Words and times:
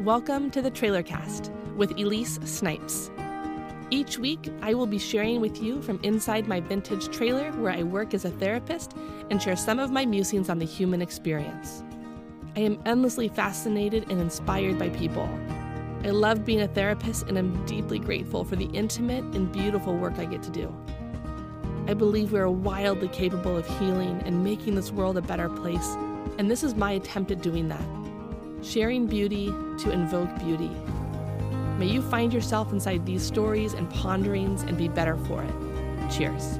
Welcome 0.00 0.50
to 0.50 0.60
the 0.60 0.72
Trailer 0.72 1.04
Cast 1.04 1.52
with 1.76 1.92
Elise 1.92 2.40
Snipes. 2.44 3.12
Each 3.90 4.18
week, 4.18 4.50
I 4.60 4.74
will 4.74 4.88
be 4.88 4.98
sharing 4.98 5.40
with 5.40 5.62
you 5.62 5.80
from 5.82 6.00
inside 6.02 6.48
my 6.48 6.58
vintage 6.58 7.14
trailer 7.16 7.52
where 7.52 7.70
I 7.70 7.84
work 7.84 8.12
as 8.12 8.24
a 8.24 8.30
therapist 8.30 8.96
and 9.30 9.40
share 9.40 9.54
some 9.54 9.78
of 9.78 9.92
my 9.92 10.04
musings 10.04 10.48
on 10.48 10.58
the 10.58 10.64
human 10.64 11.00
experience. 11.00 11.84
I 12.56 12.60
am 12.60 12.82
endlessly 12.86 13.28
fascinated 13.28 14.10
and 14.10 14.20
inspired 14.20 14.80
by 14.80 14.88
people. 14.88 15.28
I 16.02 16.10
love 16.10 16.44
being 16.44 16.62
a 16.62 16.68
therapist 16.68 17.28
and 17.28 17.38
am 17.38 17.64
deeply 17.66 18.00
grateful 18.00 18.44
for 18.44 18.56
the 18.56 18.66
intimate 18.72 19.22
and 19.36 19.52
beautiful 19.52 19.96
work 19.96 20.18
I 20.18 20.24
get 20.24 20.42
to 20.42 20.50
do. 20.50 20.74
I 21.86 21.94
believe 21.94 22.32
we 22.32 22.40
are 22.40 22.50
wildly 22.50 23.08
capable 23.08 23.56
of 23.56 23.78
healing 23.78 24.20
and 24.24 24.42
making 24.42 24.74
this 24.74 24.90
world 24.90 25.16
a 25.18 25.22
better 25.22 25.48
place, 25.48 25.96
and 26.38 26.50
this 26.50 26.62
is 26.62 26.74
my 26.74 26.92
attempt 26.92 27.30
at 27.30 27.42
doing 27.42 27.68
that 27.68 27.84
sharing 28.62 29.06
beauty 29.06 29.46
to 29.78 29.90
invoke 29.90 30.30
beauty. 30.38 30.70
May 31.78 31.86
you 31.86 32.00
find 32.00 32.32
yourself 32.32 32.72
inside 32.72 33.04
these 33.04 33.22
stories 33.22 33.74
and 33.74 33.90
ponderings 33.90 34.62
and 34.62 34.76
be 34.76 34.88
better 34.88 35.16
for 35.16 35.42
it. 35.42 36.10
Cheers. 36.10 36.58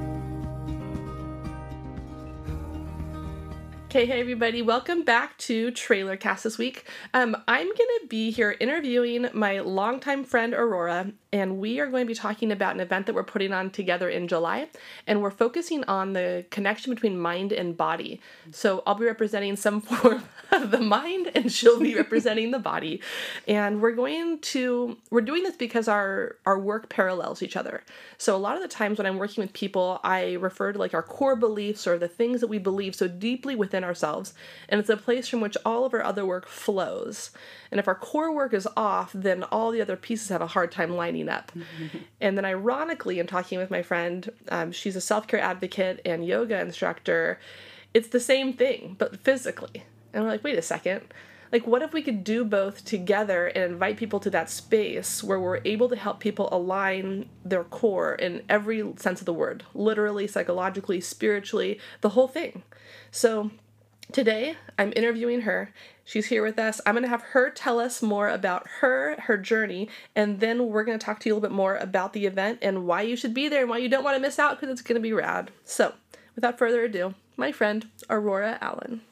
Okay, 3.86 4.06
hey 4.06 4.20
everybody, 4.20 4.62
welcome 4.62 5.04
back 5.04 5.36
to 5.38 5.70
Trailer 5.70 6.16
Cast 6.16 6.44
this 6.44 6.56
week. 6.56 6.88
Um, 7.12 7.36
I'm 7.46 7.68
gonna 7.68 8.06
be 8.08 8.30
here 8.30 8.56
interviewing 8.58 9.28
my 9.34 9.60
longtime 9.60 10.24
friend 10.24 10.54
Aurora, 10.54 11.12
and 11.32 11.58
we 11.58 11.80
are 11.80 11.86
going 11.86 12.04
to 12.04 12.08
be 12.08 12.14
talking 12.14 12.52
about 12.52 12.74
an 12.74 12.80
event 12.80 13.06
that 13.06 13.14
we're 13.14 13.22
putting 13.22 13.52
on 13.52 13.70
together 13.70 14.08
in 14.08 14.28
July, 14.28 14.68
and 15.06 15.22
we're 15.22 15.30
focusing 15.30 15.82
on 15.84 16.12
the 16.12 16.44
connection 16.50 16.94
between 16.94 17.18
mind 17.18 17.52
and 17.52 17.76
body. 17.76 18.20
So 18.50 18.82
I'll 18.86 18.94
be 18.94 19.06
representing 19.06 19.56
some 19.56 19.80
form 19.80 20.24
of 20.50 20.70
the 20.70 20.80
mind, 20.80 21.30
and 21.34 21.50
she'll 21.50 21.80
be 21.80 21.94
representing 21.96 22.50
the 22.50 22.58
body, 22.58 23.00
and 23.48 23.80
we're 23.80 23.92
going 23.92 24.40
to 24.40 24.98
we're 25.10 25.22
doing 25.22 25.42
this 25.42 25.56
because 25.56 25.88
our 25.88 26.36
our 26.44 26.58
work 26.58 26.90
parallels 26.90 27.42
each 27.42 27.56
other. 27.56 27.82
So 28.18 28.36
a 28.36 28.38
lot 28.38 28.56
of 28.56 28.62
the 28.62 28.68
times 28.68 28.98
when 28.98 29.06
I'm 29.06 29.18
working 29.18 29.42
with 29.42 29.54
people, 29.54 30.00
I 30.04 30.34
refer 30.34 30.72
to 30.72 30.78
like 30.78 30.92
our 30.92 31.02
core 31.02 31.36
beliefs 31.36 31.86
or 31.86 31.98
the 31.98 32.08
things 32.08 32.40
that 32.42 32.48
we 32.48 32.58
believe 32.58 32.94
so 32.94 33.08
deeply 33.08 33.54
within 33.54 33.84
ourselves, 33.84 34.34
and 34.68 34.78
it's 34.78 34.90
a 34.90 34.96
place 34.98 35.28
from 35.28 35.40
which 35.40 35.56
all 35.64 35.86
of 35.86 35.94
our 35.94 36.04
other 36.04 36.26
work 36.26 36.46
flows. 36.46 37.30
And 37.70 37.78
if 37.78 37.88
our 37.88 37.94
core 37.94 38.30
work 38.30 38.52
is 38.52 38.68
off, 38.76 39.12
then 39.14 39.44
all 39.44 39.70
the 39.70 39.80
other 39.80 39.96
pieces 39.96 40.28
have 40.28 40.42
a 40.42 40.46
hard 40.46 40.70
time 40.70 40.94
lining 40.94 41.21
up. 41.28 41.52
and 42.20 42.36
then, 42.36 42.44
ironically, 42.44 43.18
in 43.18 43.26
talking 43.26 43.58
with 43.58 43.70
my 43.70 43.82
friend, 43.82 44.30
um, 44.48 44.72
she's 44.72 44.96
a 44.96 45.00
self 45.00 45.26
care 45.26 45.40
advocate 45.40 46.00
and 46.04 46.26
yoga 46.26 46.60
instructor, 46.60 47.38
it's 47.94 48.08
the 48.08 48.20
same 48.20 48.52
thing, 48.52 48.96
but 48.98 49.20
physically. 49.20 49.84
And 50.12 50.24
we're 50.24 50.30
like, 50.30 50.44
wait 50.44 50.58
a 50.58 50.62
second 50.62 51.02
like 51.52 51.66
what 51.66 51.82
if 51.82 51.92
we 51.92 52.02
could 52.02 52.24
do 52.24 52.44
both 52.44 52.84
together 52.84 53.46
and 53.48 53.72
invite 53.72 53.98
people 53.98 54.18
to 54.18 54.30
that 54.30 54.48
space 54.48 55.22
where 55.22 55.38
we're 55.38 55.60
able 55.66 55.88
to 55.90 55.96
help 55.96 56.18
people 56.18 56.48
align 56.50 57.28
their 57.44 57.62
core 57.62 58.14
in 58.14 58.42
every 58.48 58.82
sense 58.96 59.20
of 59.20 59.26
the 59.26 59.32
word 59.32 59.62
literally 59.74 60.26
psychologically 60.26 61.00
spiritually 61.00 61.78
the 62.00 62.10
whole 62.10 62.28
thing 62.28 62.62
so 63.10 63.50
Today, 64.12 64.56
I'm 64.78 64.92
interviewing 64.94 65.42
her. 65.42 65.72
She's 66.04 66.26
here 66.26 66.42
with 66.42 66.58
us. 66.58 66.80
I'm 66.84 66.94
going 66.94 67.04
to 67.04 67.08
have 67.08 67.22
her 67.22 67.50
tell 67.50 67.78
us 67.78 68.02
more 68.02 68.28
about 68.28 68.66
her, 68.80 69.16
her 69.20 69.36
journey, 69.36 69.88
and 70.16 70.40
then 70.40 70.68
we're 70.68 70.84
going 70.84 70.98
to 70.98 71.04
talk 71.04 71.20
to 71.20 71.28
you 71.28 71.34
a 71.34 71.36
little 71.36 71.48
bit 71.48 71.54
more 71.54 71.76
about 71.76 72.12
the 72.12 72.26
event 72.26 72.58
and 72.62 72.86
why 72.86 73.02
you 73.02 73.16
should 73.16 73.34
be 73.34 73.48
there 73.48 73.60
and 73.62 73.70
why 73.70 73.78
you 73.78 73.88
don't 73.88 74.04
want 74.04 74.16
to 74.16 74.20
miss 74.20 74.38
out 74.38 74.58
because 74.58 74.72
it's 74.72 74.82
going 74.82 74.96
to 74.96 75.02
be 75.02 75.12
rad. 75.12 75.50
So, 75.64 75.94
without 76.34 76.58
further 76.58 76.84
ado, 76.84 77.14
my 77.36 77.52
friend 77.52 77.88
Aurora 78.10 78.58
Allen. 78.60 79.02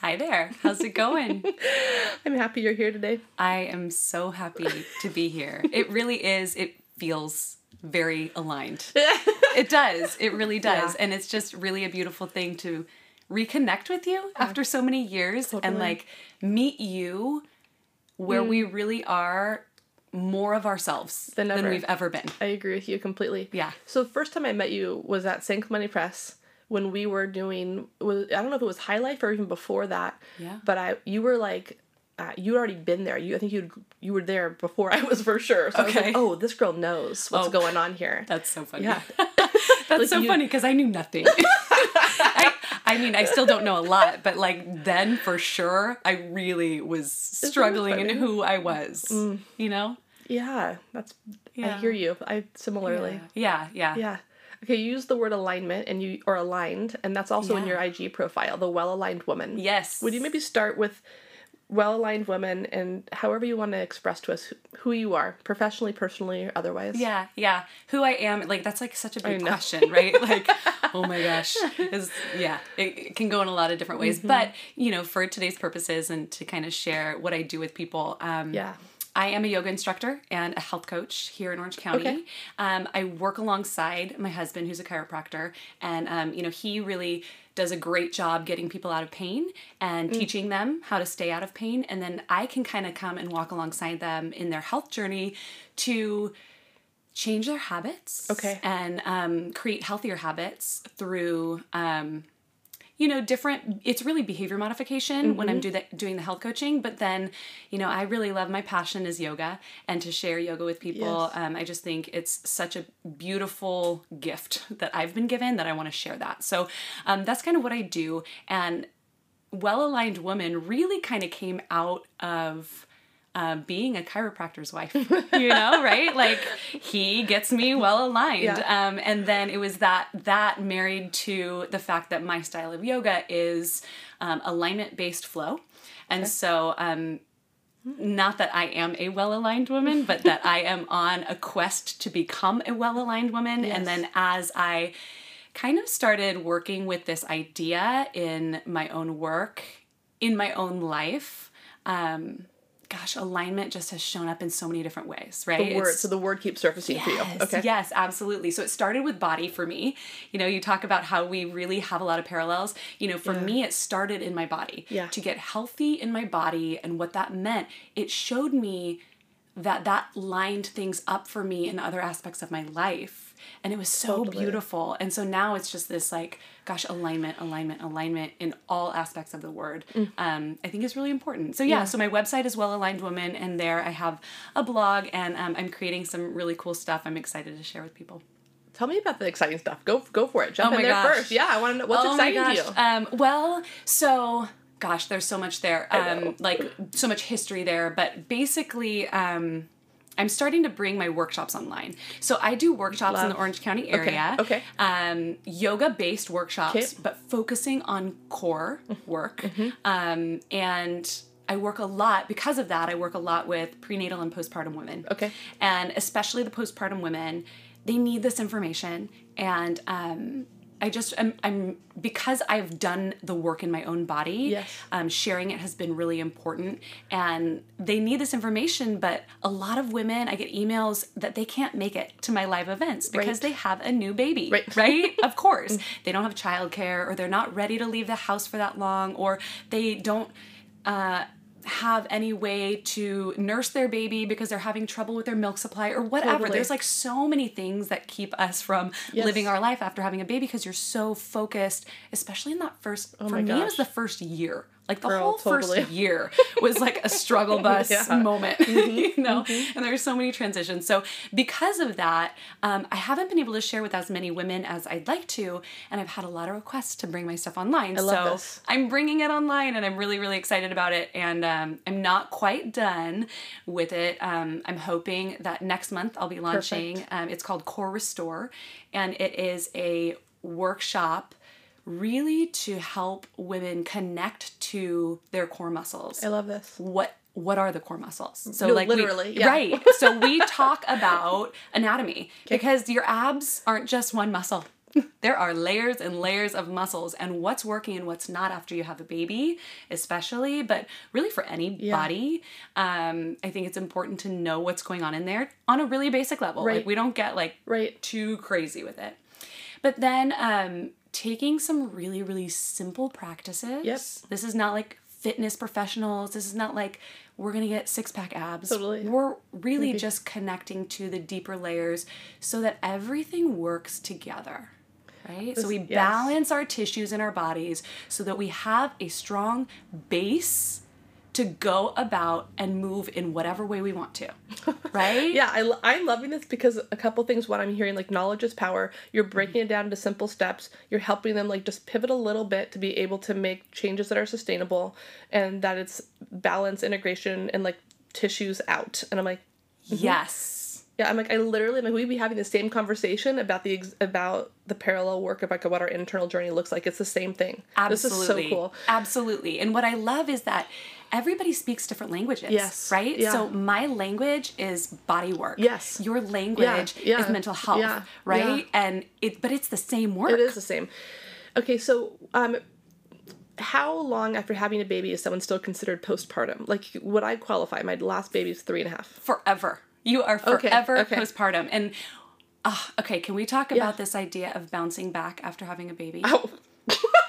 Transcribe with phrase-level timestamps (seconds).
[0.00, 0.50] Hi there.
[0.62, 1.44] How's it going?
[2.26, 3.20] I'm happy you're here today.
[3.38, 5.62] I am so happy to be here.
[5.72, 6.56] It really is.
[6.56, 8.84] It feels very aligned.
[8.94, 10.16] it does.
[10.18, 10.94] It really does.
[10.94, 11.04] Yeah.
[11.04, 12.84] And it's just really a beautiful thing to
[13.32, 15.62] reconnect with you after so many years totally.
[15.64, 16.06] and like
[16.40, 17.42] meet you
[18.16, 18.48] where mm.
[18.48, 19.64] we really are
[20.12, 22.26] more of ourselves than, than, we've ever been.
[22.40, 23.48] I agree with you completely.
[23.52, 23.72] Yeah.
[23.86, 26.36] So the first time I met you was at San Money Press
[26.68, 29.46] when we were doing was I don't know if it was High Life or even
[29.46, 30.20] before that.
[30.38, 30.58] Yeah.
[30.64, 31.78] But I you were like
[32.18, 33.16] uh, you'd already been there.
[33.16, 33.70] You I think you
[34.00, 35.70] you were there before I was for sure.
[35.70, 36.06] So okay.
[36.06, 38.24] Like, oh, this girl knows what's oh, going on here.
[38.28, 38.84] That's so funny.
[38.84, 39.00] Yeah.
[39.16, 41.26] that's like so you, funny because I knew nothing.
[42.92, 46.80] I, mean, I still don't know a lot, but like then for sure, I really
[46.80, 49.04] was struggling in who I was.
[49.10, 49.38] Mm.
[49.56, 49.96] You know?
[50.28, 51.14] Yeah, that's.
[51.54, 51.76] Yeah.
[51.76, 52.16] I hear you.
[52.26, 53.20] I similarly.
[53.34, 53.94] Yeah, yeah.
[53.94, 53.96] Yeah.
[53.96, 54.16] yeah.
[54.64, 57.62] Okay, you use the word alignment and you are aligned, and that's also yeah.
[57.62, 59.58] in your IG profile, the well aligned woman.
[59.58, 60.00] Yes.
[60.02, 61.02] Would you maybe start with
[61.72, 65.92] well aligned woman and however you want to express to us who you are, professionally,
[65.92, 67.00] personally, or otherwise.
[67.00, 67.64] Yeah, yeah.
[67.88, 70.14] Who I am, like that's like such a big question, right?
[70.22, 70.48] Like,
[70.94, 71.56] oh my gosh.
[71.78, 74.18] Is yeah, it, it, can go in a lot of different ways.
[74.18, 74.28] Mm-hmm.
[74.28, 77.74] But, you know, for today's purposes and to kind of share what I do with
[77.74, 78.74] people, um, yeah.
[79.14, 82.00] I am a yoga instructor and a health coach here in Orange County.
[82.00, 82.24] Okay.
[82.58, 85.52] Um, I work alongside my husband, who's a chiropractor,
[85.82, 87.24] and um, you know he really
[87.54, 89.48] does a great job getting people out of pain
[89.80, 90.14] and mm.
[90.14, 91.84] teaching them how to stay out of pain.
[91.84, 95.34] And then I can kind of come and walk alongside them in their health journey
[95.76, 96.32] to
[97.14, 98.30] change their habits.
[98.30, 98.58] Okay.
[98.62, 102.24] And um, create healthier habits through um,
[103.02, 105.36] you know different it's really behavior modification mm-hmm.
[105.36, 105.60] when i'm mm-hmm.
[105.62, 107.32] do the, doing the health coaching but then
[107.70, 109.58] you know i really love my passion is yoga
[109.88, 111.32] and to share yoga with people yes.
[111.34, 112.84] um, i just think it's such a
[113.16, 116.68] beautiful gift that i've been given that i want to share that so
[117.04, 118.86] um, that's kind of what i do and
[119.50, 122.86] well aligned woman really kind of came out of
[123.34, 126.14] uh, being a chiropractor's wife, you know, right?
[126.14, 128.42] Like he gets me well aligned.
[128.42, 128.88] Yeah.
[128.88, 132.84] Um, and then it was that that married to the fact that my style of
[132.84, 133.82] yoga is
[134.20, 135.60] um, alignment based flow,
[136.10, 136.28] and okay.
[136.28, 137.20] so um,
[137.84, 142.02] not that I am a well aligned woman, but that I am on a quest
[142.02, 143.64] to become a well aligned woman.
[143.64, 143.76] Yes.
[143.76, 144.92] And then as I
[145.54, 149.62] kind of started working with this idea in my own work,
[150.20, 151.50] in my own life.
[151.84, 152.46] Um,
[152.92, 155.70] gosh, alignment just has shown up in so many different ways, right?
[155.70, 157.40] The word, it's, so the word keeps surfacing yes, for you.
[157.40, 157.60] Okay.
[157.64, 158.50] Yes, absolutely.
[158.50, 159.96] So it started with body for me.
[160.30, 162.74] You know, you talk about how we really have a lot of parallels.
[162.98, 163.40] You know, for yeah.
[163.40, 164.84] me, it started in my body.
[164.90, 165.08] Yeah.
[165.08, 169.00] To get healthy in my body and what that meant, it showed me
[169.56, 173.31] that that lined things up for me in other aspects of my life
[173.64, 174.38] and it was so Totally.
[174.44, 174.96] beautiful.
[175.00, 179.40] And so now it's just this like, gosh, alignment, alignment, alignment in all aspects of
[179.42, 179.84] the word.
[180.18, 181.56] Um, I think is really important.
[181.56, 181.78] So yeah, Mm.
[181.80, 181.84] Yeah.
[181.84, 184.20] so my website is Well Aligned Woman, and there I have
[184.56, 187.02] a blog, and um, I'm creating some really cool stuff.
[187.04, 188.22] I'm excited to share with people.
[188.74, 189.84] Tell me about the exciting stuff.
[189.84, 190.54] Go go for it.
[190.54, 191.16] Jump Oh in there gosh.
[191.16, 191.30] first.
[191.30, 192.64] Yeah, I want to know what's oh exciting to you.
[192.76, 194.48] Um, well, so
[194.80, 195.86] gosh, there's so much there.
[195.94, 199.68] Um, like so much history there, but basically, um,
[200.18, 201.94] I'm starting to bring my workshops online.
[202.20, 204.36] So I do workshops in the Orange County area.
[204.38, 204.62] okay.
[204.78, 206.86] Um, yoga based workshops, Okay.
[207.02, 209.40] but focusing on core work.
[209.42, 209.68] Mm-hmm.
[209.84, 212.88] Um, and I work a lot because of that.
[212.88, 215.32] I work a lot with prenatal and postpartum women Okay.
[215.60, 217.44] and especially the postpartum women
[217.84, 220.46] they need this information and um,
[220.82, 224.68] i just I'm, I'm because i've done the work in my own body Yes.
[224.90, 226.80] um, sharing it has been really important
[227.10, 231.44] and they need this information but a lot of women i get emails that they
[231.44, 233.40] can't make it to my live events because Right.
[233.42, 234.76] they have a new baby Right.
[234.84, 238.46] right of course they don't have childcare or they're not ready to leave the house
[238.46, 239.38] for that long or
[239.70, 240.30] they don't
[240.84, 241.24] uh,
[241.64, 245.90] have any way to nurse their baby because they're having trouble with their milk supply
[245.90, 246.38] or whatever.
[246.38, 246.50] Totally.
[246.58, 249.24] There's like so many things that keep us from Yes.
[249.24, 253.14] living our life after having a baby because you're so focused, especially in that first.
[253.20, 254.66] Oh for Oh my me, it was the first year.
[254.88, 255.80] Like the Girl, whole totally.
[255.82, 256.30] first year
[256.60, 258.02] was like a struggle bus Yeah.
[258.12, 258.22] Mm-hmm.
[258.22, 259.44] moment, you know.
[259.74, 260.86] And there's so many transitions.
[260.86, 261.02] So
[261.32, 264.86] because of that, um, I haven't been able to share with as many women as
[264.86, 267.94] I'd like to, and I've had a lot of requests to bring my stuff online.
[267.94, 268.60] love so this.
[268.68, 271.10] I'm bringing it online and I'm really, really excited about it.
[271.14, 273.26] And um, I'm not quite done
[273.66, 274.18] with it.
[274.20, 278.50] Um, I'm hoping that next month I'll be launching, um, it's called Core Restore,
[278.92, 281.34] and it is a workshop
[281.84, 286.74] really to help women connect to their core muscles I love this.
[286.78, 289.46] what what are the core muscles so No, like we- literally, yeah.
[289.46, 294.64] right so we talk about anatomy because your abs aren't just one muscle
[295.22, 298.84] there are layers and layers of muscles and what's working and what's not after you
[298.84, 299.58] have a baby
[299.90, 301.96] especially but really for any Yeah.
[301.96, 302.42] body
[302.76, 306.10] um, i think it's important to know what's going on in there on a really
[306.10, 306.76] basic level Right.
[306.76, 308.00] like we don't get like Right.
[308.02, 309.16] too crazy with it
[309.80, 313.84] but then um, taking some really, really simple practices.
[313.84, 314.26] Yes.
[314.28, 316.32] This is not like fitness professionals.
[316.32, 316.98] This is not like
[317.36, 318.70] we're going to get six pack abs.
[318.70, 319.02] Totally.
[319.02, 322.06] We're really just connecting to the deeper layers
[322.40, 324.70] so that everything works together.
[325.28, 325.56] Right?
[325.56, 325.88] so we yes.
[325.88, 329.68] balance our tissues in our bodies so that we have a strong
[330.08, 330.80] base
[331.34, 334.28] to go about and move in whatever way we want to.
[334.92, 335.32] Right?
[335.32, 337.48] Yeah, I, I'm loving this because a couple things.
[337.48, 338.92] One, I'm hearing like knowledge is power.
[339.10, 340.68] You're breaking it down into simple steps.
[340.90, 344.10] You're helping them like just pivot a little bit to be able to make changes
[344.10, 344.94] that are sustainable
[345.30, 347.78] and that it's balance, integration, and like
[348.12, 349.02] tissues out.
[349.10, 349.40] And I'm like,
[349.86, 350.04] mm-hmm.
[350.04, 350.84] Yes.
[350.98, 353.78] yeah, I'm like, I literally, am like, we'd be having the same conversation about the
[353.78, 356.86] ex- about the parallel work of like what our internal journey looks like.
[356.86, 357.62] It's the same thing.
[357.78, 358.18] Absolutely.
[358.18, 358.74] This is so cool.
[358.88, 359.58] Absolutely.
[359.58, 360.66] And what I love is that
[361.12, 362.50] everybody speaks different languages.
[362.50, 362.90] Yes.
[362.90, 363.18] Right?
[363.18, 363.32] Yeah.
[363.32, 365.58] So my language is body work.
[365.58, 366.00] Yes.
[366.00, 367.20] Your language Yeah.
[367.20, 367.80] is mental health.
[367.80, 368.02] Yeah.
[368.24, 368.58] Right?
[368.58, 368.80] Yeah.
[368.80, 370.32] And it but it's the same work.
[370.32, 370.88] It is the same.
[371.56, 372.56] Okay, so um,
[373.58, 376.66] how long after having a baby is someone still considered postpartum?
[376.66, 377.82] Like, would I qualify?
[377.82, 379.06] My last baby is three and a half.
[379.06, 379.80] Forever.
[380.02, 381.16] You are forever okay.
[381.16, 381.68] postpartum.
[381.70, 381.92] And
[382.64, 386.22] ah, okay, can we talk about this idea of bouncing back after having a baby?
[386.24, 386.50] Oh,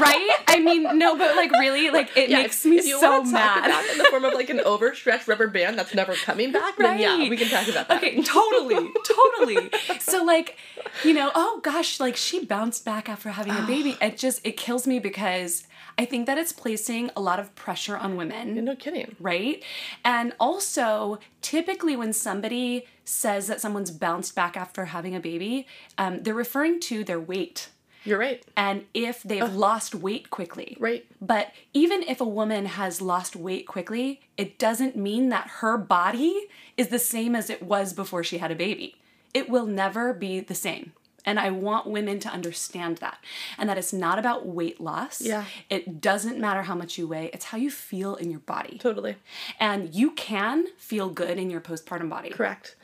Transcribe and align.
right? 0.00 0.36
I 0.48 0.60
mean, 0.60 0.98
no, 0.98 1.16
but 1.16 1.36
like 1.36 1.52
really, 1.52 1.90
like 1.90 2.16
it 2.16 2.30
yeah. 2.30 2.42
makes 2.42 2.64
me 2.64 2.80
so 2.80 3.00
want 3.00 3.26
to 3.26 3.32
talk 3.32 3.62
mad. 3.62 3.90
in 3.92 3.98
the 3.98 4.04
form 4.04 4.24
of 4.24 4.34
like 4.34 4.50
an 4.50 4.60
overstretched 4.60 5.28
rubber 5.28 5.46
band 5.48 5.78
that's 5.78 5.94
never 5.94 6.14
coming 6.14 6.52
back, 6.52 6.76
then 6.76 6.98
yeah, 6.98 7.16
we 7.28 7.36
can 7.36 7.48
talk 7.48 7.68
about 7.68 7.88
that. 7.88 7.98
Okay, 7.98 8.22
totally, 8.22 8.90
totally. 9.04 9.70
So 10.00 10.24
like, 10.24 10.56
you 11.04 11.14
know, 11.14 11.30
oh 11.34 11.60
gosh, 11.62 12.00
like 12.00 12.16
she 12.16 12.44
bounced 12.44 12.84
back 12.84 13.08
after 13.08 13.30
having 13.30 13.52
a 13.52 13.62
baby. 13.66 13.96
It 14.10 14.16
just 14.16 14.40
it 14.44 14.56
kills 14.56 14.86
me 14.86 14.98
because 14.98 15.66
I 15.98 16.06
think 16.06 16.26
that 16.26 16.38
it's 16.38 16.52
placing 16.52 17.10
a 17.14 17.20
lot 17.20 17.38
of 17.38 17.54
pressure 17.54 17.96
on 17.96 18.16
women. 18.16 18.54
You're 18.54 18.64
No 18.64 18.74
kidding. 18.74 19.14
Right? 19.20 19.62
And 20.04 20.32
also, 20.40 21.18
typically 21.42 21.96
when 21.96 22.12
somebody 22.12 22.86
says 23.04 23.46
that 23.48 23.60
someone's 23.60 23.90
bounced 23.90 24.34
back 24.34 24.56
after 24.56 24.86
having 24.86 25.14
a 25.14 25.20
baby, 25.20 25.66
um, 25.98 26.22
they're 26.22 26.34
referring 26.34 26.80
to 26.80 27.04
their 27.04 27.20
weight 27.20 27.68
You're 28.04 28.18
right. 28.18 28.44
and 28.56 28.86
if 28.94 29.22
they've 29.22 29.52
lost 29.52 29.94
weight 29.94 30.30
quickly. 30.30 30.76
Right. 30.80 31.04
But 31.20 31.52
even 31.72 32.02
if 32.02 32.20
a 32.20 32.24
woman 32.24 32.66
has 32.66 33.00
lost 33.00 33.36
weight 33.36 33.66
quickly, 33.66 34.20
it 34.36 34.58
doesn't 34.58 34.96
mean 34.96 35.28
that 35.28 35.46
her 35.60 35.76
body 35.76 36.48
is 36.76 36.88
the 36.88 36.98
same 36.98 37.34
as 37.36 37.50
it 37.50 37.62
was 37.62 37.92
before 37.92 38.24
she 38.24 38.38
had 38.38 38.50
a 38.50 38.54
baby. 38.54 38.96
It 39.34 39.48
will 39.48 39.66
never 39.66 40.12
be 40.12 40.40
the 40.40 40.54
same. 40.54 40.92
And 41.26 41.38
I 41.38 41.50
want 41.50 41.86
women 41.86 42.18
to 42.20 42.30
understand 42.30 42.96
that. 42.98 43.18
And 43.58 43.68
that 43.68 43.76
it's 43.76 43.92
not 43.92 44.18
about 44.18 44.46
weight 44.46 44.80
loss. 44.80 45.20
Yeah. 45.20 45.44
It 45.68 46.00
doesn't 46.00 46.38
matter 46.38 46.62
how 46.62 46.74
much 46.74 46.96
you 46.96 47.06
weigh, 47.06 47.30
it's 47.34 47.46
how 47.46 47.58
you 47.58 47.70
feel 47.70 48.14
in 48.16 48.30
your 48.30 48.40
body. 48.40 48.78
Totally. 48.78 49.16
And 49.58 49.94
you 49.94 50.12
can 50.12 50.68
feel 50.78 51.10
good 51.10 51.38
in 51.38 51.50
your 51.50 51.60
postpartum 51.60 52.08
body. 52.08 52.30
Correct. 52.30 52.74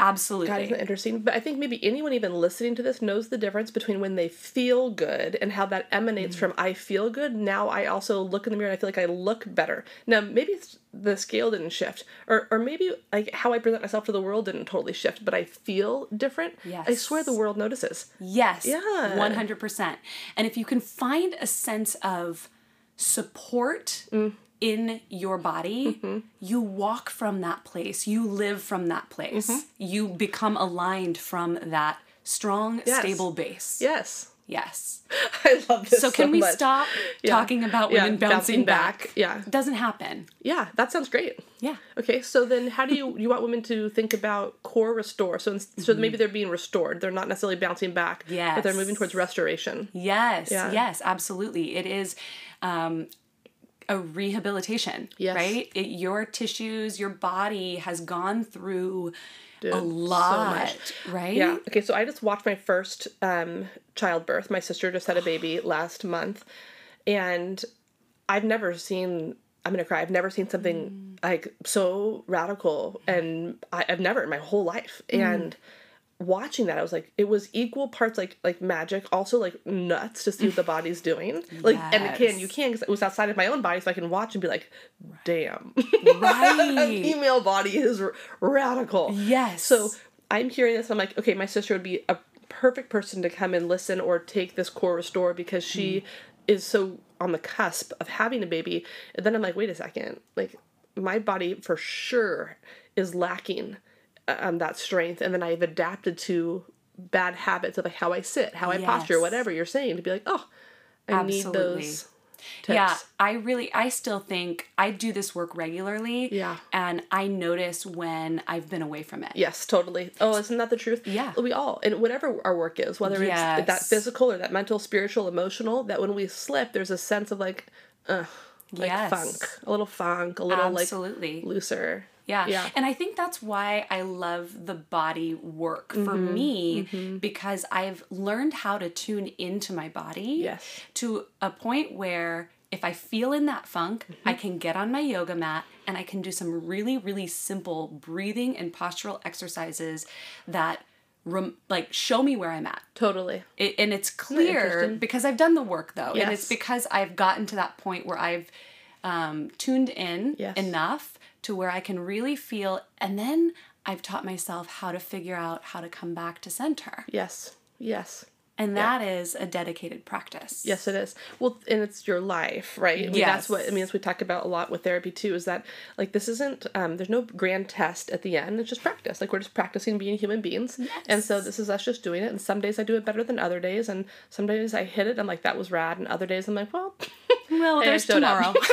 Absolutely. 0.00 0.46
God, 0.46 0.60
isn't 0.62 0.72
that 0.74 0.80
interesting? 0.80 1.18
But 1.20 1.34
I 1.34 1.40
think 1.40 1.58
maybe 1.58 1.82
anyone 1.84 2.12
even 2.12 2.32
listening 2.32 2.76
to 2.76 2.82
this 2.82 3.02
knows 3.02 3.28
the 3.28 3.36
difference 3.38 3.70
between 3.72 4.00
when 4.00 4.14
they 4.14 4.28
feel 4.28 4.90
good 4.90 5.36
and 5.42 5.52
how 5.52 5.66
that 5.66 5.88
emanates 5.90 6.36
Mm. 6.36 6.38
from 6.38 6.54
I 6.56 6.72
feel 6.72 7.10
good. 7.10 7.34
Now 7.34 7.68
I 7.68 7.86
also 7.86 8.22
look 8.22 8.46
in 8.46 8.52
the 8.52 8.56
mirror 8.56 8.70
and 8.70 8.78
I 8.78 8.80
feel 8.80 8.88
like 8.88 8.98
I 8.98 9.06
look 9.06 9.44
better. 9.46 9.84
Now 10.06 10.20
maybe 10.20 10.52
it's 10.52 10.78
the 10.94 11.16
scale 11.16 11.50
didn't 11.50 11.70
shift, 11.70 12.04
or 12.28 12.46
or 12.50 12.58
maybe 12.58 12.92
like 13.12 13.34
how 13.34 13.52
I 13.52 13.58
present 13.58 13.82
myself 13.82 14.04
to 14.04 14.12
the 14.12 14.22
world 14.22 14.44
didn't 14.46 14.66
totally 14.66 14.92
shift, 14.92 15.24
but 15.24 15.34
I 15.34 15.44
feel 15.44 16.06
different. 16.16 16.54
Yes. 16.64 16.86
I 16.88 16.94
swear 16.94 17.22
the 17.24 17.32
world 17.32 17.56
notices. 17.56 18.06
Yes. 18.20 18.64
Yeah. 18.64 18.80
100%. 19.16 19.96
And 20.36 20.46
if 20.46 20.56
you 20.56 20.64
can 20.64 20.80
find 20.80 21.34
a 21.40 21.46
sense 21.46 21.94
of 21.96 22.48
support 22.96 24.06
in 24.60 25.00
your 25.08 25.38
body, 25.38 25.86
mm-hmm. 26.02 26.18
you 26.40 26.60
walk 26.60 27.10
from 27.10 27.40
that 27.42 27.64
place, 27.64 28.06
you 28.06 28.26
live 28.26 28.62
from 28.62 28.86
that 28.88 29.08
place, 29.10 29.48
mm-hmm. 29.48 29.60
you 29.78 30.08
become 30.08 30.56
aligned 30.56 31.18
from 31.18 31.58
that 31.62 31.98
strong, 32.24 32.82
Yes. 32.84 33.00
stable 33.00 33.32
base. 33.32 33.78
Yes. 33.80 34.30
Yes. 34.46 35.02
I 35.44 35.62
love 35.68 35.90
this. 35.90 36.00
So 36.00 36.10
can 36.10 36.30
we 36.30 36.40
much. 36.40 36.54
stop 36.54 36.86
Yeah. 37.22 37.32
talking 37.32 37.64
about 37.64 37.92
Yeah, 37.92 38.04
women 38.04 38.18
bouncing, 38.18 38.64
back? 38.64 39.12
Yeah. 39.14 39.42
Doesn't 39.48 39.74
happen. 39.74 40.26
Yeah, 40.40 40.68
that 40.74 40.90
sounds 40.90 41.10
great. 41.10 41.38
Yeah. 41.60 41.76
Okay, 41.98 42.22
so 42.22 42.46
then 42.46 42.68
how 42.68 42.86
do 42.86 42.94
you 42.94 43.16
you 43.22 43.28
want 43.28 43.42
women 43.42 43.62
to 43.64 43.90
think 43.90 44.14
about 44.14 44.62
core 44.62 44.94
restore? 44.94 45.38
So 45.38 45.52
ins- 45.52 45.68
so 45.76 45.92
mm-hmm. 45.92 46.00
maybe 46.00 46.16
they're 46.16 46.28
being 46.28 46.48
restored. 46.48 47.02
They're 47.02 47.10
not 47.10 47.28
necessarily 47.28 47.56
bouncing 47.56 47.92
back, 47.92 48.24
but 48.26 48.62
they're 48.62 48.74
moving 48.74 48.96
towards 48.96 49.14
restoration. 49.14 49.88
Yes, 49.92 50.50
Yeah. 50.50 50.72
yes, 50.72 51.02
absolutely. 51.04 51.76
It 51.76 51.84
is 51.86 52.16
um, 52.62 53.08
a 53.88 53.98
rehabilitation, 53.98 55.08
Yes. 55.18 55.34
right? 55.36 55.70
It, 55.74 55.86
your 55.86 56.24
tissues, 56.24 57.00
your 57.00 57.08
body 57.10 57.76
has 57.76 58.00
gone 58.00 58.44
through 58.44 59.12
Dude, 59.60 59.72
a 59.72 59.78
lot, 59.78 60.54
much. 60.56 60.92
right? 61.08 61.34
Yeah. 61.34 61.56
Okay, 61.68 61.80
so 61.80 61.94
I 61.94 62.04
just 62.04 62.22
watched 62.22 62.46
my 62.46 62.54
first 62.54 63.08
um, 63.22 63.68
childbirth. 63.94 64.50
My 64.50 64.60
sister 64.60 64.92
just 64.92 65.06
had 65.06 65.16
a 65.16 65.22
baby 65.22 65.60
last 65.60 66.04
month, 66.04 66.44
and 67.06 67.64
I've 68.28 68.44
never 68.44 68.74
seen. 68.74 69.34
I'm 69.64 69.72
gonna 69.72 69.84
cry. 69.84 70.00
I've 70.00 70.10
never 70.10 70.30
seen 70.30 70.48
something 70.48 71.18
like 71.22 71.52
so 71.64 72.24
radical, 72.26 73.00
and 73.06 73.62
I, 73.72 73.84
I've 73.88 74.00
never 74.00 74.22
in 74.22 74.30
my 74.30 74.38
whole 74.38 74.64
life. 74.64 75.02
And 75.10 75.56
watching 76.20 76.66
that, 76.66 76.78
I 76.78 76.82
was 76.82 76.92
like, 76.92 77.12
it 77.16 77.28
was 77.28 77.48
equal 77.52 77.88
parts 77.88 78.18
like 78.18 78.38
like 78.42 78.60
magic, 78.60 79.06
also 79.12 79.38
like 79.38 79.64
nuts 79.66 80.24
to 80.24 80.32
see 80.32 80.46
what 80.46 80.56
the 80.56 80.62
body's 80.74 81.00
doing. 81.00 81.42
Like, 81.60 81.76
and 81.76 82.04
again, 82.14 82.32
Yes. 82.34 82.40
you 82.40 82.48
can 82.48 82.70
because 82.70 82.82
it 82.82 82.88
was 82.88 83.02
outside 83.02 83.28
of 83.30 83.36
my 83.36 83.46
own 83.46 83.62
body, 83.62 83.80
so 83.80 83.90
I 83.90 83.94
can 83.94 84.10
watch 84.10 84.34
and 84.34 84.42
be 84.42 84.48
like, 84.48 84.70
damn, 85.24 85.74
Right. 86.16 87.02
female 87.02 87.40
body 87.40 87.76
is 87.78 88.00
r- 88.00 88.14
radical. 88.40 89.10
Yes. 89.12 89.62
So 89.62 89.90
I'm 90.30 90.50
hearing 90.50 90.74
this. 90.74 90.90
And 90.90 91.00
I'm 91.00 91.06
like, 91.06 91.16
okay, 91.18 91.34
my 91.34 91.46
sister 91.46 91.74
would 91.74 91.82
be 91.82 92.04
a 92.08 92.18
perfect 92.48 92.90
person 92.90 93.22
to 93.22 93.30
come 93.30 93.54
and 93.54 93.68
listen 93.68 94.00
or 94.00 94.18
take 94.18 94.54
this 94.54 94.70
core 94.70 94.96
restore 94.96 95.34
because 95.34 95.64
she 95.64 95.98
mm-hmm. 95.98 96.06
is 96.48 96.64
so 96.64 96.98
on 97.20 97.32
the 97.32 97.38
cusp 97.38 97.92
of 98.00 98.08
having 98.08 98.42
a 98.42 98.46
baby. 98.46 98.84
And 99.14 99.24
then 99.24 99.34
I'm 99.34 99.42
like, 99.42 99.56
wait 99.56 99.70
a 99.70 99.74
second, 99.74 100.20
like 100.36 100.56
my 100.96 101.18
body 101.18 101.54
for 101.54 101.76
sure 101.76 102.56
is 102.96 103.14
lacking 103.14 103.76
um, 104.28 104.58
that 104.58 104.76
strength, 104.76 105.20
and 105.20 105.32
then 105.32 105.42
I've 105.42 105.62
adapted 105.62 106.18
to 106.18 106.64
bad 106.96 107.34
habits 107.34 107.78
of 107.78 107.84
like 107.84 107.94
how 107.94 108.12
I 108.12 108.20
sit, 108.20 108.54
how 108.54 108.70
I 108.70 108.78
posture, 108.78 109.20
whatever 109.20 109.50
you're 109.50 109.64
saying, 109.64 109.96
to 109.96 110.02
be 110.02 110.10
like, 110.10 110.24
oh, 110.26 110.46
I 111.08 111.22
need 111.22 111.44
those. 111.44 112.08
Tips. 112.62 112.74
Yeah, 112.74 112.96
I 113.18 113.32
really, 113.32 113.72
I 113.74 113.88
still 113.88 114.20
think 114.20 114.70
I 114.78 114.92
do 114.92 115.12
this 115.12 115.34
work 115.34 115.56
regularly. 115.56 116.32
Yeah. 116.32 116.56
And 116.72 117.02
I 117.10 117.26
notice 117.26 117.84
when 117.84 118.42
I've 118.46 118.70
been 118.70 118.80
away 118.80 119.02
from 119.02 119.24
it. 119.24 119.32
Yes, 119.34 119.66
totally. 119.66 120.12
Oh, 120.20 120.36
isn't 120.36 120.56
that 120.56 120.70
the 120.70 120.76
truth? 120.76 121.06
Yeah. 121.06 121.32
We 121.36 121.52
all, 121.52 121.80
and 121.82 122.00
whatever 122.00 122.40
our 122.44 122.56
work 122.56 122.78
is, 122.78 123.00
whether 123.00 123.22
it's 123.22 123.34
that 123.34 123.80
physical 123.82 124.30
or 124.30 124.38
that 124.38 124.52
mental, 124.52 124.78
spiritual, 124.78 125.26
emotional, 125.26 125.82
that 125.84 126.00
when 126.00 126.14
we 126.14 126.28
slip, 126.28 126.72
there's 126.72 126.92
a 126.92 126.98
sense 126.98 127.32
of 127.32 127.40
like, 127.40 127.66
uh, 128.08 128.24
like 128.72 128.88
Yes. 128.88 129.10
funk, 129.10 129.50
a 129.66 129.70
little 129.70 129.86
funk, 129.86 130.38
a 130.38 130.44
little 130.44 130.78
Absolutely. 130.78 131.36
like 131.36 131.44
looser. 131.44 132.06
Yeah. 132.28 132.46
Yeah. 132.46 132.68
And 132.76 132.84
I 132.86 132.92
think 132.92 133.16
that's 133.16 133.42
why 133.42 133.86
I 133.90 134.02
love 134.02 134.66
the 134.66 134.74
body 134.74 135.34
work 135.34 135.92
for 135.94 136.14
Mm-hmm. 136.14 136.34
me 136.34 137.18
because 137.20 137.64
I've 137.72 138.04
learned 138.10 138.52
how 138.54 138.78
to 138.78 138.88
tune 138.90 139.28
into 139.38 139.72
my 139.72 139.88
body 139.88 140.40
Yes. 140.44 140.80
to 140.94 141.24
a 141.42 141.50
point 141.50 141.92
where 141.92 142.50
if 142.70 142.84
I 142.84 142.92
feel 142.92 143.32
in 143.32 143.46
that 143.46 143.66
funk, 143.66 144.06
I 144.26 144.32
Mm-hmm. 144.32 144.40
can 144.40 144.58
get 144.58 144.76
on 144.76 144.92
my 144.92 145.00
yoga 145.00 145.34
mat 145.34 145.64
and 145.86 145.96
I 145.96 146.02
can 146.02 146.20
do 146.20 146.30
some 146.30 146.66
really, 146.66 146.98
really 146.98 147.26
simple 147.26 147.88
breathing 147.88 148.56
and 148.58 148.72
postural 148.74 149.20
exercises 149.24 150.04
that 150.46 150.84
rem- 151.24 151.56
like 151.70 151.94
show 151.94 152.22
me 152.22 152.36
where 152.36 152.50
I'm 152.50 152.66
at. 152.66 152.82
Totally. 152.94 153.42
It, 153.56 153.74
and 153.78 153.90
it's 153.94 154.10
clear 154.10 154.96
because 155.00 155.24
I've 155.24 155.38
done 155.38 155.54
the 155.54 155.62
work 155.62 155.94
though, 155.94 156.12
and 156.12 156.30
it's 156.30 156.46
because 156.48 156.86
I've 156.90 157.16
gotten 157.16 157.46
to 157.46 157.56
that 157.56 157.78
point 157.78 158.04
where 158.04 158.18
I've 158.18 158.50
um, 159.02 159.48
tuned 159.56 159.88
in 159.88 160.36
Yes. 160.38 160.56
enough 160.58 161.14
to 161.42 161.54
where 161.54 161.70
I 161.70 161.80
can 161.80 162.00
really 162.00 162.36
feel, 162.36 162.80
and 162.98 163.18
then 163.18 163.52
I've 163.86 164.02
taught 164.02 164.24
myself 164.24 164.66
how 164.66 164.92
to 164.92 164.98
figure 164.98 165.36
out 165.36 165.62
how 165.64 165.80
to 165.80 165.88
come 165.88 166.14
back 166.14 166.40
to 166.42 166.50
center, 166.50 167.04
Yes. 167.10 167.54
Yes. 167.78 168.24
and 168.58 168.76
that 168.76 169.00
is 169.00 169.36
a 169.36 169.46
dedicated 169.46 170.04
practice. 170.04 170.64
Yes, 170.66 170.88
it 170.88 170.96
is. 170.96 171.14
Well, 171.38 171.58
and 171.70 171.80
it's 171.80 172.08
your 172.08 172.20
life, 172.20 172.76
right? 172.76 173.06
I 173.06 173.10
mean, 173.12 173.20
That's 173.20 173.48
what 173.48 173.66
I 173.66 173.70
mean. 173.70 173.84
As 173.84 173.92
we 173.92 174.00
talk 174.00 174.20
about 174.20 174.44
a 174.44 174.48
lot 174.48 174.68
with 174.68 174.82
therapy 174.82 175.12
too, 175.12 175.34
is 175.36 175.44
that 175.44 175.64
like 175.96 176.10
this 176.10 176.26
isn't. 176.28 176.66
Um, 176.74 176.96
there's 176.96 177.08
no 177.08 177.22
grand 177.22 177.68
test 177.68 178.10
at 178.10 178.22
the 178.22 178.36
end. 178.36 178.58
It's 178.58 178.68
just 178.68 178.82
practice. 178.82 179.20
Like 179.20 179.32
we're 179.32 179.38
just 179.38 179.54
practicing 179.54 179.96
being 179.96 180.18
human 180.18 180.40
beings. 180.40 180.76
Yes. 180.80 180.90
And 181.08 181.22
so 181.22 181.40
this 181.40 181.60
is 181.60 181.70
us 181.70 181.84
just 181.84 182.02
doing 182.02 182.24
it. 182.24 182.30
And 182.32 182.40
some 182.40 182.60
days 182.60 182.80
I 182.80 182.82
do 182.82 182.96
it 182.96 183.04
better 183.04 183.22
than 183.22 183.38
other 183.38 183.60
days, 183.60 183.88
and 183.88 184.04
some 184.28 184.48
days 184.48 184.74
I 184.74 184.82
hit 184.82 185.06
it. 185.06 185.20
I'm 185.20 185.26
like 185.28 185.42
that 185.42 185.56
was 185.56 185.70
rad, 185.70 185.98
and 185.98 186.08
other 186.08 186.26
days 186.26 186.48
I'm 186.48 186.54
like, 186.56 186.72
well, 186.72 186.96
Well, 187.58 187.80
there's 187.80 188.06
tomorrow. 188.06 188.54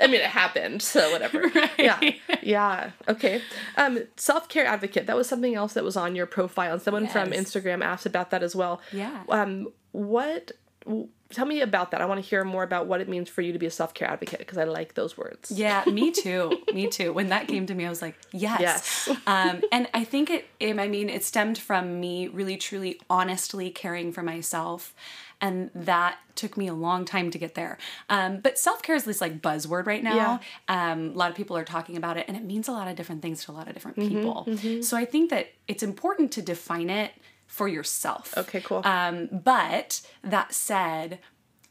I 0.00 0.06
mean, 0.06 0.20
it 0.20 0.26
happened, 0.26 0.82
so 0.82 1.10
whatever. 1.10 1.50
Yeah, 1.78 2.00
yeah. 2.42 2.90
Okay. 3.08 3.40
Um, 3.76 4.00
self 4.16 4.48
care 4.48 4.66
advocate. 4.66 5.06
That 5.06 5.16
was 5.16 5.28
something 5.28 5.54
else 5.54 5.74
that 5.74 5.84
was 5.84 5.96
on 5.96 6.16
your 6.16 6.26
profile, 6.26 6.72
and 6.72 6.82
someone 6.82 7.06
from 7.06 7.30
Instagram 7.30 7.84
asked 7.84 8.06
about 8.06 8.30
that 8.30 8.42
as 8.42 8.56
well. 8.56 8.80
Yeah. 8.92 9.22
Um, 9.28 9.68
what? 9.92 10.52
Tell 11.30 11.44
me 11.44 11.60
about 11.60 11.90
that. 11.90 12.00
I 12.00 12.06
want 12.06 12.22
to 12.22 12.28
hear 12.28 12.42
more 12.42 12.62
about 12.62 12.86
what 12.86 13.00
it 13.02 13.08
means 13.08 13.28
for 13.28 13.42
you 13.42 13.52
to 13.52 13.58
be 13.58 13.66
a 13.66 13.70
self 13.70 13.92
care 13.94 14.08
advocate 14.10 14.38
because 14.40 14.58
I 14.58 14.64
like 14.64 14.94
those 14.94 15.16
words. 15.16 15.50
Yeah, 15.50 15.84
me 15.86 16.10
too. 16.24 16.58
me 16.72 16.88
too. 16.88 17.12
When 17.12 17.28
that 17.28 17.46
came 17.46 17.66
to 17.66 17.74
me, 17.74 17.84
I 17.86 17.90
was 17.90 18.02
like, 18.02 18.16
yes. 18.32 18.60
Yes. 19.06 19.08
um, 19.26 19.62
and 19.70 19.88
I 19.94 20.04
think 20.04 20.30
it, 20.30 20.46
it, 20.58 20.78
I 20.78 20.88
mean, 20.88 21.08
it 21.08 21.22
stemmed 21.24 21.58
from 21.58 22.00
me 22.00 22.28
really, 22.28 22.56
truly, 22.56 23.00
honestly 23.10 23.70
caring 23.70 24.10
for 24.12 24.22
myself. 24.22 24.94
And 25.40 25.70
that 25.74 26.18
took 26.34 26.56
me 26.56 26.66
a 26.66 26.74
long 26.74 27.04
time 27.04 27.30
to 27.30 27.38
get 27.38 27.54
there. 27.54 27.78
Um, 28.08 28.40
but 28.40 28.58
self 28.58 28.82
care 28.82 28.96
is 28.96 29.04
this 29.04 29.20
like 29.20 29.40
buzzword 29.40 29.86
right 29.86 30.02
now. 30.02 30.40
Um, 30.68 31.10
a 31.10 31.18
lot 31.18 31.30
of 31.30 31.36
people 31.36 31.56
are 31.56 31.64
talking 31.64 31.96
about 31.96 32.16
it, 32.16 32.24
and 32.28 32.36
it 32.36 32.44
means 32.44 32.66
a 32.68 32.72
lot 32.72 32.88
of 32.88 32.96
different 32.96 33.22
things 33.22 33.44
to 33.44 33.52
a 33.52 33.54
lot 33.54 33.68
of 33.68 33.74
different 33.74 33.96
Mm-hmm, 33.98 34.08
people. 34.16 34.82
So 34.82 34.96
I 34.96 35.04
think 35.04 35.30
that 35.30 35.48
it's 35.68 35.82
important 35.82 36.32
to 36.32 36.42
define 36.42 36.90
it 36.90 37.12
for 37.46 37.66
yourself. 37.68 38.34
Okay, 38.36 38.60
cool. 38.60 38.82
Um, 38.84 39.28
but 39.32 40.00
that 40.22 40.52
said, 40.52 41.18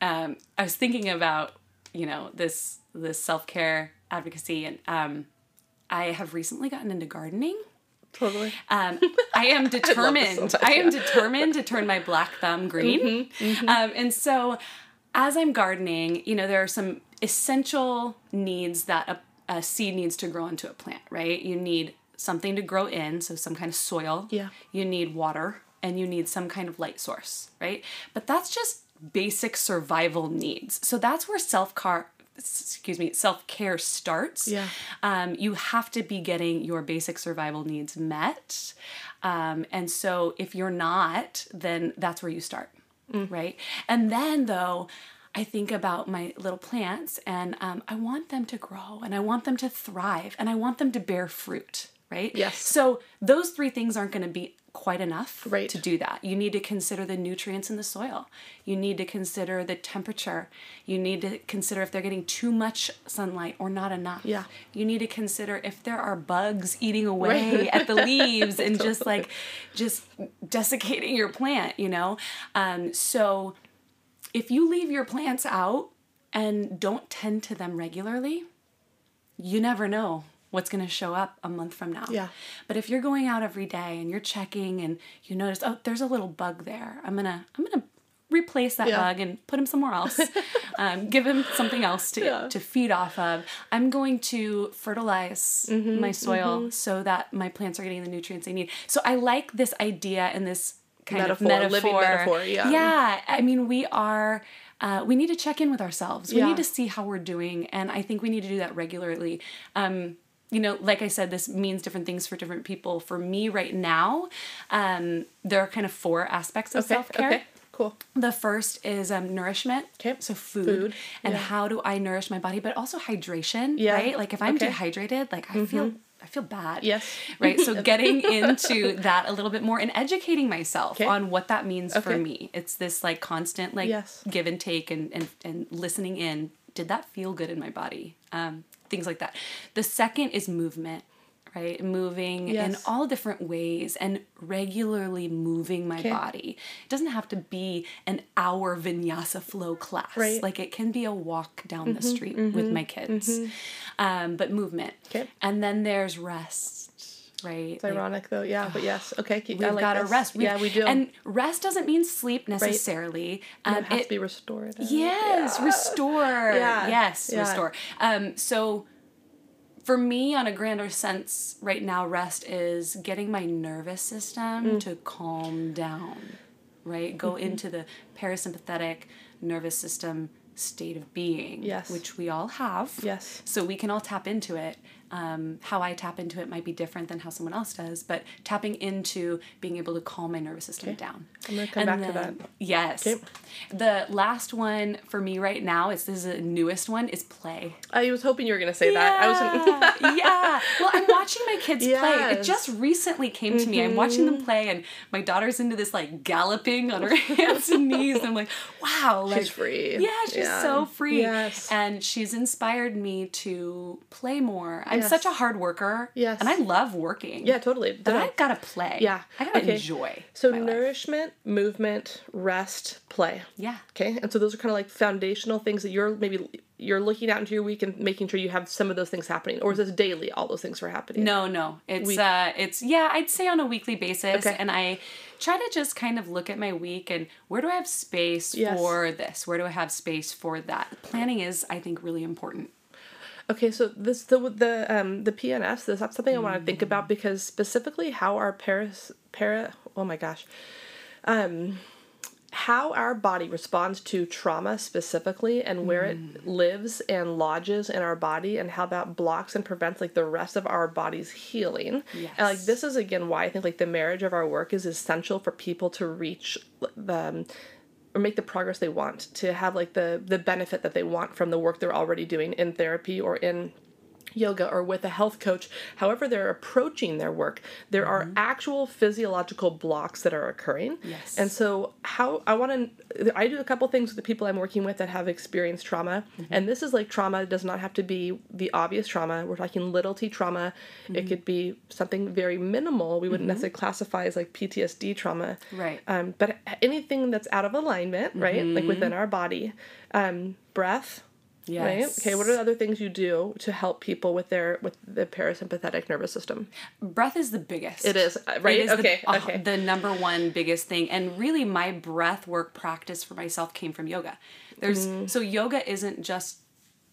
um, 0.01 0.37
I 0.57 0.63
was 0.63 0.75
thinking 0.75 1.09
about 1.09 1.53
you 1.93 2.05
know 2.05 2.31
this 2.33 2.79
this 2.95 3.21
self 3.23 3.47
care 3.47 3.91
advocacy, 4.11 4.65
and 4.65 4.79
um, 4.87 5.25
I 5.89 6.05
have 6.11 6.33
recently 6.33 6.69
gotten 6.69 6.89
into 6.91 7.05
gardening. 7.05 7.57
Totally. 8.17 8.53
Um, 8.69 8.99
I 9.33 9.47
am 9.47 9.69
determined. 9.69 10.39
I, 10.39 10.41
much, 10.41 10.55
am 10.55 10.61
yeah. 10.61 10.81
Mm-hmm, 10.83 10.89
determined 10.89 11.53
to 11.55 11.63
turn 11.63 11.87
my 11.87 11.99
black 11.99 12.31
thumb 12.39 12.67
green. 12.67 13.29
Um, 13.67 13.91
and 13.95 14.13
so, 14.13 14.57
as 15.13 15.37
I'm 15.37 15.53
gardening, 15.53 16.23
you 16.25 16.35
know, 16.35 16.47
there 16.47 16.61
are 16.61 16.67
some 16.67 17.01
essential 17.21 18.17
needs 18.31 18.85
that 18.85 19.07
a, 19.07 19.19
a 19.53 19.63
seed 19.63 19.95
needs 19.95 20.15
to 20.17 20.27
grow 20.27 20.47
into 20.47 20.69
a 20.69 20.73
plant. 20.73 21.01
Right? 21.09 21.41
You 21.41 21.55
need 21.55 21.93
something 22.15 22.55
to 22.55 22.61
grow 22.61 22.87
in, 22.87 23.21
so 23.21 23.35
some 23.35 23.55
kind 23.55 23.69
of 23.69 23.75
soil. 23.75 24.27
Yeah. 24.29 24.49
You 24.71 24.85
need 24.85 25.13
water, 25.15 25.61
and 25.83 25.99
you 25.99 26.07
need 26.07 26.27
some 26.27 26.49
kind 26.49 26.69
of 26.69 26.79
light 26.79 26.99
source. 26.99 27.51
Right? 27.59 27.83
But 28.13 28.27
that's 28.27 28.53
just 28.53 28.81
basic 29.13 29.55
survival 29.57 30.29
needs. 30.29 30.85
So 30.85 30.97
that's 30.97 31.27
where 31.27 31.39
self 31.39 31.75
care 31.75 32.07
excuse 32.37 32.99
me 32.99 33.11
self-care 33.13 33.77
starts 33.77 34.47
Yeah. 34.47 34.67
um, 35.03 35.35
you 35.35 35.53
have 35.53 35.89
to 35.91 36.03
be 36.03 36.19
getting 36.19 36.63
your 36.63 36.81
basic 36.81 37.17
survival 37.17 37.63
needs 37.63 37.97
met 37.97 38.73
um, 39.23 39.65
and 39.71 39.89
so 39.89 40.35
if 40.37 40.53
you're 40.53 40.69
not 40.69 41.47
then 41.53 41.93
that's 41.97 42.21
where 42.21 42.31
you 42.31 42.41
start 42.41 42.69
right 43.29 43.55
and 43.87 44.11
then 44.11 44.47
though 44.47 44.87
i 45.33 45.41
think 45.43 45.71
about 45.71 46.09
my 46.09 46.33
little 46.37 46.57
plants 46.57 47.19
and 47.25 47.55
um, 47.61 47.81
i 47.87 47.95
want 47.95 48.27
them 48.27 48.45
to 48.45 48.57
grow 48.57 48.99
and 49.03 49.15
i 49.15 49.19
want 49.19 49.45
them 49.45 49.55
to 49.55 49.69
thrive 49.69 50.35
and 50.37 50.49
i 50.49 50.55
want 50.55 50.77
them 50.77 50.91
to 50.91 50.99
bear 50.99 51.27
fruit 51.29 51.87
right 52.11 52.33
Yes. 52.35 52.57
so 52.57 52.99
those 53.21 53.51
three 53.51 53.69
things 53.69 53.95
aren't 53.95 54.11
going 54.11 54.23
to 54.23 54.29
be 54.29 54.56
quite 54.77 55.01
enough 55.01 55.45
Right. 55.49 55.67
to 55.69 55.79
do 55.79 55.97
that. 55.97 56.19
You 56.23 56.35
need 56.35 56.53
to 56.53 56.59
consider 56.59 57.03
the 57.03 57.17
nutrients 57.17 57.71
in 57.71 57.77
the 57.77 57.83
soil. 57.83 58.29
You 58.63 58.75
need 58.75 58.97
to 58.99 59.05
consider 59.05 59.63
the 59.63 59.73
temperature. 59.75 60.49
You 60.85 60.99
need 60.99 61.21
to 61.21 61.39
consider 61.39 61.81
if 61.81 61.89
they're 61.91 62.03
getting 62.03 62.23
too 62.25 62.51
much 62.51 62.91
sunlight 63.07 63.55
or 63.57 63.71
not 63.71 63.91
enough. 63.91 64.21
Yeah. 64.23 64.43
You 64.73 64.85
need 64.85 64.99
to 64.99 65.07
consider 65.07 65.59
if 65.63 65.81
there 65.81 65.97
are 65.97 66.15
bugs 66.15 66.77
eating 66.79 67.07
away 67.07 67.67
at 67.73 67.87
the 67.87 67.95
leaves 68.11 68.59
and 68.59 68.79
just 68.79 69.03
like 69.05 69.29
just 69.73 70.03
desiccating 70.47 71.15
your 71.15 71.29
plant, 71.29 71.79
you 71.79 71.89
know? 71.89 72.17
Um, 72.53 72.93
so 72.93 73.55
if 74.31 74.51
you 74.51 74.69
leave 74.69 74.91
your 74.91 75.05
plants 75.05 75.43
out 75.45 75.89
and 76.31 76.79
don't 76.79 77.09
tend 77.09 77.41
to 77.43 77.55
them 77.55 77.77
regularly, 77.77 78.43
you 79.37 79.59
never 79.59 79.87
know 79.87 80.23
what's 80.51 80.69
going 80.69 80.83
to 80.83 80.89
show 80.89 81.13
up 81.13 81.37
a 81.43 81.49
month 81.49 81.73
from 81.73 81.91
now. 81.91 82.05
Yeah. 82.09 82.29
But 82.67 82.77
if 82.77 82.89
you're 82.89 83.01
going 83.01 83.27
out 83.27 83.43
every 83.43 83.65
day 83.65 83.99
and 83.99 84.09
you're 84.09 84.19
checking 84.21 84.81
and 84.81 84.97
you 85.25 85.35
notice, 85.35 85.59
oh, 85.63 85.77
there's 85.83 86.01
a 86.01 86.05
little 86.05 86.27
bug 86.27 86.63
there. 86.65 86.99
I'm 87.03 87.13
going 87.13 87.25
to 87.25 87.43
I'm 87.57 87.65
to 87.67 87.83
replace 88.29 88.75
that 88.75 88.87
Yeah. 88.89 88.97
bug 89.01 89.19
and 89.21 89.45
put 89.47 89.57
him 89.59 89.65
somewhere 89.65 89.93
else. 89.93 90.19
um, 90.77 91.09
give 91.09 91.25
him 91.25 91.45
something 91.55 91.83
else 91.83 92.11
to, 92.11 92.23
Yeah. 92.25 92.47
to 92.49 92.59
feed 92.59 92.91
off 92.91 93.17
of. 93.19 93.45
I'm 93.71 93.89
going 93.89 94.19
to 94.19 94.67
fertilize 94.73 95.65
Mm-hmm, 95.69 95.99
my 96.01 96.11
soil 96.11 96.71
so 96.71 97.03
that 97.03 97.31
my 97.33 97.49
plants 97.49 97.79
are 97.79 97.83
getting 97.83 98.03
the 98.03 98.09
nutrients 98.09 98.45
they 98.45 98.53
need. 98.53 98.69
So 98.87 98.99
I 99.05 99.15
like 99.15 99.51
this 99.53 99.73
idea 99.79 100.23
and 100.33 100.45
this 100.47 100.75
kind 101.05 101.21
Metaphor, 101.21 101.51
of 101.65 101.71
living 101.71 101.93
metaphor. 101.93 102.01
metaphor, 102.01 102.43
yeah. 102.43 102.69
Yeah. 102.69 103.21
I 103.27 103.41
mean, 103.41 103.67
we 103.67 103.85
are. 103.87 104.43
Uh, 104.79 105.03
we 105.07 105.15
need 105.15 105.27
to 105.27 105.35
check 105.35 105.59
in 105.59 105.71
with 105.71 105.81
ourselves. 105.81 106.31
We 106.33 106.39
Yeah. 106.39 106.47
need 106.47 106.57
to 106.57 106.63
see 106.63 106.85
how 106.87 107.03
we're 107.03 107.17
doing, 107.17 107.65
and 107.67 107.89
I 107.91 108.01
think 108.03 108.21
we 108.21 108.29
need 108.29 108.43
to 108.43 108.49
do 108.49 108.57
that 108.57 108.75
regularly. 108.75 109.41
Um, 109.75 110.17
you 110.49 110.59
know, 110.59 110.77
like 110.81 111.01
I 111.01 111.07
said, 111.09 111.29
this 111.31 111.49
means 111.49 111.81
different 111.81 112.05
things 112.05 112.25
for 112.27 112.35
different 112.37 112.63
people. 112.63 112.99
For 112.99 113.17
me, 113.17 113.49
right 113.49 113.73
now, 113.73 114.29
um, 114.71 115.25
there 115.43 115.59
are 115.61 115.67
kind 115.67 115.85
of 115.85 115.91
four 115.91 116.27
aspects 116.27 116.73
of 116.75 116.85
Okay. 116.85 116.93
self 116.93 117.11
care. 117.11 117.27
Okay. 117.29 117.43
Cool. 117.73 117.95
The 118.15 118.31
first 118.31 118.83
is 118.83 119.11
um, 119.11 119.35
nourishment. 119.35 119.85
Okay. 119.99 120.15
So 120.19 120.33
food, 120.33 120.65
Food, 120.65 120.93
and 121.23 121.33
yeah. 121.33 121.39
how 121.39 121.67
do 121.67 121.79
I 121.85 121.99
nourish 121.99 122.31
my 122.31 122.39
body, 122.39 122.59
but 122.59 122.75
also 122.75 122.97
hydration. 122.97 123.75
Yeah, 123.77 123.93
Right. 123.93 124.17
Like 124.17 124.33
if 124.33 124.41
I'm 124.41 124.55
okay. 124.55 124.65
Mm-hmm. 124.65 124.71
dehydrated, 124.73 125.31
like 125.31 125.53
I 125.55 125.63
feel 125.65 125.91
I 126.19 126.25
feel 126.25 126.41
bad. 126.41 126.83
Yes. 126.83 127.05
Right. 127.39 127.59
So 127.59 127.79
getting 127.91 128.21
into 128.39 128.93
that 128.97 129.29
a 129.29 129.31
little 129.31 129.51
bit 129.51 129.61
more 129.61 129.79
and 129.79 129.91
educating 129.93 130.49
myself 130.49 130.97
Okay. 130.99 131.05
on 131.05 131.29
what 131.29 131.49
that 131.49 131.67
means 131.67 131.95
for 131.95 132.17
me. 132.17 132.49
It's 132.53 132.73
this 132.75 133.03
like 133.03 133.21
constant 133.21 133.75
like 133.75 133.89
Yes. 133.89 134.23
give 134.27 134.47
and 134.47 134.59
take 134.59 134.89
and, 134.89 135.13
and 135.13 135.27
and 135.45 135.67
listening 135.69 136.17
in. 136.17 136.49
Did 136.73 136.87
that 136.87 137.05
feel 137.09 137.33
good 137.33 137.49
in 137.51 137.59
my 137.59 137.69
body? 137.69 138.15
Um, 138.31 138.63
things 138.89 139.05
like 139.05 139.19
that. 139.19 139.35
The 139.73 139.83
second 139.83 140.29
is 140.31 140.47
movement. 140.49 141.03
Right, 141.55 141.83
moving 141.83 142.49
in 142.49 142.77
all 142.85 143.07
different 143.07 143.41
ways 143.41 143.95
and 143.95 144.19
regularly 144.39 145.27
moving 145.27 145.87
my 145.87 145.97
Okay. 145.99 146.11
body. 146.11 146.57
It 146.83 146.89
doesn't 146.89 147.07
have 147.07 147.27
to 147.29 147.35
be 147.37 147.87
an 148.05 148.21
hour 148.35 148.77
vinyasa 148.77 149.41
flow 149.41 149.75
class. 149.75 150.15
Right. 150.15 150.33
Mm-hmm, 150.35 150.43
Like 150.45 150.59
it 150.59 150.71
can 150.71 150.91
be 150.91 151.03
a 151.05 151.11
walk 151.11 151.63
down 151.67 151.93
the 151.93 152.01
street 152.03 152.35
with 152.37 152.69
my 152.71 152.83
kids. 152.83 153.39
Um, 153.97 154.35
but 154.35 154.51
movement. 154.51 154.93
Okay. 155.07 155.27
And 155.41 155.63
then 155.63 155.81
there's 155.81 156.19
rest. 156.19 156.86
Right. 157.43 157.73
It's 157.75 157.83
ironic 157.83 158.29
though. 158.29 158.41
Yeah, 158.41 158.69
but 158.73 158.81
yes. 158.83 159.13
Okay. 159.19 159.41
Keep, 159.41 159.59
We've 159.59 159.69
like 159.71 159.79
got 159.79 159.93
to 159.93 160.05
rest. 160.05 160.33
We've- 160.33 160.45
yeah, 160.45 160.59
we 160.59 160.69
do. 160.69 160.85
And 160.85 161.11
rest 161.23 161.61
doesn't 161.61 161.85
mean 161.85 162.03
sleep 162.03 162.47
necessarily. 162.47 163.41
And 163.63 163.77
Um, 163.77 163.83
it 163.83 163.87
has 163.89 163.99
it- 163.99 164.03
to 164.03 164.09
be 164.09 164.17
restored. 164.17 164.75
Yes, 164.79 165.57
Yeah. 165.59 165.65
restore. 165.65 166.23
Yeah, 166.23 166.87
Yes, 166.87 167.29
yeah. 167.31 167.39
restore. 167.41 167.73
Um, 167.99 168.35
so 168.37 168.87
for 169.83 169.97
me, 169.97 170.33
on 170.35 170.47
a 170.47 170.51
grander 170.51 170.89
sense, 170.89 171.55
right 171.61 171.83
now, 171.83 172.05
rest 172.07 172.43
is 172.45 172.95
getting 173.03 173.29
my 173.31 173.45
nervous 173.45 174.01
system 174.01 174.65
Mm. 174.65 174.79
to 174.81 174.95
calm 174.97 175.73
down, 175.73 176.17
right? 176.83 177.17
Go 177.17 177.33
Mm-hmm. 177.33 177.43
into 177.43 177.69
the 177.69 177.85
parasympathetic 178.17 179.03
nervous 179.41 179.77
system 179.77 180.29
state 180.55 180.97
of 180.97 181.13
being, 181.13 181.61
Yes. 181.61 181.89
which 181.91 182.17
we 182.17 182.29
all 182.29 182.47
have. 182.47 182.91
Yes. 183.03 183.43
So 183.45 183.63
we 183.63 183.75
can 183.75 183.91
all 183.91 184.01
tap 184.01 184.27
into 184.27 184.55
it. 184.55 184.77
Um, 185.11 185.59
how 185.61 185.81
I 185.81 185.93
tap 185.93 186.19
into 186.19 186.41
it 186.41 186.49
might 186.49 186.65
be 186.65 186.73
different 186.73 187.07
than 187.07 187.19
how 187.19 187.29
someone 187.29 187.53
else 187.53 187.73
does, 187.73 188.03
but 188.03 188.23
tapping 188.43 188.75
into 188.75 189.39
being 189.61 189.77
able 189.77 189.93
to 189.95 190.01
calm 190.01 190.33
my 190.33 190.39
nervous 190.39 190.65
system 190.65 190.95
down. 190.95 191.25
I'm 191.47 191.55
gonna 191.55 191.67
come 191.67 191.85
back 191.85 192.01
to 192.05 192.11
that. 192.11 192.33
Yes. 192.59 193.07
Okay. 193.07 193.21
The 193.71 194.05
last 194.09 194.53
one 194.53 194.97
for 195.07 195.21
me 195.21 195.39
right 195.39 195.63
now 195.63 195.89
is 195.91 196.03
this 196.05 196.17
is 196.17 196.23
the 196.25 196.41
newest 196.41 196.89
one 196.89 197.07
is 197.09 197.23
play. 197.23 197.75
I 197.91 198.11
was 198.11 198.21
hoping 198.21 198.47
you 198.47 198.53
were 198.53 198.59
gonna 198.59 198.73
say 198.73 198.93
that. 198.93 199.21
I 199.21 199.27
was. 199.29 200.01
Yeah. 200.01 200.15
yeah. 200.17 200.59
Well, 200.79 200.89
I'm 200.93 201.05
watching 201.07 201.41
my 201.45 201.57
kids 201.61 201.85
play. 201.85 201.93
It 201.93 202.37
Mm-hmm. 202.37 202.41
just 202.43 202.69
recently 202.69 203.29
came 203.29 203.57
to 203.57 203.65
me. 203.65 203.81
I'm 203.83 203.95
watching 203.95 204.25
them 204.25 204.43
play, 204.43 204.67
and 204.69 204.83
my 205.11 205.21
daughter's 205.21 205.59
into 205.59 205.75
this 205.75 205.93
like 205.93 206.23
galloping 206.23 206.91
on 206.91 207.01
her 207.03 207.15
hands 207.15 207.69
and 207.69 207.87
knees. 207.87 208.23
I'm 208.23 208.33
like, 208.33 208.49
wow, 208.81 209.23
like 209.25 209.39
She's 209.43 209.49
free. 209.49 209.97
Yeah, 209.97 210.09
she's 210.25 210.35
Yeah. 210.37 210.61
so 210.61 210.85
free. 210.85 211.21
Yes. 211.21 211.71
And 211.71 212.03
she's 212.03 212.33
inspired 212.33 212.95
me 212.97 213.27
to 213.27 213.99
play 214.09 214.39
more. 214.41 214.83
I'm 214.97 215.01
Yes. 215.01 215.09
such 215.09 215.25
a 215.25 215.31
hard 215.31 215.59
worker. 215.59 216.11
Yes. 216.13 216.39
And 216.39 216.49
I 216.49 216.55
love 216.57 216.93
working. 216.93 217.45
Yeah, 217.45 217.59
totally. 217.59 217.91
But 217.93 218.11
Ditto. 218.13 218.17
I 218.25 218.31
gotta 218.35 218.55
play. 218.57 218.97
Yeah. 219.01 219.21
I 219.39 219.45
gotta 219.45 219.59
Okay. 219.59 219.73
enjoy. 219.75 220.23
So 220.33 220.51
my 220.51 220.59
life. 220.59 220.67
nourishment, 220.73 221.33
movement, 221.45 222.21
rest, 222.33 222.99
play. 223.09 223.41
Yeah. 223.57 223.77
Okay, 223.91 224.17
and 224.21 224.31
so 224.31 224.39
those 224.39 224.53
are 224.53 224.57
kind 224.57 224.69
of 224.71 224.75
like 224.75 224.89
foundational 224.89 225.59
things 225.59 225.83
that 225.83 225.89
you're 225.89 226.15
maybe 226.15 226.47
you're 226.79 226.99
looking 226.99 227.31
out 227.31 227.39
into 227.39 227.55
your 227.55 227.63
week 227.63 227.81
and 227.81 227.97
making 227.97 228.27
sure 228.27 228.39
you 228.39 228.49
have 228.49 228.69
some 228.69 228.91
of 228.91 228.95
those 228.95 229.09
things 229.09 229.25
happening, 229.27 229.59
or 229.63 229.71
is 229.71 229.79
this 229.79 229.89
daily? 229.91 230.31
All 230.33 230.47
those 230.47 230.61
things 230.61 230.83
are 230.83 230.89
happening. 230.89 231.23
No, 231.23 231.47
no. 231.47 231.79
It's 231.87 232.07
Week. 232.07 232.19
uh 232.19 232.51
it's 232.55 232.83
yeah, 232.83 233.09
I'd 233.11 233.29
say 233.31 233.47
on 233.47 233.59
a 233.59 233.65
weekly 233.65 233.95
basis 233.95 234.45
Okay. 234.45 234.55
and 234.59 234.69
I 234.69 234.99
try 235.39 235.57
to 235.57 235.69
just 235.73 235.95
kind 235.95 236.19
of 236.19 236.29
look 236.29 236.49
at 236.49 236.57
my 236.59 236.73
week 236.73 237.09
and 237.09 237.27
where 237.47 237.61
do 237.61 237.67
I 237.69 237.73
have 237.75 237.87
space 237.87 238.53
Yes. 238.53 238.77
for 238.77 239.11
this? 239.11 239.47
Where 239.47 239.57
do 239.57 239.65
I 239.65 239.69
have 239.69 239.91
space 239.91 240.31
for 240.31 240.61
that? 240.61 240.87
Planning 241.01 241.39
is 241.39 241.65
I 241.69 241.79
think 241.79 242.03
really 242.03 242.23
important. 242.23 242.69
Okay, 243.49 243.71
so 243.71 243.87
this 243.87 244.23
the 244.23 244.37
the 244.49 244.85
um 244.93 245.23
the 245.23 245.31
PNS. 245.31 245.85
This 245.85 245.99
that's 245.99 246.15
something 246.15 246.35
I 246.35 246.39
want 246.39 246.59
to 246.59 246.65
think 246.65 246.81
about 246.81 247.07
because 247.07 247.43
specifically 247.43 248.11
how 248.11 248.35
our 248.37 248.51
paras 248.51 249.11
para 249.31 249.73
oh 249.95 250.03
my 250.03 250.17
gosh, 250.17 250.45
um, 251.23 251.79
how 252.51 252.91
our 252.93 253.15
body 253.15 253.47
responds 253.47 254.01
to 254.01 254.25
trauma 254.25 254.77
specifically 254.77 255.63
and 255.63 255.85
where 255.85 256.03
it 256.03 256.45
lives 256.45 257.01
and 257.01 257.37
lodges 257.37 257.89
in 257.89 258.01
our 258.01 258.15
body 258.15 258.57
and 258.57 258.71
how 258.71 258.85
that 258.85 259.15
blocks 259.15 259.55
and 259.55 259.63
prevents 259.63 260.01
like 260.01 260.13
the 260.13 260.25
rest 260.25 260.55
of 260.55 260.67
our 260.67 260.87
body's 260.87 261.31
healing. 261.31 262.03
Yes. 262.13 262.33
And 262.37 262.47
like 262.47 262.65
this 262.65 262.83
is 262.83 262.97
again 262.97 263.29
why 263.29 263.45
I 263.45 263.49
think 263.49 263.63
like 263.63 263.77
the 263.77 263.85
marriage 263.85 264.23
of 264.23 264.33
our 264.33 264.47
work 264.47 264.73
is 264.73 264.85
essential 264.85 265.39
for 265.39 265.51
people 265.51 265.89
to 265.91 266.07
reach 266.07 266.57
the. 266.97 267.29
Um, 267.29 267.45
or 268.17 268.19
make 268.19 268.35
the 268.35 268.41
progress 268.41 268.79
they 268.79 268.89
want 268.89 269.27
to 269.35 269.53
have 269.53 269.75
like 269.75 269.93
the 269.93 270.19
the 270.25 270.39
benefit 270.39 270.81
that 270.81 270.95
they 270.95 271.03
want 271.03 271.35
from 271.35 271.51
the 271.51 271.59
work 271.59 271.79
they're 271.79 271.95
already 271.95 272.25
doing 272.25 272.53
in 272.53 272.73
therapy 272.73 273.21
or 273.21 273.37
in 273.37 273.71
yoga 274.37 274.69
or 274.69 274.83
with 274.83 275.03
a 275.03 275.09
health 275.09 275.39
coach 275.39 275.69
however 275.97 276.27
they're 276.27 276.49
approaching 276.49 277.17
their 277.17 277.31
work 277.31 277.61
there 277.89 278.05
are 278.05 278.23
mm-hmm. 278.23 278.33
actual 278.37 278.85
physiological 278.85 279.71
blocks 279.71 280.21
that 280.23 280.33
are 280.33 280.47
occurring. 280.47 280.97
Yes. 281.03 281.37
and 281.37 281.51
so 281.51 281.93
how 282.03 282.43
i 282.47 282.53
want 282.53 282.71
to 283.15 283.37
i 283.37 283.47
do 283.47 283.59
a 283.59 283.63
couple 283.63 283.87
things 283.87 284.09
with 284.09 284.15
the 284.15 284.21
people 284.21 284.47
i'm 284.47 284.57
working 284.57 284.83
with 284.83 284.97
that 284.97 285.09
have 285.09 285.27
experienced 285.27 285.85
trauma. 285.85 286.23
Mm-hmm. 286.39 286.53
And 286.53 286.67
this 286.67 286.83
is 286.83 286.93
like 286.93 287.09
trauma 287.09 287.45
does 287.45 287.63
not 287.63 287.79
have 287.79 287.93
to 287.93 288.03
be 288.03 288.39
the 288.51 288.69
obvious 288.73 289.07
trauma 289.07 289.45
we're 289.45 289.55
talking 289.55 289.91
little 289.91 290.13
t 290.13 290.29
trauma. 290.29 290.73
It 291.07 291.13
mm-hmm. 291.13 291.27
could 291.27 291.45
be 291.45 291.75
something 291.89 292.33
very 292.33 292.57
minimal 292.57 293.19
we 293.19 293.29
wouldn't 293.29 293.47
necessarily 293.47 293.73
classify 293.73 294.25
as 294.25 294.35
like 294.35 294.53
ptsd 294.53 295.15
trauma. 295.15 295.57
Right. 295.71 296.01
um, 296.07 296.33
but 296.37 296.57
anything 296.81 297.31
that's 297.31 297.47
out 297.51 297.65
of 297.65 297.73
alignment, 297.73 298.35
right? 298.35 298.65
Like 298.65 298.85
within 298.85 299.13
our 299.13 299.27
body, 299.27 299.73
um, 300.13 300.55
breath, 300.73 301.23
right? 301.69 302.05
Okay, 302.19 302.35
what 302.35 302.47
are 302.47 302.53
the 302.53 302.59
other 302.59 302.75
things 302.75 302.99
you 302.99 303.09
do 303.09 303.55
to 303.59 303.71
help 303.71 304.01
people 304.01 304.33
with 304.33 304.49
their 304.49 304.79
with 304.81 304.97
the 305.07 305.25
parasympathetic 305.25 306.09
nervous 306.09 306.31
system? 306.31 306.67
Breath 307.01 307.35
is 307.37 307.51
the 307.51 307.59
biggest. 307.59 308.05
It 308.05 308.15
is, 308.15 308.37
uh, 308.47 308.59
right? 308.61 308.79
It 308.79 308.83
is 308.85 308.91
the- 308.91 308.99
Okay, 308.99 309.19
uh, 309.27 309.39
okay. 309.43 309.57
The 309.57 309.77
number 309.77 310.11
one 310.13 310.51
biggest 310.51 310.87
thing, 310.87 311.09
and 311.09 311.37
really, 311.37 311.65
my 311.65 311.91
breath 311.91 312.47
work 312.47 312.73
practice 312.73 313.23
for 313.23 313.33
myself 313.33 313.73
came 313.73 313.93
from 313.93 314.07
yoga. 314.07 314.37
There's 314.79 315.07
Mm. 315.07 315.29
so 315.29 315.39
yoga 315.39 315.87
isn't 315.89 316.21
just 316.21 316.59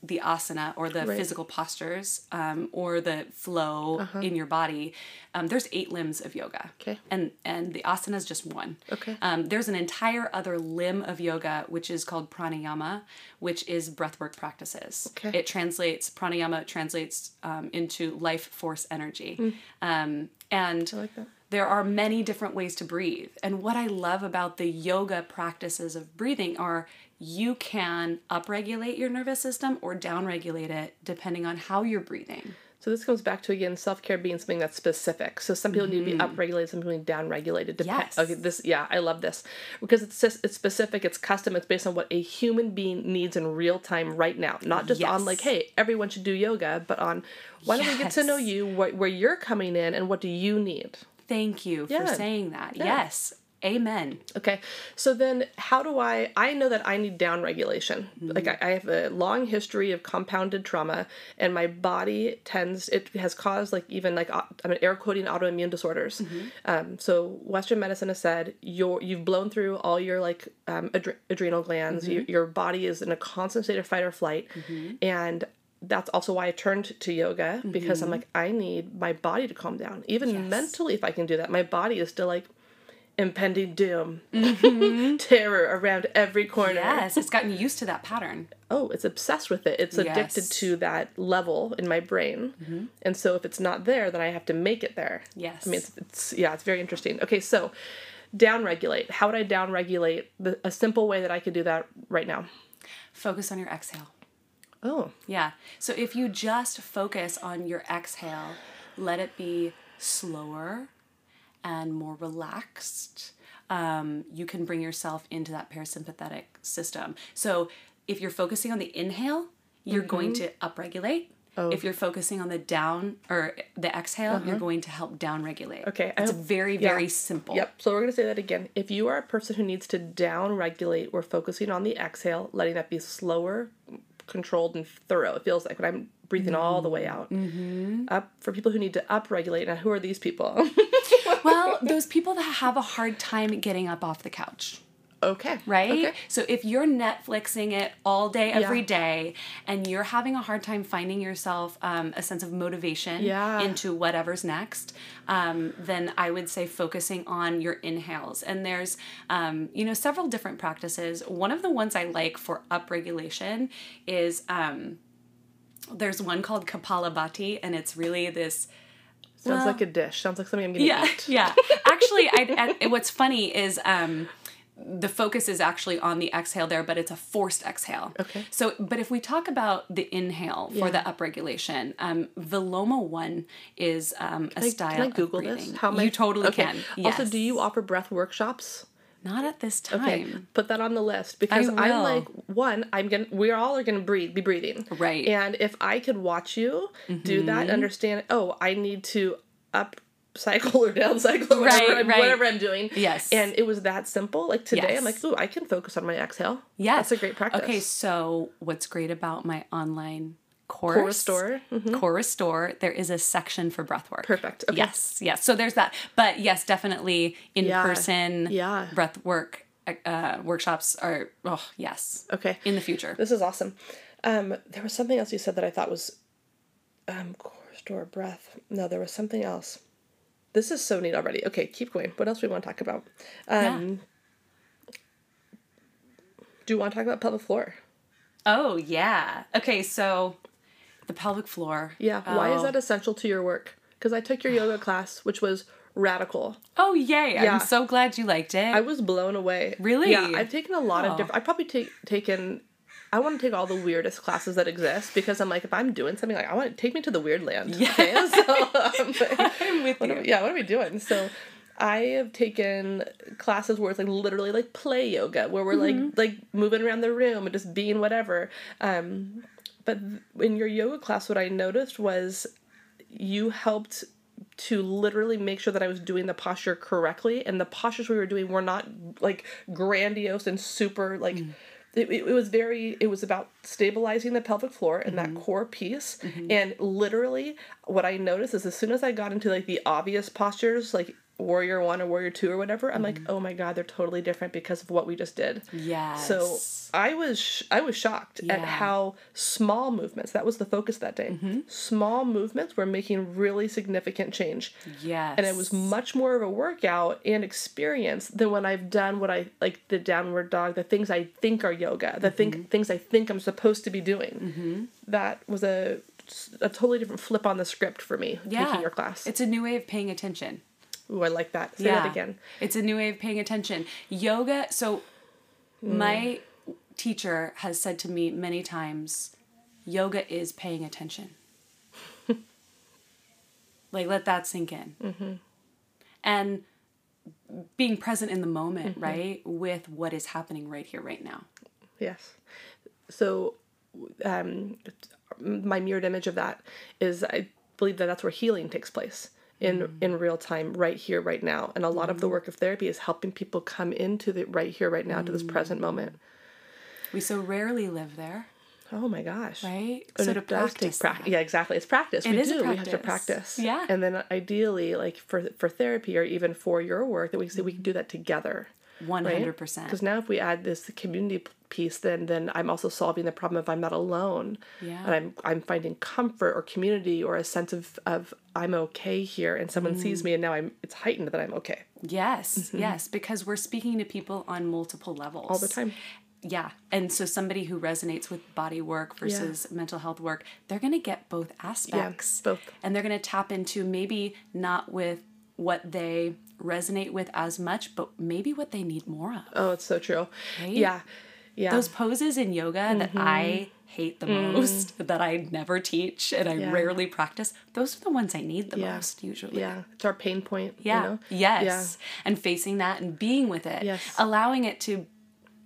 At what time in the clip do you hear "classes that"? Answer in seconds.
254.23-254.67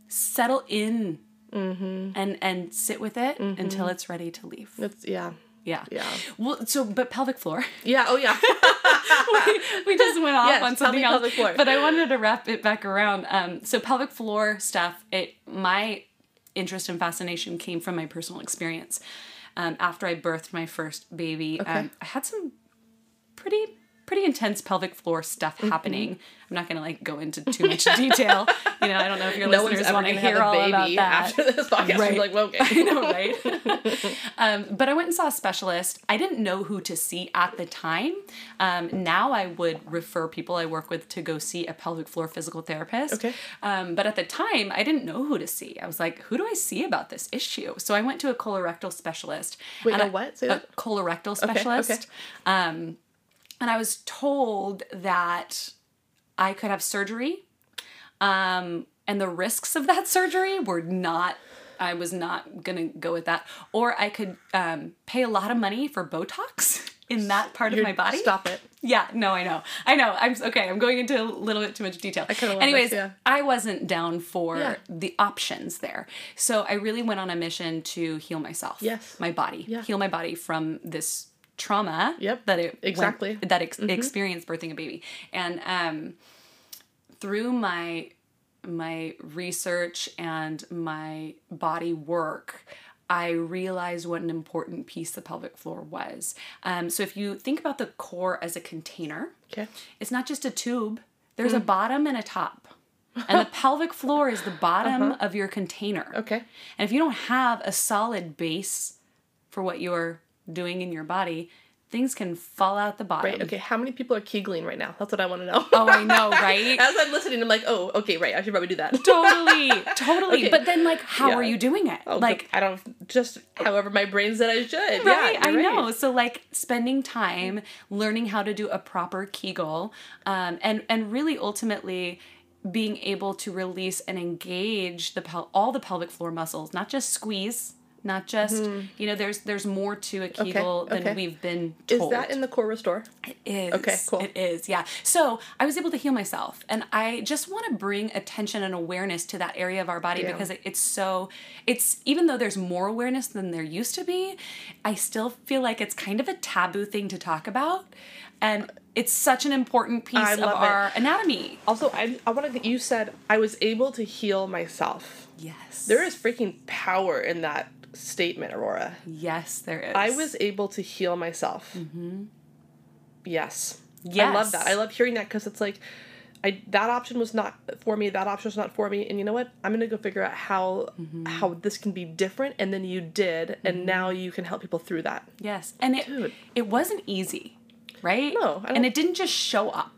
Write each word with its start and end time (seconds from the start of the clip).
settle 0.08 0.62
in 0.68 1.18
Mm-hmm. 1.50 2.10
and 2.14 2.36
and 2.42 2.74
sit 2.74 3.00
with 3.00 3.16
it 3.16 3.40
until 3.40 3.86
it's 3.88 4.10
ready 4.10 4.30
to 4.30 4.46
leave. 4.46 4.70
It's 4.76 5.06
yeah. 5.06 5.32
Yeah. 5.68 5.84
Yeah. 5.90 6.06
Well, 6.38 6.64
so 6.66 6.84
but 6.84 7.10
pelvic 7.10 7.38
floor. 7.38 7.64
Yeah. 7.84 8.06
Oh 8.08 8.16
yeah. 8.16 8.36
we 9.86 9.96
just 9.98 10.20
went 10.22 10.36
off 10.36 10.48
Yes, 10.48 10.62
on 10.62 10.76
something 10.76 11.00
me 11.00 11.04
else. 11.04 11.34
pelvic. 11.34 11.56
But 11.56 11.68
I 11.68 11.80
wanted 11.80 12.08
to 12.08 12.16
wrap 12.16 12.48
it 12.48 12.62
back 12.62 12.84
around. 12.84 13.26
Um, 13.28 13.64
so 13.64 13.78
pelvic 13.78 14.10
floor 14.10 14.58
stuff. 14.58 15.04
It 15.12 15.34
my 15.46 16.04
interest 16.54 16.88
and 16.88 16.98
fascination 16.98 17.58
came 17.58 17.80
from 17.80 17.96
my 17.96 18.06
personal 18.06 18.40
experience. 18.40 19.00
Um, 19.56 19.76
after 19.78 20.06
I 20.06 20.14
birthed 20.14 20.52
my 20.52 20.66
first 20.66 21.14
baby, 21.14 21.60
um, 21.60 21.90
I 22.00 22.04
had 22.04 22.24
some 22.24 22.52
pretty 23.36 23.76
pretty 24.08 24.24
intense 24.24 24.62
pelvic 24.62 24.94
floor 24.94 25.22
stuff 25.22 25.58
Mm-hmm. 25.58 25.68
happening. 25.70 26.18
I'm 26.50 26.54
not 26.54 26.66
gonna 26.66 26.80
like 26.80 27.04
go 27.04 27.18
into 27.18 27.42
too 27.44 27.68
much 27.68 27.84
detail. 27.96 28.46
You 28.80 28.88
know, 28.88 28.96
I 28.96 29.06
don't 29.08 29.18
know 29.18 29.28
if 29.28 29.36
your 29.36 29.48
no 29.48 29.64
listeners 29.64 29.92
want 29.92 30.06
to 30.06 30.18
hear 30.18 30.38
all 30.40 30.54
about 30.58 30.88
that. 30.96 31.26
after 31.36 31.44
this 31.52 31.68
podcast. 31.68 31.98
Right. 31.98 32.16
Like, 32.18 32.32
well, 32.32 32.46
okay. 32.46 32.58
I 32.62 32.82
know, 32.84 33.02
right? 33.02 34.16
um, 34.38 34.64
but 34.70 34.88
I 34.88 34.94
went 34.94 35.08
and 35.08 35.14
saw 35.14 35.26
a 35.26 35.30
specialist. 35.32 35.98
I 36.08 36.16
didn't 36.16 36.38
know 36.42 36.64
who 36.64 36.80
to 36.82 36.96
see 36.96 37.30
at 37.34 37.56
the 37.58 37.66
time. 37.66 38.14
Um, 38.60 38.88
now 38.92 39.32
I 39.32 39.46
would 39.46 39.80
refer 39.90 40.26
people 40.26 40.54
I 40.56 40.64
work 40.64 40.88
with 40.88 41.08
to 41.10 41.20
go 41.22 41.38
see 41.38 41.66
a 41.66 41.74
pelvic 41.74 42.08
floor 42.08 42.28
physical 42.28 42.62
therapist. 42.62 43.14
Okay. 43.14 43.34
Um, 43.62 43.94
but 43.94 44.06
at 44.06 44.16
the 44.16 44.24
time, 44.24 44.72
I 44.74 44.82
didn't 44.84 45.04
know 45.04 45.24
who 45.24 45.36
to 45.38 45.46
see. 45.46 45.78
I 45.82 45.86
was 45.86 46.00
like, 46.00 46.20
who 46.22 46.38
do 46.38 46.46
I 46.46 46.54
see 46.54 46.82
about 46.82 47.10
this 47.10 47.28
issue? 47.30 47.74
So 47.78 47.94
I 47.94 48.00
went 48.00 48.20
to 48.22 48.30
a 48.30 48.34
colorectal 48.34 48.90
specialist. 48.92 49.58
Wait, 49.84 49.92
and 49.92 50.02
a 50.02 50.06
what? 50.06 50.38
Say 50.38 50.46
a 50.46 50.50
that. 50.50 50.76
colorectal 50.76 51.32
okay. 51.32 51.52
specialist. 51.52 52.06
Um, 52.46 52.96
and 53.60 53.70
I 53.70 53.76
was 53.76 54.02
told 54.06 54.82
that 54.92 55.70
I 56.36 56.52
could 56.52 56.70
have 56.70 56.82
surgery. 56.82 57.44
Um, 58.20 58.86
and 59.06 59.20
the 59.20 59.28
risks 59.28 59.76
of 59.76 59.86
that 59.86 60.06
surgery 60.16 60.58
were 60.60 60.82
not, 60.82 61.36
I 61.80 61.94
was 61.94 62.12
not 62.12 62.62
gonna 62.64 62.86
go 62.86 63.12
with 63.12 63.24
that. 63.26 63.46
Or 63.72 63.98
I 64.00 64.08
could 64.10 64.36
um, 64.52 64.92
pay 65.06 65.22
a 65.22 65.28
lot 65.28 65.50
of 65.50 65.56
money 65.56 65.88
for 65.88 66.06
Botox 66.06 66.92
in 67.08 67.28
that 67.28 67.54
part 67.54 67.72
of 67.72 67.78
You're- 67.78 67.90
my 67.90 67.96
body. 67.96 68.18
Stop 68.18 68.46
it. 68.48 68.60
Yeah, 68.80 69.08
no, 69.12 69.32
I 69.32 69.42
know. 69.42 69.62
I 69.86 69.96
know. 69.96 70.14
I'm 70.16 70.36
okay. 70.40 70.68
I'm 70.68 70.78
going 70.78 70.98
into 70.98 71.20
a 71.20 71.24
little 71.24 71.60
bit 71.60 71.74
too 71.74 71.82
much 71.82 71.98
detail. 71.98 72.26
I 72.28 72.46
love 72.46 72.62
Anyways, 72.62 72.90
this, 72.90 72.96
yeah. 72.96 73.10
I 73.26 73.42
wasn't 73.42 73.88
down 73.88 74.20
for 74.20 74.56
Yeah. 74.56 74.76
the 74.88 75.16
options 75.18 75.78
there. 75.78 76.06
So 76.36 76.62
I 76.62 76.74
really 76.74 77.02
went 77.02 77.18
on 77.18 77.28
a 77.28 77.34
mission 77.34 77.82
to 77.82 78.18
heal 78.18 78.38
myself. 78.38 78.78
Yes. 78.80 79.16
My 79.18 79.32
body. 79.32 79.64
Yeah. 79.66 79.82
Heal 79.82 79.98
my 79.98 80.06
body 80.06 80.36
from 80.36 80.78
this 80.84 81.26
trauma 81.58 82.16
Yep. 82.18 82.46
that 82.46 82.58
it 82.58 82.64
went- 82.74 82.78
Exactly. 82.84 83.30
Mm-hmm. 83.34 83.48
that 83.48 83.62
ex- 83.62 83.78
experienced 83.78 84.46
birthing 84.46 84.72
a 84.72 84.74
baby. 84.74 85.02
And 85.32 85.60
um 85.66 86.14
through 87.20 87.52
my 87.52 88.10
my 88.66 89.14
research 89.22 90.08
and 90.18 90.64
my 90.70 91.34
body 91.50 91.92
work, 91.92 92.64
I 93.08 93.30
realized 93.30 94.04
what 94.06 94.20
an 94.20 94.30
important 94.30 94.86
piece 94.86 95.12
the 95.12 95.22
pelvic 95.22 95.56
floor 95.56 95.80
was. 95.80 96.34
Um, 96.64 96.90
so 96.90 97.02
if 97.02 97.16
you 97.16 97.36
think 97.38 97.58
about 97.60 97.78
the 97.78 97.86
core 97.86 98.42
as 98.44 98.56
a 98.56 98.60
container, 98.60 99.30
Okay. 99.52 99.68
it's 100.00 100.10
not 100.10 100.26
just 100.26 100.44
a 100.44 100.50
tube. 100.50 101.00
There's 101.36 101.52
Mm. 101.52 101.58
a 101.58 101.60
bottom 101.60 102.06
and 102.06 102.16
a 102.16 102.22
top. 102.22 102.68
And 103.28 103.40
the 103.40 103.44
pelvic 103.52 103.94
floor 103.94 104.28
is 104.28 104.42
the 104.42 104.50
bottom 104.50 105.12
of 105.12 105.34
your 105.34 105.48
container. 105.48 106.08
Uh-huh. 106.10 106.18
Okay. 106.20 106.44
And 106.76 106.84
if 106.84 106.92
you 106.92 106.98
don't 106.98 107.12
have 107.12 107.62
a 107.64 107.72
solid 107.72 108.36
base 108.36 108.98
for 109.50 109.62
what 109.62 109.80
you're 109.80 110.20
doing 110.52 110.82
in 110.82 110.92
your 110.92 111.04
body, 111.04 111.50
things 111.90 112.14
can 112.14 112.34
fall 112.34 112.76
out 112.76 112.98
the 112.98 113.04
bottom. 113.04 113.30
Right. 113.30 113.42
Okay. 113.42 113.56
How 113.56 113.76
many 113.78 113.92
people 113.92 114.14
are 114.14 114.20
kegling 114.20 114.64
right 114.66 114.76
now? 114.76 114.94
That's 114.98 115.10
what 115.10 115.20
I 115.22 115.26
want 115.26 115.40
to 115.42 115.46
know. 115.46 115.64
Oh, 115.72 115.88
I 115.88 116.04
know, 116.04 116.28
right? 116.46 116.78
As 116.78 116.94
I'm 116.98 117.10
listening, 117.12 117.40
I'm 117.40 117.48
like, 117.48 117.64
oh, 117.66 117.90
okay, 117.94 118.18
right. 118.18 118.34
I 118.34 118.42
should 118.42 118.52
probably 118.52 118.66
do 118.68 118.74
that. 118.76 118.92
totally, 119.04 119.70
totally. 119.96 120.36
Okay. 120.42 120.48
But 120.50 120.66
then, 120.66 120.84
like, 120.84 121.00
how 121.00 121.30
Yeah. 121.30 121.36
are 121.36 121.42
you 121.42 121.56
doing 121.56 121.86
it? 121.86 122.00
Oh, 122.06 122.18
like, 122.18 122.46
I 122.52 122.60
don't 122.60 123.08
just 123.08 123.38
however 123.54 123.88
my 123.88 124.04
brain 124.04 124.36
said 124.36 124.50
I 124.50 124.66
should. 124.66 124.78
right? 125.06 125.32
Yeah, 125.34 125.40
I 125.42 125.48
you're 125.50 125.62
know. 125.62 125.90
So, 125.90 126.10
like, 126.10 126.42
spending 126.52 127.02
time 127.02 127.62
learning 127.88 128.26
how 128.26 128.42
to 128.42 128.52
do 128.52 128.68
a 128.68 128.78
proper 128.78 129.24
Kegel, 129.24 129.94
um, 130.26 130.58
and 130.62 130.84
and 130.90 131.10
really 131.10 131.38
ultimately 131.38 132.20
being 132.70 132.98
able 132.98 133.32
to 133.32 133.50
release 133.52 134.00
and 134.00 134.18
engage 134.18 135.14
the 135.14 135.22
pel- 135.22 135.48
all 135.54 135.72
the 135.72 135.80
pelvic 135.80 136.10
floor 136.10 136.30
muscles, 136.30 136.74
not 136.74 136.88
just 136.90 137.10
squeeze. 137.10 137.74
Not 138.04 138.26
just 138.26 138.62
you 138.96 139.06
know, 139.06 139.14
there's 139.16 139.38
there's 139.38 139.66
more 139.66 139.96
to 139.96 140.22
a 140.22 140.28
Kegel 140.28 140.86
than 140.86 140.98
Mm-hmm. 140.98 141.08
okay. 141.08 141.16
we've 141.16 141.40
been 141.42 141.74
told. 141.86 142.12
Is 142.12 142.18
that 142.18 142.30
in 142.30 142.40
the 142.40 142.48
core 142.48 142.66
restore? 142.66 143.04
It 143.26 143.36
is. 143.44 143.74
Okay, 143.74 143.96
cool. 144.06 144.20
It 144.20 144.36
is, 144.36 144.68
yeah. 144.68 144.84
So 145.02 145.40
I 145.60 145.66
was 145.66 145.76
able 145.76 145.90
to 145.90 145.96
heal 145.96 146.12
myself. 146.12 146.64
And 146.68 146.84
I 146.92 147.20
just 147.22 147.50
want 147.50 147.66
to 147.66 147.74
bring 147.74 148.10
attention 148.14 148.62
and 148.62 148.74
awareness 148.74 149.24
to 149.26 149.38
that 149.38 149.54
area 149.56 149.80
of 149.80 149.88
our 149.88 150.00
body 150.00 150.22
Yeah. 150.22 150.32
because 150.32 150.50
it, 150.50 150.60
it's 150.64 150.78
so, 150.80 151.28
it's, 151.66 152.00
even 152.04 152.26
though 152.26 152.36
there's 152.38 152.56
more 152.56 152.86
awareness 152.86 153.26
than 153.26 153.50
there 153.50 153.62
used 153.62 153.94
to 153.96 154.04
be, 154.04 154.36
I 154.84 154.94
still 154.94 155.30
feel 155.30 155.60
like 155.60 155.80
it's 155.80 155.94
kind 155.94 156.20
of 156.20 156.28
a 156.28 156.34
taboo 156.34 156.84
thing 156.84 157.08
to 157.08 157.18
talk 157.18 157.46
about. 157.46 157.84
And 158.40 158.70
it's 158.94 159.12
such 159.12 159.44
an 159.44 159.52
important 159.52 160.04
piece 160.04 160.32
of 160.32 160.38
love 160.38 160.62
it. 160.62 160.68
our 160.68 160.92
anatomy. 160.94 161.58
Also, 161.66 161.90
I 161.92 162.18
I 162.26 162.30
want 162.30 162.52
to. 162.52 162.68
You 162.68 162.78
said 162.78 163.12
I 163.28 163.38
was 163.38 163.56
able 163.60 163.90
to 163.92 164.04
heal 164.04 164.46
myself. 164.46 165.26
Yes. 165.38 165.86
There 165.86 166.02
is 166.04 166.14
freaking 166.16 166.54
power 166.66 167.20
in 167.20 167.40
that 167.42 167.70
statement, 167.98 168.54
Aurora. 168.54 168.96
Yes, 169.06 169.58
there 169.60 169.80
is. 169.80 169.92
I 169.94 170.10
was 170.10 170.36
able 170.40 170.68
to 170.68 170.82
heal 170.82 171.16
myself. 171.16 171.74
Mm-hmm. 171.76 172.24
Yes. 173.24 173.78
I 174.10 174.32
love 174.32 174.52
that. 174.52 174.66
I 174.66 174.74
love 174.74 174.92
hearing 174.92 175.14
that 175.14 175.24
because 175.24 175.46
it's 175.46 175.60
like, 175.60 175.80
I 176.44 176.62
that 176.68 176.88
option 176.88 177.18
was 177.18 177.34
not 177.34 177.58
for 177.80 177.96
me. 177.96 178.10
That 178.10 178.28
option 178.28 178.48
was 178.48 178.56
not 178.56 178.72
for 178.74 178.88
me. 178.88 179.06
And 179.08 179.18
you 179.18 179.24
know 179.24 179.32
what? 179.32 179.50
I'm 179.64 179.72
gonna 179.72 179.88
go 179.88 179.96
figure 179.96 180.22
out 180.22 180.32
how 180.34 180.90
Mm-hmm. 181.00 181.26
how 181.26 181.54
this 181.54 181.76
can 181.78 181.90
be 181.92 182.04
different. 182.04 182.54
And 182.60 182.72
then 182.72 182.84
you 182.84 183.00
did, 183.00 183.58
and 183.64 183.84
now 183.84 184.10
you 184.10 184.30
can 184.30 184.44
help 184.44 184.62
people 184.62 184.78
through 184.78 185.02
that. 185.02 185.28
Yes. 185.40 185.74
And 185.80 185.96
it, 185.96 186.06
Dude. 186.06 186.32
it 186.54 186.68
wasn't 186.68 187.02
easy, 187.06 187.58
right? 188.02 188.32
No, 188.38 188.62
And 188.66 188.86
it 188.86 188.94
didn't 188.94 189.14
just 189.14 189.32
show 189.32 189.70
up. 189.70 189.97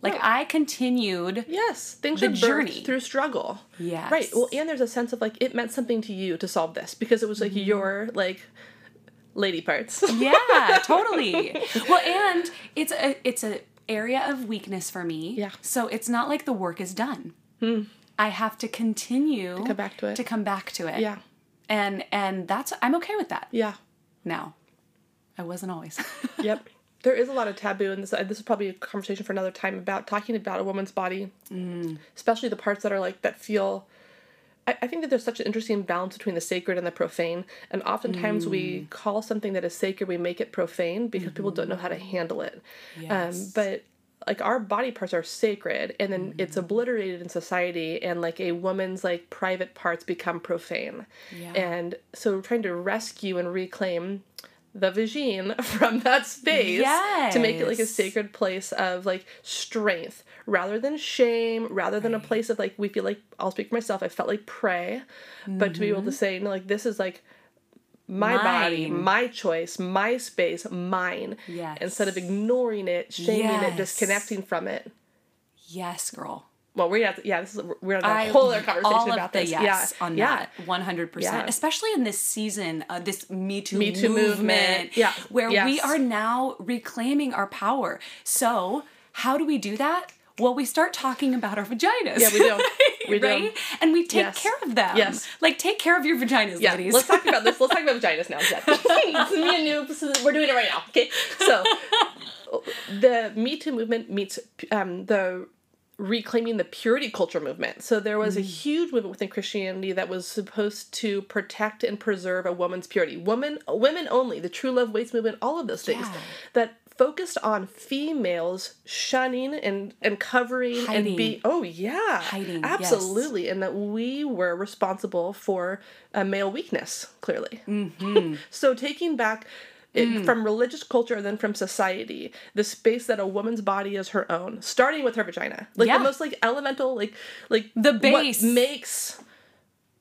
Like. 0.00 0.18
I 0.22 0.44
continued 0.44 1.44
Yes, 1.48 1.94
things 1.94 2.20
The 2.20 2.28
journey. 2.28 2.82
through 2.84 3.00
struggle. 3.00 3.58
Yes. 3.78 4.10
Right. 4.12 4.28
Well, 4.32 4.48
and 4.52 4.68
there's 4.68 4.80
a 4.80 4.86
sense 4.86 5.12
of 5.12 5.20
like 5.20 5.36
it 5.40 5.54
meant 5.54 5.72
something 5.72 6.00
to 6.02 6.12
you 6.12 6.36
to 6.36 6.46
solve 6.48 6.74
this 6.74 6.94
because 6.94 7.22
it 7.22 7.28
was 7.28 7.40
Mm-hmm. 7.40 7.56
like 7.56 7.66
your 7.66 8.08
like 8.14 8.40
lady 9.34 9.60
parts. 9.60 10.02
yeah 10.14 10.78
totally 10.84 11.56
well 11.88 12.00
and 12.00 12.50
it's 12.74 12.92
a 12.92 13.16
it's 13.24 13.44
a 13.44 13.60
area 13.88 14.24
of 14.28 14.46
weakness 14.46 14.90
for 14.90 15.04
me 15.04 15.34
Yeah. 15.36 15.50
so 15.62 15.86
it's 15.88 16.08
not 16.08 16.28
like 16.28 16.44
the 16.44 16.52
work 16.52 16.80
is 16.80 16.92
done 16.92 17.34
Hmm. 17.60 17.82
i 18.18 18.28
have 18.28 18.58
to 18.58 18.68
continue 18.68 19.56
to 19.56 19.64
come 19.64 19.76
back 19.76 19.96
to 19.98 20.06
it. 20.08 20.16
to 20.16 20.24
come 20.24 20.42
back 20.44 20.72
to 20.72 20.86
it 20.88 21.00
yeah. 21.00 21.18
and 21.68 22.04
and 22.12 22.46
that's 22.48 22.72
i'm 22.82 22.94
okay 22.96 23.14
with 23.16 23.28
that 23.30 23.46
Yeah. 23.52 23.74
now 24.24 24.54
i 25.38 25.42
wasn't 25.42 25.70
always 25.72 25.98
Yep. 26.42 26.68
There 27.02 27.14
is 27.14 27.28
a 27.28 27.32
lot 27.32 27.46
of 27.48 27.56
taboo, 27.56 27.92
and 27.92 28.02
this 28.02 28.12
uh, 28.12 28.22
this 28.24 28.38
is 28.38 28.42
probably 28.44 28.68
a 28.68 28.72
conversation 28.72 29.24
for 29.24 29.32
another 29.32 29.50
time 29.52 29.78
about 29.78 30.06
talking 30.06 30.34
about 30.36 30.60
a 30.60 30.64
woman's 30.64 30.90
body, 30.92 31.30
Mm. 31.52 31.98
especially 32.16 32.48
the 32.48 32.56
parts 32.56 32.82
that 32.82 32.92
are 32.92 33.00
like 33.00 33.22
that 33.22 33.38
feel 33.40 33.86
I, 34.66 34.76
I 34.82 34.86
think 34.86 35.00
that 35.02 35.08
there's 35.08 35.24
such 35.24 35.40
an 35.40 35.46
interesting 35.46 35.82
balance 35.82 36.16
between 36.18 36.34
the 36.34 36.40
sacred 36.42 36.76
and 36.76 36.86
the 36.86 36.90
profane. 36.90 37.44
And 37.70 37.82
oftentimes 37.84 38.44
Mm. 38.46 38.50
we 38.50 38.86
call 38.90 39.22
something 39.22 39.52
that 39.54 39.64
is 39.64 39.74
sacred, 39.74 40.08
we 40.08 40.18
make 40.18 40.40
it 40.40 40.52
profane 40.52 41.08
because 41.08 41.32
people 41.32 41.50
don't 41.52 41.68
know 41.70 41.76
how 41.76 41.88
to 41.88 41.96
handle 41.98 42.42
it. 42.42 42.54
Um, 42.54 43.02
Mm-hmm. 43.02 43.10
Yes. 43.10 43.52
but 43.54 43.82
like 44.26 44.42
our 44.42 44.58
body 44.60 44.90
parts 44.90 45.14
are 45.14 45.22
sacred 45.22 45.96
and 46.00 46.12
then 46.12 46.34
it's 46.36 46.50
Mm-hmm. 46.56 46.60
obliterated 46.60 47.22
in 47.22 47.28
society 47.30 48.02
and 48.02 48.20
like 48.20 48.40
a 48.40 48.52
woman's 48.52 49.04
like 49.04 49.30
private 49.30 49.74
parts 49.74 50.04
become 50.04 50.38
profane. 50.40 51.06
Yeah. 51.34 51.52
And 51.54 51.94
so 52.12 52.34
we're 52.36 52.42
trying 52.42 52.62
to 52.64 52.74
rescue 52.74 53.38
and 53.38 53.50
reclaim 53.50 54.22
the 54.74 54.90
vagine 54.90 55.54
from 55.64 56.00
that 56.00 56.26
space 56.26 56.86
to 57.32 57.38
make 57.38 57.56
it 57.56 57.66
like 57.66 57.78
a 57.78 57.86
sacred 57.86 58.32
place 58.32 58.72
of 58.72 59.06
like 59.06 59.26
strength 59.42 60.24
rather 60.46 60.78
than 60.78 60.96
shame, 60.96 61.66
rather 61.70 62.00
than 62.00 62.14
a 62.14 62.20
place 62.20 62.50
of 62.50 62.58
like 62.58 62.74
we 62.76 62.88
feel 62.88 63.04
like 63.04 63.20
I'll 63.38 63.50
speak 63.50 63.68
for 63.68 63.74
myself, 63.74 64.02
I 64.02 64.08
felt 64.08 64.28
like 64.28 64.46
prey, 64.46 65.02
but 65.46 65.74
to 65.74 65.80
be 65.80 65.88
able 65.88 66.02
to 66.02 66.10
mm-hmm. 66.10 66.16
say, 66.16 66.38
no, 66.38 66.50
like 66.50 66.66
this 66.66 66.86
is 66.86 66.98
like 66.98 67.22
my 68.08 68.36
body, 68.36 68.88
my 68.88 69.26
choice, 69.26 69.78
my 69.78 70.16
space, 70.16 70.68
mine. 70.70 71.36
Yes. 71.46 71.78
Instead 71.80 72.08
of 72.08 72.16
ignoring 72.16 72.88
it, 72.88 73.12
shaming 73.12 73.62
it, 73.62 73.76
disconnecting 73.76 74.42
from 74.42 74.66
it. 74.66 74.90
yes, 75.66 76.10
girl. 76.10 76.46
Well, 76.78 76.88
we're 76.88 77.04
gonna, 77.04 77.18
yeah, 77.24 77.40
this 77.42 77.54
is 77.56 77.62
we're 77.82 78.00
gonna 78.00 78.14
have 78.14 78.32
whole 78.32 78.50
other 78.50 78.62
conversation 78.62 79.10
about 79.12 79.32
this. 79.32 79.50
yes 79.50 79.92
yeah, 80.00 80.04
on 80.06 80.16
yeah. 80.16 80.36
that, 80.36 80.66
one 80.66 80.80
hundred 80.82 81.12
percent. 81.12 81.48
Especially 81.48 81.90
in 81.92 82.04
this 82.04 82.18
season, 82.18 82.84
uh, 82.88 83.00
this 83.00 83.28
Me 83.28 83.60
Too, 83.60 83.76
Me 83.78 83.92
Too 83.92 84.08
movement. 84.08 84.28
movement, 84.38 84.96
Yeah. 84.96 85.12
where 85.28 85.50
we 85.50 85.80
are 85.80 85.98
now 85.98 86.56
reclaiming 86.58 87.34
our 87.34 87.46
power. 87.48 88.00
So, 88.24 88.84
how 89.12 89.36
do 89.36 89.44
we 89.44 89.58
do 89.58 89.76
that? 89.76 90.12
Well, 90.38 90.54
we 90.54 90.64
start 90.64 90.92
talking 90.92 91.34
about 91.34 91.58
our 91.58 91.64
vaginas. 91.64 92.20
Yeah, 92.20 92.30
we 92.32 92.38
do. 92.38 92.60
We 93.08 93.18
do. 93.18 93.50
And 93.80 93.92
we 93.94 94.06
take 94.06 94.26
Yes. 94.26 94.42
care 94.42 94.52
of 94.62 94.74
them. 94.74 94.94
Yes. 94.96 95.26
Like, 95.40 95.56
take 95.58 95.78
care 95.78 95.98
of 95.98 96.04
your 96.04 96.16
vaginas, 96.18 96.60
Yeah, 96.60 96.72
ladies. 96.72 96.92
let's 96.94 97.08
talk 97.08 97.24
about 97.26 97.42
this. 97.42 97.58
Let's 97.58 97.72
talk 97.74 97.82
about 97.82 97.96
vaginas 98.02 98.28
now. 98.30 98.38
Is 98.38 99.30
me 99.32 99.56
and 99.56 99.66
you. 99.66 99.78
We're 100.24 100.32
doing 100.32 100.48
it 100.48 100.54
right 100.54 100.68
now. 100.70 100.82
Okay, 100.90 101.10
so 101.38 101.64
the 103.00 103.32
Me 103.34 103.56
Too 103.56 103.72
movement 103.72 104.10
meets 104.10 104.38
um, 104.70 105.06
the 105.06 105.48
reclaiming 105.98 106.56
the 106.56 106.64
purity 106.64 107.10
culture 107.10 107.40
movement. 107.40 107.82
So 107.82 107.98
there 108.00 108.18
was 108.18 108.36
a 108.36 108.40
huge 108.40 108.92
movement 108.92 109.10
within 109.10 109.28
Christianity 109.28 109.92
that 109.92 110.08
was 110.08 110.26
supposed 110.26 110.92
to 110.94 111.22
protect 111.22 111.82
and 111.84 111.98
preserve 111.98 112.46
a 112.46 112.52
woman's 112.52 112.86
purity. 112.86 113.16
Woman, 113.16 113.58
women 113.68 114.06
only. 114.10 114.38
The 114.40 114.48
True 114.48 114.70
Love 114.70 114.92
Waits 114.92 115.12
movement. 115.12 115.38
All 115.42 115.58
of 115.58 115.66
those 115.66 115.82
things 115.82 116.06
Yeah. 116.06 116.20
that 116.52 116.74
focused 116.96 117.38
on 117.44 117.66
females 117.68 118.74
shunning 118.84 119.54
and 119.54 119.94
and 120.02 120.18
covering 120.18 120.78
and 120.78 120.86
Hiding. 120.88 121.16
be 121.16 121.40
oh 121.44 121.62
yeah 121.62 122.20
Hiding, 122.22 122.62
yes. 122.64 122.80
absolutely 122.92 123.48
and 123.48 123.62
that 123.62 123.72
we 123.72 124.24
were 124.24 124.56
responsible 124.56 125.32
for 125.32 125.80
a 126.12 126.24
male 126.24 126.50
weakness 126.50 127.06
clearly 127.20 127.60
Mm-hmm. 127.68 128.34
so 128.50 128.74
taking 128.74 129.14
back 129.16 129.46
it, 129.94 130.06
Mm. 130.08 130.24
from 130.24 130.44
religious 130.44 130.82
culture 130.82 131.14
and 131.14 131.24
then 131.24 131.36
from 131.38 131.54
society 131.54 132.32
the 132.54 132.62
space 132.64 133.06
that 133.06 133.18
a 133.18 133.26
woman's 133.26 133.60
body 133.62 133.96
is 133.96 134.10
her 134.10 134.30
own 134.30 134.60
starting 134.62 135.02
with 135.04 135.16
her 135.16 135.24
vagina 135.24 135.66
like 135.76 135.88
Yeah. 135.88 135.98
the 135.98 136.04
most 136.04 136.20
like 136.20 136.38
elemental 136.42 136.94
like 136.94 137.14
like 137.48 137.70
The 137.74 137.92
what 137.92 138.02
base. 138.02 138.42
makes 138.42 139.20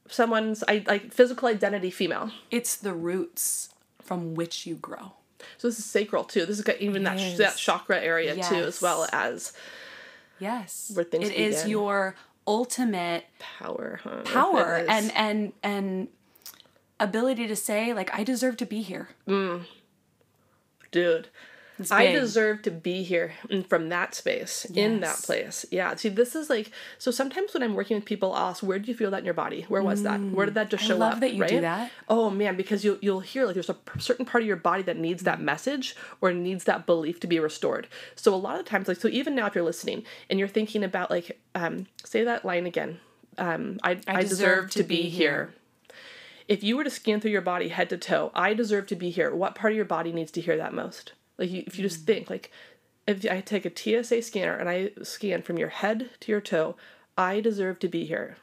someone's 0.09 0.63
I, 0.67 0.83
like 0.87 1.13
physical 1.13 1.47
identity 1.47 1.89
female 1.91 2.31
it's 2.51 2.75
the 2.75 2.93
roots 2.93 3.69
from 4.01 4.35
which 4.35 4.65
you 4.65 4.75
grow. 4.75 5.13
so 5.57 5.67
this 5.67 5.79
is 5.79 5.85
sacral 5.85 6.23
too 6.23 6.45
this 6.45 6.57
is 6.59 6.63
got 6.63 6.77
even 6.77 7.03
that 7.03 7.17
Yes. 7.19 7.37
that 7.37 7.55
chakra 7.57 7.99
area 7.99 8.35
too 8.35 8.55
as 8.55 8.81
well 8.81 9.07
as 9.13 9.53
Yes. 10.39 10.91
Where 10.93 11.03
things 11.03 11.29
It 11.29 11.33
is 11.35 11.67
your 11.67 12.15
ultimate 12.45 13.25
power 13.39 13.99
huh? 14.03 14.21
power 14.23 14.85
and 14.87 15.11
and 15.15 15.53
and 15.63 16.07
ability 16.99 17.47
to 17.47 17.55
say 17.55 17.93
like 17.93 18.13
I 18.13 18.23
deserve 18.23 18.57
to 18.57 18.65
be 18.65 18.81
here. 18.81 19.09
dude 20.91 21.27
I 21.91 22.07
deserve 22.07 22.63
to 22.63 22.71
be 22.71 23.03
here 23.03 23.33
and 23.51 23.63
from 23.67 23.89
that 23.89 24.15
space 24.15 24.65
in 24.65 25.01
that 25.01 25.17
place. 25.17 25.63
Yeah. 25.69 25.93
See, 25.93 26.09
this 26.09 26.35
is 26.35 26.49
like 26.49 26.71
so. 26.97 27.11
Sometimes 27.11 27.53
when 27.53 27.61
I'm 27.61 27.75
working 27.75 27.97
with 27.97 28.05
people, 28.05 28.33
I'll 28.33 28.49
ask, 28.49 28.63
"Where 28.63 28.79
do 28.79 28.89
you 28.89 28.97
feel 28.97 29.11
that 29.11 29.19
in 29.19 29.25
your 29.25 29.35
body? 29.35 29.63
Where 29.67 29.83
was 29.83 30.01
that? 30.01 30.19
Where 30.19 30.47
did 30.47 30.55
that 30.55 30.71
just 30.71 30.81
Mm. 30.81 30.85
I 30.85 30.89
show 30.89 30.97
love 30.97 31.13
up?" 31.13 31.19
that 31.19 31.33
you 31.33 31.45
do 31.45 31.53
right? 31.55 31.61
that. 31.61 31.91
Oh 32.09 32.31
man, 32.31 32.55
because 32.57 32.83
you'll 32.83 32.97
you'll 33.01 33.19
hear 33.19 33.45
like 33.45 33.53
there's 33.53 33.69
a 33.69 33.77
certain 33.99 34.25
part 34.25 34.41
of 34.41 34.47
your 34.47 34.55
body 34.57 34.81
that 34.83 34.97
needs 34.97 35.21
Mm. 35.21 35.25
that 35.25 35.39
message 35.41 35.95
or 36.19 36.33
needs 36.33 36.63
that 36.63 36.87
belief 36.87 37.19
to 37.19 37.27
be 37.27 37.39
restored. 37.39 37.87
So 38.15 38.33
a 38.33 38.41
lot 38.47 38.59
of 38.59 38.65
times, 38.65 38.87
like 38.87 38.97
so, 38.97 39.07
even 39.07 39.35
now 39.35 39.45
if 39.45 39.53
you're 39.53 39.63
listening 39.63 40.03
and 40.31 40.39
you're 40.39 40.47
thinking 40.47 40.83
about 40.83 41.11
like, 41.11 41.39
um, 41.53 41.85
say 42.03 42.23
that 42.23 42.43
line 42.43 42.65
again. 42.65 42.99
Um, 43.37 43.77
I 43.83 43.99
I, 44.07 44.23
deserve, 44.23 44.71
to, 44.71 44.81
be, 44.81 45.03
here. 45.09 45.53
If 46.47 46.63
you 46.63 46.77
were 46.77 46.83
to 46.83 46.89
scan 46.89 47.19
through 47.19 47.31
your 47.31 47.41
body 47.41 47.69
head 47.69 47.89
to 47.89 47.97
toe, 47.97 48.31
I 48.33 48.53
deserve 48.53 48.87
to 48.87 48.95
be 48.95 49.09
here. 49.09 49.35
What 49.35 49.55
part 49.55 49.73
of 49.73 49.75
your 49.75 49.85
body 49.85 50.13
needs 50.13 50.31
to 50.31 50.41
hear 50.41 50.57
that 50.57 50.73
most? 50.73 51.13
Like, 51.37 51.49
you, 51.49 51.63
if 51.67 51.77
you 51.77 51.83
Mm. 51.83 51.89
just 51.89 52.05
think, 52.05 52.29
like, 52.29 52.51
if 53.05 53.25
I 53.29 53.41
take 53.41 53.65
a 53.65 53.69
TSA 53.69 54.21
scanner 54.21 54.55
and 54.55 54.69
I 54.69 54.91
scan 55.03 55.41
from 55.41 55.57
your 55.57 55.69
head 55.69 56.09
to 56.21 56.31
your 56.31 56.41
toe, 56.41 56.75
I 57.17 57.41
deserve 57.41 57.79
to 57.79 57.87
be 57.87 58.05
here. 58.05 58.37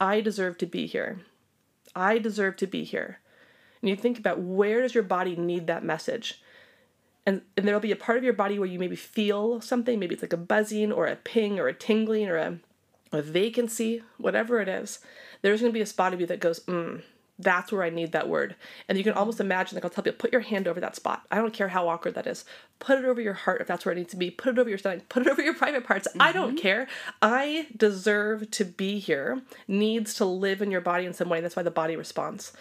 I 0.00 0.20
deserve 0.20 0.58
to 0.58 0.66
be 0.66 0.86
here. 0.86 1.20
I 1.94 2.18
deserve 2.18 2.56
to 2.56 2.66
be 2.66 2.84
here. 2.84 3.18
And 3.80 3.88
you 3.88 3.96
think 3.96 4.18
about 4.18 4.40
where 4.40 4.82
does 4.82 4.94
your 4.94 5.04
body 5.04 5.36
need 5.36 5.66
that 5.66 5.84
message? 5.84 6.40
And, 7.24 7.42
and 7.56 7.66
there'll 7.66 7.80
be 7.80 7.92
a 7.92 7.96
part 7.96 8.18
of 8.18 8.24
your 8.24 8.32
body 8.32 8.58
where 8.58 8.68
you 8.68 8.78
maybe 8.78 8.96
feel 8.96 9.60
something, 9.60 9.98
maybe 9.98 10.14
it's 10.14 10.22
like 10.22 10.32
a 10.32 10.38
buzzing 10.38 10.90
or 10.90 11.06
a 11.06 11.16
ping 11.16 11.60
or 11.60 11.68
a 11.68 11.74
tingling 11.74 12.28
or 12.28 12.36
a, 12.36 12.58
a 13.12 13.22
vacancy, 13.22 14.02
whatever 14.18 14.60
it 14.60 14.68
is. 14.68 14.98
There's 15.42 15.60
going 15.60 15.72
to 15.72 15.76
be 15.76 15.82
a 15.82 15.86
spot 15.86 16.12
of 16.12 16.20
you 16.20 16.26
that 16.26 16.40
goes, 16.40 16.60
mm, 16.60 17.02
that's 17.42 17.72
where 17.72 17.82
I 17.82 17.90
need 17.90 18.12
that 18.12 18.28
word. 18.28 18.56
And 18.88 18.96
you 18.96 19.04
can 19.04 19.12
almost 19.12 19.40
imagine, 19.40 19.76
like 19.76 19.84
I'll 19.84 19.90
tell 19.90 20.04
you, 20.04 20.12
put 20.12 20.32
your 20.32 20.40
hand 20.40 20.68
over 20.68 20.80
that 20.80 20.96
spot. 20.96 21.26
I 21.30 21.36
don't 21.36 21.52
care 21.52 21.68
how 21.68 21.88
awkward 21.88 22.14
that 22.14 22.26
is. 22.26 22.44
Put 22.78 22.98
it 22.98 23.04
over 23.04 23.20
your 23.20 23.34
heart 23.34 23.60
if 23.60 23.66
that's 23.66 23.84
where 23.84 23.92
it 23.92 23.96
needs 23.98 24.10
to 24.10 24.16
be. 24.16 24.30
Put 24.30 24.54
it 24.54 24.58
over 24.58 24.68
your 24.68 24.78
stomach. 24.78 25.08
Put 25.08 25.26
it 25.26 25.28
over 25.30 25.42
your 25.42 25.54
private 25.54 25.84
parts. 25.84 26.08
I 26.18 26.32
don't 26.32 26.50
mm-hmm. 26.50 26.58
care. 26.58 26.88
I 27.20 27.66
deserve 27.76 28.50
to 28.52 28.64
be 28.64 28.98
here, 28.98 29.42
needs 29.68 30.14
to 30.14 30.24
live 30.24 30.62
in 30.62 30.70
your 30.70 30.80
body 30.80 31.06
in 31.06 31.14
some 31.14 31.28
way. 31.28 31.40
That's 31.40 31.56
why 31.56 31.62
the 31.62 31.70
body 31.70 31.96
responds. 31.96 32.52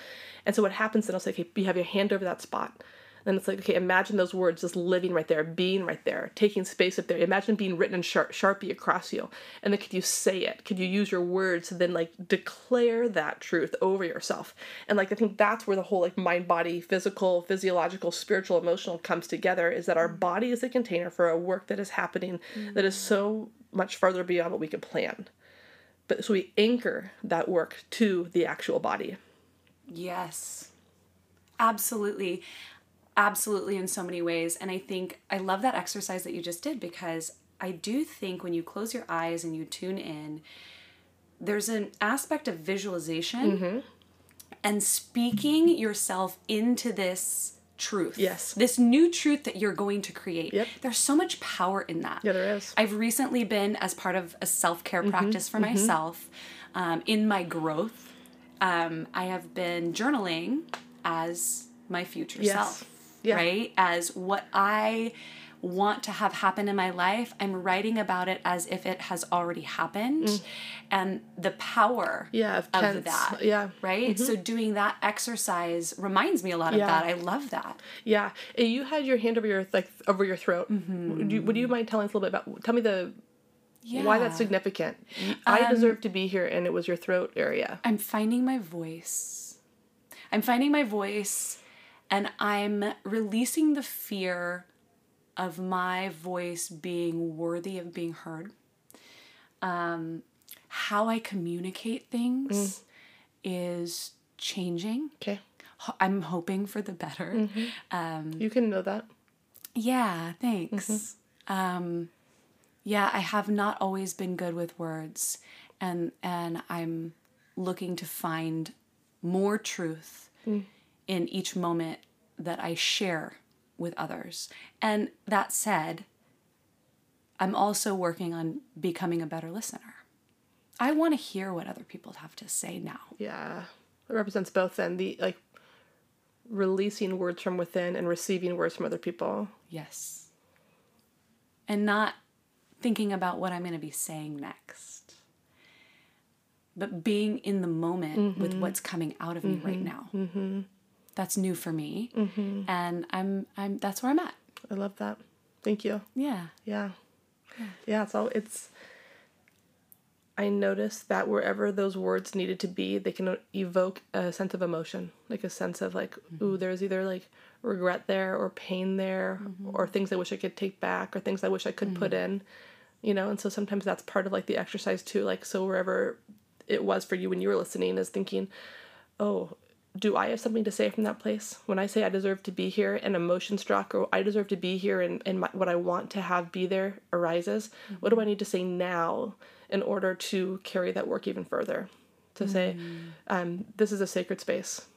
And 0.45 0.55
so 0.55 0.61
what 0.61 0.71
happens 0.71 1.07
then, 1.07 1.15
I'll 1.15 1.19
say, 1.19 1.31
okay, 1.31 1.47
you 1.55 1.65
have 1.65 1.75
your 1.75 1.85
hand 1.85 2.11
over 2.11 2.25
that 2.25 2.41
spot. 2.41 2.83
Then 3.23 3.35
it's 3.35 3.47
like, 3.47 3.59
okay, 3.59 3.75
imagine 3.75 4.17
those 4.17 4.33
words 4.33 4.61
just 4.61 4.75
living 4.75 5.13
right 5.13 5.27
there, 5.27 5.43
being 5.43 5.85
right 5.85 6.03
there, 6.05 6.31
taking 6.35 6.65
space 6.65 6.97
up 6.97 7.07
there. 7.07 7.17
Imagine 7.17 7.55
being 7.55 7.77
written 7.77 7.95
in 7.95 8.01
sharp, 8.01 8.31
Sharpie 8.31 8.71
across 8.71 9.13
you. 9.13 9.29
And 9.61 9.73
then 9.73 9.79
could 9.79 9.93
you 9.93 10.01
say 10.01 10.39
it? 10.39 10.65
Could 10.65 10.79
you 10.79 10.87
use 10.87 11.11
your 11.11 11.21
words 11.21 11.69
to 11.69 11.75
then 11.75 11.93
like 11.93 12.13
declare 12.27 13.07
that 13.09 13.41
truth 13.41 13.75
over 13.81 14.03
yourself? 14.03 14.55
And 14.87 14.97
like, 14.97 15.11
I 15.11 15.15
think 15.15 15.37
that's 15.37 15.67
where 15.67 15.75
the 15.75 15.83
whole 15.83 16.01
like 16.01 16.17
mind, 16.17 16.47
body, 16.47 16.81
physical, 16.81 17.43
physiological, 17.43 18.11
spiritual, 18.11 18.57
emotional 18.57 18.97
comes 18.97 19.27
together 19.27 19.71
is 19.71 19.85
that 19.85 19.97
our 19.97 20.09
mm. 20.09 20.19
body 20.19 20.51
is 20.51 20.63
a 20.63 20.69
container 20.69 21.09
for 21.09 21.29
a 21.29 21.37
work 21.37 21.67
that 21.67 21.79
is 21.79 21.91
happening 21.91 22.39
that 22.73 22.85
is 22.85 22.95
so 22.95 23.49
mm. 23.73 23.77
much 23.77 23.95
farther 23.95 24.23
beyond 24.23 24.51
what 24.51 24.59
we 24.59 24.67
could 24.67 24.81
plan. 24.81 25.27
But 26.07 26.25
so 26.25 26.33
we 26.33 26.51
anchor 26.57 27.11
that 27.23 27.47
work 27.47 27.85
to 27.91 28.27
the 28.33 28.45
actual 28.45 28.79
body. 28.79 29.17
Yes. 29.87 30.71
Absolutely. 31.59 32.41
Absolutely 33.17 33.75
in 33.77 33.87
so 33.87 34.03
many 34.03 34.21
ways. 34.21 34.55
And 34.55 34.71
I 34.71 34.77
think 34.77 35.19
I 35.29 35.37
love 35.37 35.61
that 35.63 35.75
exercise 35.75 36.23
that 36.23 36.33
you 36.33 36.41
just 36.41 36.63
did 36.63 36.79
because 36.79 37.33
I 37.59 37.71
do 37.71 38.03
think 38.03 38.43
when 38.43 38.53
you 38.53 38.63
close 38.63 38.93
your 38.93 39.03
eyes 39.09 39.43
and 39.43 39.55
you 39.55 39.65
tune 39.65 39.97
in, 39.97 40.41
there's 41.39 41.69
an 41.69 41.91
aspect 41.99 42.47
of 42.47 42.57
visualization 42.57 43.57
Mm-hmm. 43.57 43.79
and 44.63 44.81
speaking 44.83 45.67
yourself 45.69 46.37
into 46.47 46.93
this 46.93 47.53
truth. 47.77 48.17
Yes. 48.17 48.53
This 48.53 48.77
new 48.77 49.11
truth 49.11 49.43
that 49.45 49.55
you're 49.57 49.73
going 49.73 50.01
to 50.03 50.11
create. 50.11 50.53
Yep. 50.53 50.67
There's 50.81 50.97
so 50.99 51.15
much 51.15 51.39
power 51.39 51.81
in 51.81 52.01
that. 52.01 52.19
Yeah, 52.23 52.31
there 52.33 52.55
is. 52.55 52.73
I've 52.77 52.93
recently 52.93 53.43
been, 53.43 53.75
as 53.77 53.93
part 53.95 54.15
of 54.15 54.35
a 54.41 54.45
self 54.45 54.83
care 54.83 55.01
practice 55.03 55.49
for 55.49 55.59
myself, 55.59 56.29
um, 56.75 57.01
in 57.07 57.27
my 57.27 57.41
growth, 57.43 58.13
um, 58.61 59.07
I 59.13 59.25
have 59.25 59.53
been 59.55 59.93
journaling 59.93 60.61
as 61.03 61.65
my 61.89 62.03
future 62.03 62.41
Yes. 62.41 62.53
self, 62.53 62.85
Yeah. 63.23 63.35
right? 63.35 63.73
As 63.77 64.15
what 64.15 64.45
I 64.53 65.13
want 65.61 66.01
to 66.01 66.11
have 66.11 66.33
happen 66.33 66.67
in 66.67 66.75
my 66.75 66.89
life. 66.89 67.35
I'm 67.39 67.53
writing 67.61 67.99
about 67.99 68.27
it 68.27 68.41
as 68.43 68.65
if 68.65 68.87
it 68.87 68.99
has 69.01 69.23
already 69.31 69.61
happened, 69.61 70.41
and 70.89 71.21
the 71.37 71.51
power 71.51 72.25
Mm. 72.33 72.39
Yeah, 72.39 72.57
of 72.57 72.69
of 72.73 73.03
that. 73.03 73.37
Yeah. 73.43 73.69
Right? 73.81 74.17
So 74.17 74.35
doing 74.35 74.73
that 74.73 74.95
exercise 75.03 75.93
reminds 75.99 76.43
me 76.43 76.49
a 76.49 76.57
lot 76.57 76.73
of 76.73 76.79
Yeah. 76.79 76.87
that. 76.87 77.05
I 77.05 77.13
love 77.13 77.51
that. 77.51 77.79
Yeah, 78.03 78.31
you 78.57 78.85
had 78.85 79.05
your 79.05 79.17
hand 79.17 79.37
over 79.37 79.45
your 79.45 79.67
like 79.71 79.87
over 80.07 80.25
your 80.25 80.35
throat. 80.35 80.71
Mm-hmm. 80.71 81.17
Would, 81.17 81.31
you, 81.31 81.41
would 81.43 81.55
you 81.57 81.67
mind 81.67 81.87
telling 81.87 82.05
us 82.05 82.13
a 82.13 82.17
little 82.17 82.31
bit 82.31 82.41
about? 82.41 82.63
Tell 82.63 82.73
me 82.73 82.81
the 82.81 83.13
Yeah. 83.83 84.01
why 84.03 84.17
that's 84.17 84.37
significant. 84.37 84.97
I 85.45 85.69
deserve 85.71 86.01
to 86.01 86.09
be 86.09 86.25
here, 86.25 86.47
and 86.47 86.65
it 86.65 86.73
was 86.73 86.87
your 86.87 86.97
throat 86.97 87.33
area. 87.35 87.79
I'm 87.83 87.99
finding 87.99 88.43
my 88.43 88.57
voice. 88.57 89.59
I'm 90.31 90.41
finding 90.41 90.71
my 90.71 90.83
voice 90.83 91.59
and 92.11 92.29
I'm 92.39 92.83
releasing 93.03 93.73
the 93.73 93.81
fear 93.83 94.65
of 95.37 95.57
my 95.57 96.09
voice 96.09 96.67
being 96.69 97.37
worthy 97.37 97.79
of 97.79 97.93
being 97.93 98.13
heard. 98.13 98.51
Um, 99.61 100.23
how 100.67 101.07
I 101.07 101.19
communicate 101.19 102.07
things 102.11 102.83
is 103.43 104.11
changing. 104.37 105.11
Okay. 105.21 105.39
Ho- 105.79 105.95
I'm 105.99 106.23
hoping 106.23 106.65
for 106.65 106.81
the 106.81 106.91
better. 106.91 107.47
Um, 107.91 108.33
You 108.37 108.49
can 108.49 108.69
know 108.69 108.81
that. 108.81 109.05
yeah, 109.73 110.33
thanks. 110.41 111.15
Um, 111.47 112.09
yeah, 112.83 113.09
I 113.13 113.19
have 113.19 113.49
not 113.49 113.77
always 113.81 114.13
been 114.13 114.35
good 114.35 114.53
with 114.53 114.77
words, 114.79 115.37
and 115.79 116.11
and 116.23 116.61
I'm 116.69 117.13
looking 117.55 117.95
to 117.97 118.05
find 118.05 118.73
more 119.21 119.57
truth 119.57 120.29
in 121.07 121.27
each 121.29 121.55
moment 121.55 121.99
that 122.37 122.61
I 122.61 122.75
share 122.75 123.37
with 123.77 123.93
others. 123.97 124.49
And 124.81 125.09
that 125.25 125.51
said, 125.51 126.05
I'm 127.39 127.55
also 127.55 127.95
working 127.95 128.33
on 128.33 128.61
becoming 128.79 129.21
a 129.21 129.25
better 129.25 129.51
listener. 129.51 129.95
I 130.79 130.91
want 130.91 131.13
to 131.13 131.17
hear 131.17 131.53
what 131.53 131.67
other 131.67 131.83
people 131.83 132.13
have 132.13 132.35
to 132.37 132.47
say 132.47 132.79
now. 132.79 132.99
Yeah. 133.17 133.63
It 134.09 134.13
represents 134.13 134.49
both 134.49 134.75
then 134.75 134.97
the 134.97 135.17
like 135.19 135.37
releasing 136.49 137.17
words 137.17 137.41
from 137.41 137.57
within 137.57 137.95
and 137.95 138.07
receiving 138.07 138.57
words 138.57 138.75
from 138.75 138.85
other 138.85 138.97
people. 138.97 139.47
Yes. 139.69 140.27
And 141.67 141.85
not 141.85 142.15
thinking 142.81 143.13
about 143.13 143.39
what 143.39 143.51
I'm 143.51 143.61
going 143.61 143.73
to 143.73 143.79
be 143.79 143.91
saying 143.91 144.37
next, 144.37 145.13
but 146.75 147.03
being 147.03 147.37
in 147.39 147.61
the 147.61 147.67
moment 147.67 148.37
with 148.37 148.55
what's 148.55 148.79
coming 148.79 149.15
out 149.19 149.37
of 149.37 149.43
me 149.43 149.61
right 149.63 149.81
now. 149.81 150.09
Mm-hmm. 150.13 150.61
That's 151.15 151.37
new 151.37 151.55
for 151.55 151.71
me, 151.73 152.09
mm-hmm. 152.15 152.63
and 152.67 153.05
I'm 153.11 153.45
I'm 153.57 153.77
that's 153.77 154.01
where 154.01 154.11
I'm 154.11 154.19
at. 154.19 154.33
I 154.69 154.75
love 154.75 154.95
that. 154.97 155.17
Thank 155.63 155.83
you. 155.83 156.01
Yeah. 156.15 156.47
Yeah. 156.65 156.91
Yeah, 157.85 158.03
it's 158.03 158.15
all 158.15 158.29
it's 158.29 158.69
I 160.37 160.49
noticed 160.49 161.09
that 161.09 161.27
wherever 161.27 161.71
those 161.71 161.97
words 161.97 162.33
needed 162.33 162.59
to 162.61 162.67
be, 162.67 162.97
they 162.97 163.11
can 163.11 163.37
evoke 163.53 164.01
a 164.13 164.31
sense 164.31 164.53
of 164.53 164.61
emotion, 164.61 165.11
like 165.29 165.43
a 165.43 165.49
sense 165.49 165.81
of 165.81 165.93
like, 165.93 166.15
mm-hmm. 166.15 166.43
ooh, 166.43 166.57
there's 166.57 166.81
either 166.81 167.05
like 167.05 167.27
regret 167.61 168.07
there 168.07 168.35
or 168.35 168.49
pain 168.49 168.97
there 168.97 169.39
mm-hmm. 169.43 169.69
or 169.75 169.87
things 169.87 170.11
I 170.11 170.15
wish 170.15 170.33
I 170.33 170.37
could 170.37 170.55
take 170.57 170.79
back 170.79 171.15
or 171.15 171.19
things 171.19 171.43
I 171.43 171.49
wish 171.49 171.67
I 171.67 171.71
could 171.71 171.93
put 171.95 172.13
in, 172.13 172.41
you 173.01 173.13
know, 173.13 173.29
and 173.29 173.39
so 173.39 173.49
sometimes 173.49 173.85
that's 173.85 174.01
part 174.03 174.25
of 174.25 174.31
like 174.31 174.47
the 174.47 174.57
exercise 174.57 175.03
too, 175.03 175.23
like 175.23 175.45
so 175.45 175.65
wherever 175.65 176.17
it 176.67 176.83
was 176.83 177.05
for 177.05 177.15
you 177.15 177.29
when 177.29 177.41
you 177.41 177.49
were 177.49 177.55
listening 177.55 177.97
is 177.97 178.09
thinking, 178.09 178.47
oh, 179.19 179.57
do 179.97 180.15
I 180.15 180.29
have 180.29 180.39
something 180.39 180.63
to 180.63 180.71
say 180.71 180.89
from 180.89 181.03
that 181.03 181.19
place? 181.19 181.59
When 181.65 181.79
I 181.79 181.85
say 181.85 182.03
I 182.03 182.09
deserve 182.09 182.43
to 182.43 182.51
be 182.51 182.69
here 182.69 182.99
and 183.01 183.15
emotion 183.15 183.57
struck 183.57 183.93
or 183.93 184.07
I 184.13 184.23
deserve 184.23 184.47
to 184.49 184.55
be 184.55 184.77
here 184.77 185.01
and, 185.01 185.21
and 185.25 185.39
my, 185.41 185.49
what 185.51 185.69
I 185.69 185.75
want 185.75 186.09
to 186.11 186.21
have 186.21 186.51
be 186.51 186.65
there 186.65 186.95
arises, 187.11 187.69
what 187.99 188.09
do 188.09 188.15
I 188.15 188.19
mm-hmm. 188.19 188.29
need 188.29 188.39
to 188.39 188.45
say 188.45 188.63
now 188.63 189.35
in 189.69 189.81
order 189.81 190.15
to 190.15 190.59
carry 190.63 190.91
that 190.91 191.07
work 191.07 191.27
even 191.27 191.43
further? 191.43 191.89
To 192.35 192.47
say, 192.47 192.77
mm. 192.79 193.09
um, 193.27 193.65
this 193.75 193.91
is 193.91 193.99
a 193.99 194.07
sacred 194.07 194.39
space. 194.39 194.87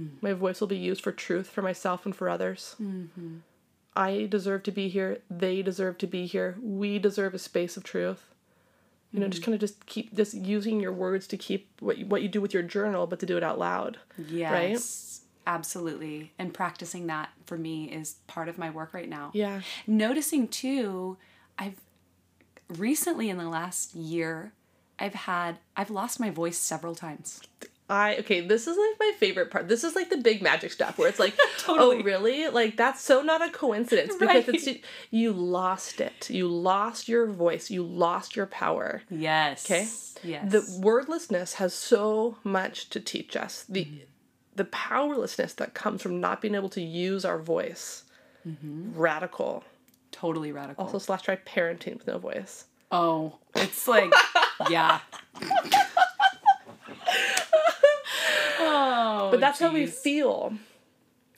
Mm. 0.00 0.10
My 0.22 0.32
voice 0.32 0.60
will 0.60 0.68
be 0.68 0.76
used 0.76 1.02
for 1.02 1.12
truth 1.12 1.48
for 1.48 1.60
myself 1.62 2.06
and 2.06 2.16
for 2.16 2.28
others. 2.28 2.74
Mm-hmm. 2.80 3.36
I 3.94 4.26
deserve 4.28 4.62
to 4.64 4.72
be 4.72 4.88
here. 4.88 5.18
They 5.30 5.60
deserve 5.60 5.98
to 5.98 6.06
be 6.06 6.26
here. 6.26 6.56
We 6.62 6.98
deserve 6.98 7.34
a 7.34 7.38
space 7.38 7.76
of 7.76 7.84
truth. 7.84 8.24
You 9.12 9.20
know, 9.20 9.28
just 9.28 9.40
mm-hmm. 9.40 9.52
kind 9.52 9.54
of 9.54 9.60
just 9.60 9.86
keep 9.86 10.14
just 10.14 10.34
using 10.34 10.80
your 10.80 10.92
words 10.92 11.26
to 11.28 11.36
keep 11.36 11.70
what 11.80 11.98
you, 11.98 12.06
what 12.06 12.22
you 12.22 12.28
do 12.28 12.40
with 12.40 12.52
your 12.52 12.62
journal, 12.62 13.06
but 13.06 13.20
to 13.20 13.26
do 13.26 13.36
it 13.36 13.42
out 13.42 13.58
loud. 13.58 13.98
Yes. 14.18 15.22
Absolutely. 15.46 16.32
And 16.38 16.52
practicing 16.52 17.06
that 17.06 17.30
for 17.46 17.56
me 17.56 17.86
is 17.86 18.16
part 18.26 18.50
of 18.50 18.58
my 18.58 18.68
work 18.68 18.92
right 18.92 19.08
now. 19.08 19.30
Yeah. 19.32 19.62
Noticing 19.86 20.46
too, 20.46 21.16
I've 21.58 21.80
recently 22.68 23.30
in 23.30 23.38
the 23.38 23.48
last 23.48 23.94
year, 23.94 24.52
I've 24.98 25.14
had 25.14 25.58
I've 25.74 25.90
lost 25.90 26.20
my 26.20 26.28
voice 26.28 26.58
several 26.58 26.94
times. 26.94 27.40
I 27.90 28.16
okay, 28.18 28.40
this 28.42 28.66
is 28.66 28.76
like 28.76 28.96
my 29.00 29.12
favorite 29.18 29.50
part. 29.50 29.68
This 29.68 29.82
is 29.82 29.96
like 29.96 30.10
the 30.10 30.18
big 30.18 30.42
magic 30.42 30.72
stuff 30.72 30.98
where 30.98 31.08
it's 31.08 31.18
like, 31.18 31.34
oh, 31.38 31.48
Totally. 31.58 32.00
oh 32.00 32.02
really? 32.02 32.48
Like 32.48 32.76
that's 32.76 33.00
so 33.02 33.22
not 33.22 33.40
a 33.46 33.50
coincidence 33.50 34.14
because 34.18 34.46
Right. 34.46 34.66
it's 34.66 34.86
you 35.10 35.32
lost 35.32 36.00
it. 36.00 36.28
You 36.28 36.48
lost 36.48 37.08
your 37.08 37.26
voice. 37.26 37.70
You 37.70 37.82
lost 37.82 38.36
your 38.36 38.46
power. 38.46 39.02
Yes. 39.10 39.64
Okay. 39.70 39.88
Yes. 40.22 40.50
The 40.52 40.80
wordlessness 40.82 41.54
has 41.54 41.72
so 41.72 42.36
much 42.44 42.90
to 42.90 43.00
teach 43.00 43.36
us. 43.36 43.64
The 43.68 43.84
mm-hmm. 43.86 43.96
the 44.56 44.64
powerlessness 44.66 45.54
that 45.54 45.72
comes 45.74 46.02
from 46.02 46.20
not 46.20 46.42
being 46.42 46.54
able 46.54 46.68
to 46.70 46.82
use 46.82 47.24
our 47.24 47.38
voice. 47.38 48.04
Mm-hmm. 48.46 48.98
Radical. 48.98 49.64
totally 50.10 50.52
radical. 50.52 50.84
Also 50.84 50.98
slash 50.98 51.22
try 51.22 51.36
parenting 51.36 51.96
with 51.98 52.06
no 52.06 52.18
voice. 52.18 52.64
oh, 52.90 53.38
it's 53.54 53.86
like 53.88 54.12
yeah. 54.70 55.00
oh, 59.20 59.30
But 59.30 59.40
that's 59.40 59.58
how 59.60 59.72
we 59.72 59.84
geez. 59.86 59.98
feel. 59.98 60.54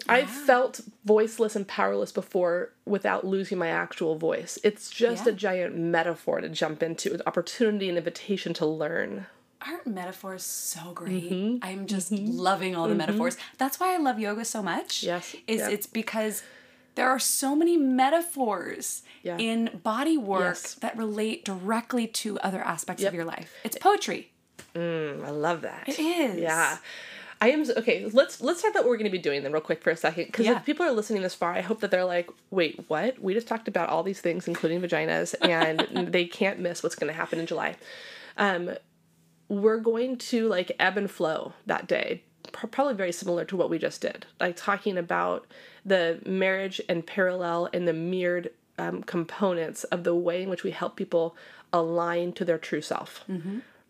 I've 0.09 0.31
felt 0.31 0.81
voiceless 1.05 1.55
and 1.55 1.68
powerless 1.68 2.11
before 2.11 2.72
without 2.87 3.26
losing 3.26 3.59
my 3.59 3.68
actual 3.68 4.16
voice. 4.16 4.59
It's 4.64 4.89
just 4.91 5.26
Yeah. 5.26 5.33
a 5.33 5.35
giant 5.35 5.76
metaphor 5.76 6.41
to 6.41 6.49
jump 6.49 6.83
into, 6.83 7.12
an 7.12 7.20
opportunity 7.26 7.89
and 7.89 7.99
invitation 7.99 8.55
to 8.55 8.66
learn. 8.66 9.26
Aren't 9.61 9.87
metaphors 9.87 10.43
so 10.43 10.93
great. 10.95 11.31
Mm-hmm. 11.31 11.59
I'm 11.62 11.87
just 11.87 12.11
loving 12.12 12.74
all 12.74 12.89
the 12.89 12.95
metaphors. 12.95 13.37
That's 13.59 13.78
why 13.78 13.93
I 13.95 13.99
love 13.99 14.18
yoga 14.18 14.47
so 14.47 14.62
much. 14.62 15.03
Yes, 15.03 15.37
Is 15.47 15.61
yeah. 15.61 15.68
it's 15.68 15.87
because 15.87 16.43
there 16.95 17.07
are 17.09 17.18
so 17.18 17.55
many 17.55 17.76
metaphors 17.76 19.03
Yeah. 19.22 19.37
in 19.39 19.81
body 19.83 20.16
work 20.16 20.41
Yes. 20.62 20.74
that 20.76 20.97
relate 20.97 21.45
directly 21.45 22.07
to 22.07 22.39
other 22.41 22.62
aspects 22.62 23.03
Yep. 23.03 23.11
of 23.11 23.14
your 23.14 23.24
life. 23.26 23.53
It's 23.64 23.76
poetry. 23.78 24.33
Mm, 24.74 25.26
I 25.26 25.31
love 25.31 25.61
that. 25.62 25.89
It 25.89 25.99
is. 25.99 26.37
Yeah. 26.41 26.78
I 27.43 27.51
am 27.51 27.64
okay. 27.78 28.05
Let's 28.12 28.41
let's 28.41 28.61
talk 28.61 28.72
about 28.72 28.84
what 28.84 28.91
we're 28.91 28.97
going 28.99 29.11
to 29.11 29.11
be 29.11 29.18
doing 29.18 29.43
then, 29.43 29.53
real 29.53 29.62
quick, 29.62 29.82
for 29.82 29.91
a 29.91 29.97
second. 29.97 30.26
Because 30.26 30.47
Yeah. 30.47 30.57
if 30.59 30.66
people 30.66 30.84
are 30.84 30.91
listening 30.93 31.22
this 31.22 31.34
far, 31.34 31.53
I 31.55 31.62
hope 31.62 31.80
that 31.80 31.91
they're 31.91 32.05
like, 32.05 32.28
"Wait, 32.51 32.84
what? 32.88 33.18
We 33.18 33.32
just 33.32 33.47
talked 33.47 33.66
about 33.68 33.88
all 33.88 34.03
these 34.03 34.20
things, 34.20 34.47
including 34.47 34.80
vaginas, 34.82 35.34
and 35.43 36.12
they 36.12 36.26
can't 36.26 36.59
miss 36.59 36.82
what's 36.82 36.95
going 36.95 37.09
to 37.09 37.16
happen 37.16 37.38
in 37.41 37.47
July." 37.47 37.76
Um, 38.36 38.72
we're 39.49 39.78
going 39.78 40.16
to 40.18 40.49
like 40.49 40.72
ebb 40.78 40.97
and 40.99 41.11
flow 41.11 41.55
that 41.66 41.86
day, 41.88 42.22
Pro- 42.53 42.68
probably 42.68 42.95
very 42.95 43.11
similar 43.12 43.45
to 43.47 43.57
what 43.57 43.70
we 43.70 43.78
just 43.78 44.01
did, 44.03 44.26
like 44.38 44.55
talking 44.57 44.97
about 44.99 45.47
the 45.84 46.20
marriage 46.26 46.80
and 46.88 47.07
parallel 47.07 47.68
and 47.72 47.88
the 47.88 47.93
mirrored 47.95 48.51
um, 48.78 49.03
components 49.03 49.84
of 49.84 50.05
the 50.05 50.14
way 50.14 50.43
in 50.43 50.51
which 50.51 50.62
we 50.62 50.70
help 50.72 50.95
people 50.95 51.34
align 51.72 52.32
to 52.34 52.45
their 52.45 52.59
true 52.59 52.80
self. 52.82 53.24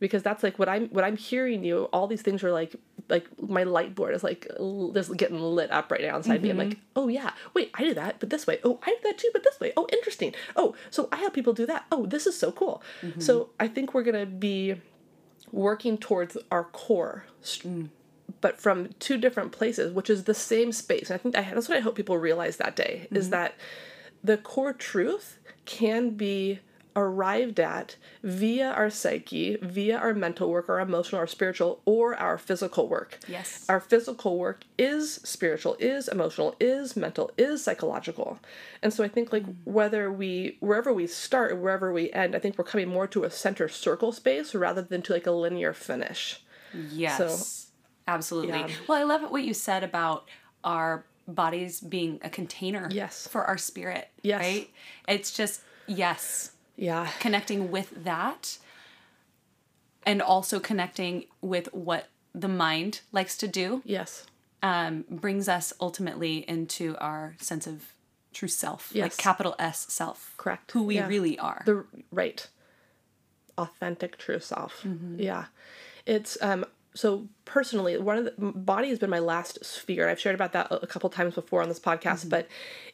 Because 0.01 0.23
that's 0.23 0.43
like 0.43 0.59
what 0.59 0.69
I'm 0.69 0.89
what 0.89 1.05
I'm 1.05 1.17
hearing 1.17 1.63
you. 1.63 1.85
All 1.93 2.07
these 2.07 2.23
things 2.23 2.43
are 2.43 2.51
like 2.51 2.75
like 3.09 3.27
my 3.41 3.65
light 3.65 3.95
board 3.95 4.15
is 4.15 4.25
like 4.25 4.47
l- 4.59 4.91
just 4.93 5.17
getting 5.17 5.41
lit 5.41 5.71
up 5.71 5.91
right 5.91 6.01
now 6.01 6.17
inside 6.17 6.43
me. 6.43 6.51
I'm 6.51 6.57
like, 6.57 6.69
mm-hmm. 6.69 6.81
oh 6.97 7.09
yeah, 7.09 7.33
wait, 7.55 7.71
I 7.75 7.85
did 7.85 7.97
that, 7.97 8.19
but 8.19 8.31
this 8.31 8.47
way. 8.47 8.59
Oh, 8.65 8.81
I 8.83 8.91
do 8.91 8.97
that 9.05 9.19
too, 9.19 9.31
but 9.33 9.45
this 9.45 9.61
way. 9.61 9.73
Oh, 9.77 9.87
interesting. 9.93 10.35
Oh, 10.57 10.75
so 10.91 11.09
I 11.13 11.17
help 11.17 11.35
people 11.35 11.53
do 11.53 11.67
that. 11.67 11.85
Oh, 11.93 12.07
this 12.07 12.27
is 12.27 12.39
so 12.39 12.51
cool. 12.51 12.83
Mm-hmm. 13.03 13.21
So 13.21 13.51
I 13.61 13.69
think 13.69 13.95
we're 13.95 14.03
gonna 14.03 14.27
be 14.27 14.77
working 15.53 15.99
towards 15.99 16.37
our 16.51 16.65
core, 16.65 17.25
st- 17.43 17.85
mm. 17.85 17.89
but 18.41 18.61
from 18.61 18.91
two 19.01 19.19
different 19.19 19.53
places, 19.53 19.93
which 19.93 20.09
is 20.09 20.25
the 20.25 20.35
same 20.35 20.73
space. 20.73 21.11
And 21.11 21.17
I 21.17 21.19
think 21.19 21.35
that's 21.35 21.69
what 21.69 21.77
I 21.77 21.81
hope 21.81 21.97
people 21.97 22.19
realize 22.19 22.57
that 22.57 22.77
day 22.77 23.09
is 23.11 23.27
mm-hmm. 23.27 23.33
that 23.33 23.55
the 24.23 24.37
core 24.37 24.73
truth 24.73 25.39
can 25.65 26.11
be 26.11 26.61
arrived 26.97 27.61
at 27.61 27.97
via 28.23 28.71
our 28.71 28.91
psyche, 28.91 29.57
via 29.63 29.97
our 29.97 30.15
mental 30.15 30.51
work, 30.51 30.69
our 30.69 30.81
emotional, 30.81 31.21
our 31.21 31.27
spiritual, 31.27 31.81
or 31.85 32.15
our 32.17 32.39
physical 32.39 32.89
work. 32.89 33.19
Yes. 33.29 33.65
Our 33.69 33.81
physical 33.81 34.39
work 34.39 34.65
is 34.79 35.15
spiritual, 35.15 35.77
is 35.79 36.09
emotional, 36.09 36.57
is 36.61 36.97
mental, 36.97 37.31
is 37.37 37.63
psychological. 37.65 38.39
And 38.83 38.93
so 38.93 39.05
I 39.05 39.09
think 39.09 39.33
like 39.33 39.45
mm. 39.47 39.55
whether 39.65 40.11
we 40.11 40.57
wherever 40.61 40.93
we 40.93 41.07
start 41.07 41.57
wherever 41.59 41.93
we 41.93 42.11
end, 42.13 42.35
I 42.35 42.39
think 42.39 42.59
we're 42.59 42.65
coming 42.65 42.89
more 42.89 43.07
to 43.09 43.25
a 43.25 43.31
center 43.31 43.69
circle 43.69 44.13
space 44.13 44.55
rather 44.55 44.83
than 44.83 45.03
to 45.03 45.13
like 45.13 45.27
a 45.27 45.33
linear 45.33 45.73
finish. 45.73 46.43
Yes. 46.93 47.69
Absolutely. 48.07 48.59
yeah. 48.59 48.69
Well, 48.89 48.99
I 48.99 49.05
love 49.05 49.23
it 49.23 49.31
what 49.31 49.45
you 49.45 49.55
said 49.55 49.85
about 49.85 50.29
our 50.65 51.05
bodies 51.29 51.81
being 51.81 52.19
a 52.23 52.31
container 52.31 52.89
Yes. 52.91 53.29
for 53.29 53.45
our 53.45 53.59
spirit. 53.59 54.09
Yes. 54.23 54.41
Right? 54.41 54.71
It's 55.09 55.31
just 55.31 55.63
yes. 55.87 56.53
Yeah. 56.77 57.09
connecting 57.21 57.71
with 57.71 58.05
that 58.05 58.59
and 60.05 60.23
also 60.23 60.59
connecting 60.61 61.25
with 61.41 61.69
what 61.73 62.09
the 62.35 62.49
mind 62.49 63.01
likes 63.13 63.37
to 63.39 63.49
do 63.49 63.83
Yes. 63.85 64.25
um, 64.63 65.05
brings 65.11 65.49
us 65.49 65.73
ultimately 65.81 66.39
into 66.49 66.97
our 66.99 67.35
sense 67.41 67.67
of 67.67 67.93
true 68.33 68.49
self 68.49 68.91
Yes. 68.95 69.03
like 69.03 69.17
capital 69.17 69.55
s 69.59 69.87
self 69.93 70.35
Correct. 70.37 70.71
who 70.73 70.85
we 70.85 70.97
Yeah. 70.97 71.07
really 71.09 71.39
are 71.39 71.63
the 71.67 71.85
right 72.13 72.47
authentic 73.59 74.17
true 74.17 74.41
self 74.41 74.87
yeah 75.17 75.47
it's 76.07 76.39
um 76.41 76.65
so 76.95 77.29
personally 77.45 77.97
one 77.99 78.19
of 78.19 78.25
the 78.25 78.33
body 78.39 78.89
has 78.89 78.99
been 78.99 79.11
my 79.11 79.19
last 79.19 79.65
sphere 79.65 80.09
i've 80.09 80.21
shared 80.21 80.35
about 80.35 80.53
that 80.53 80.67
a 80.71 80.87
couple 80.87 81.09
times 81.09 81.35
before 81.35 81.63
on 81.63 81.69
this 81.69 81.81
podcast 81.81 82.21
mm-hmm. 82.21 82.31
but 82.31 82.49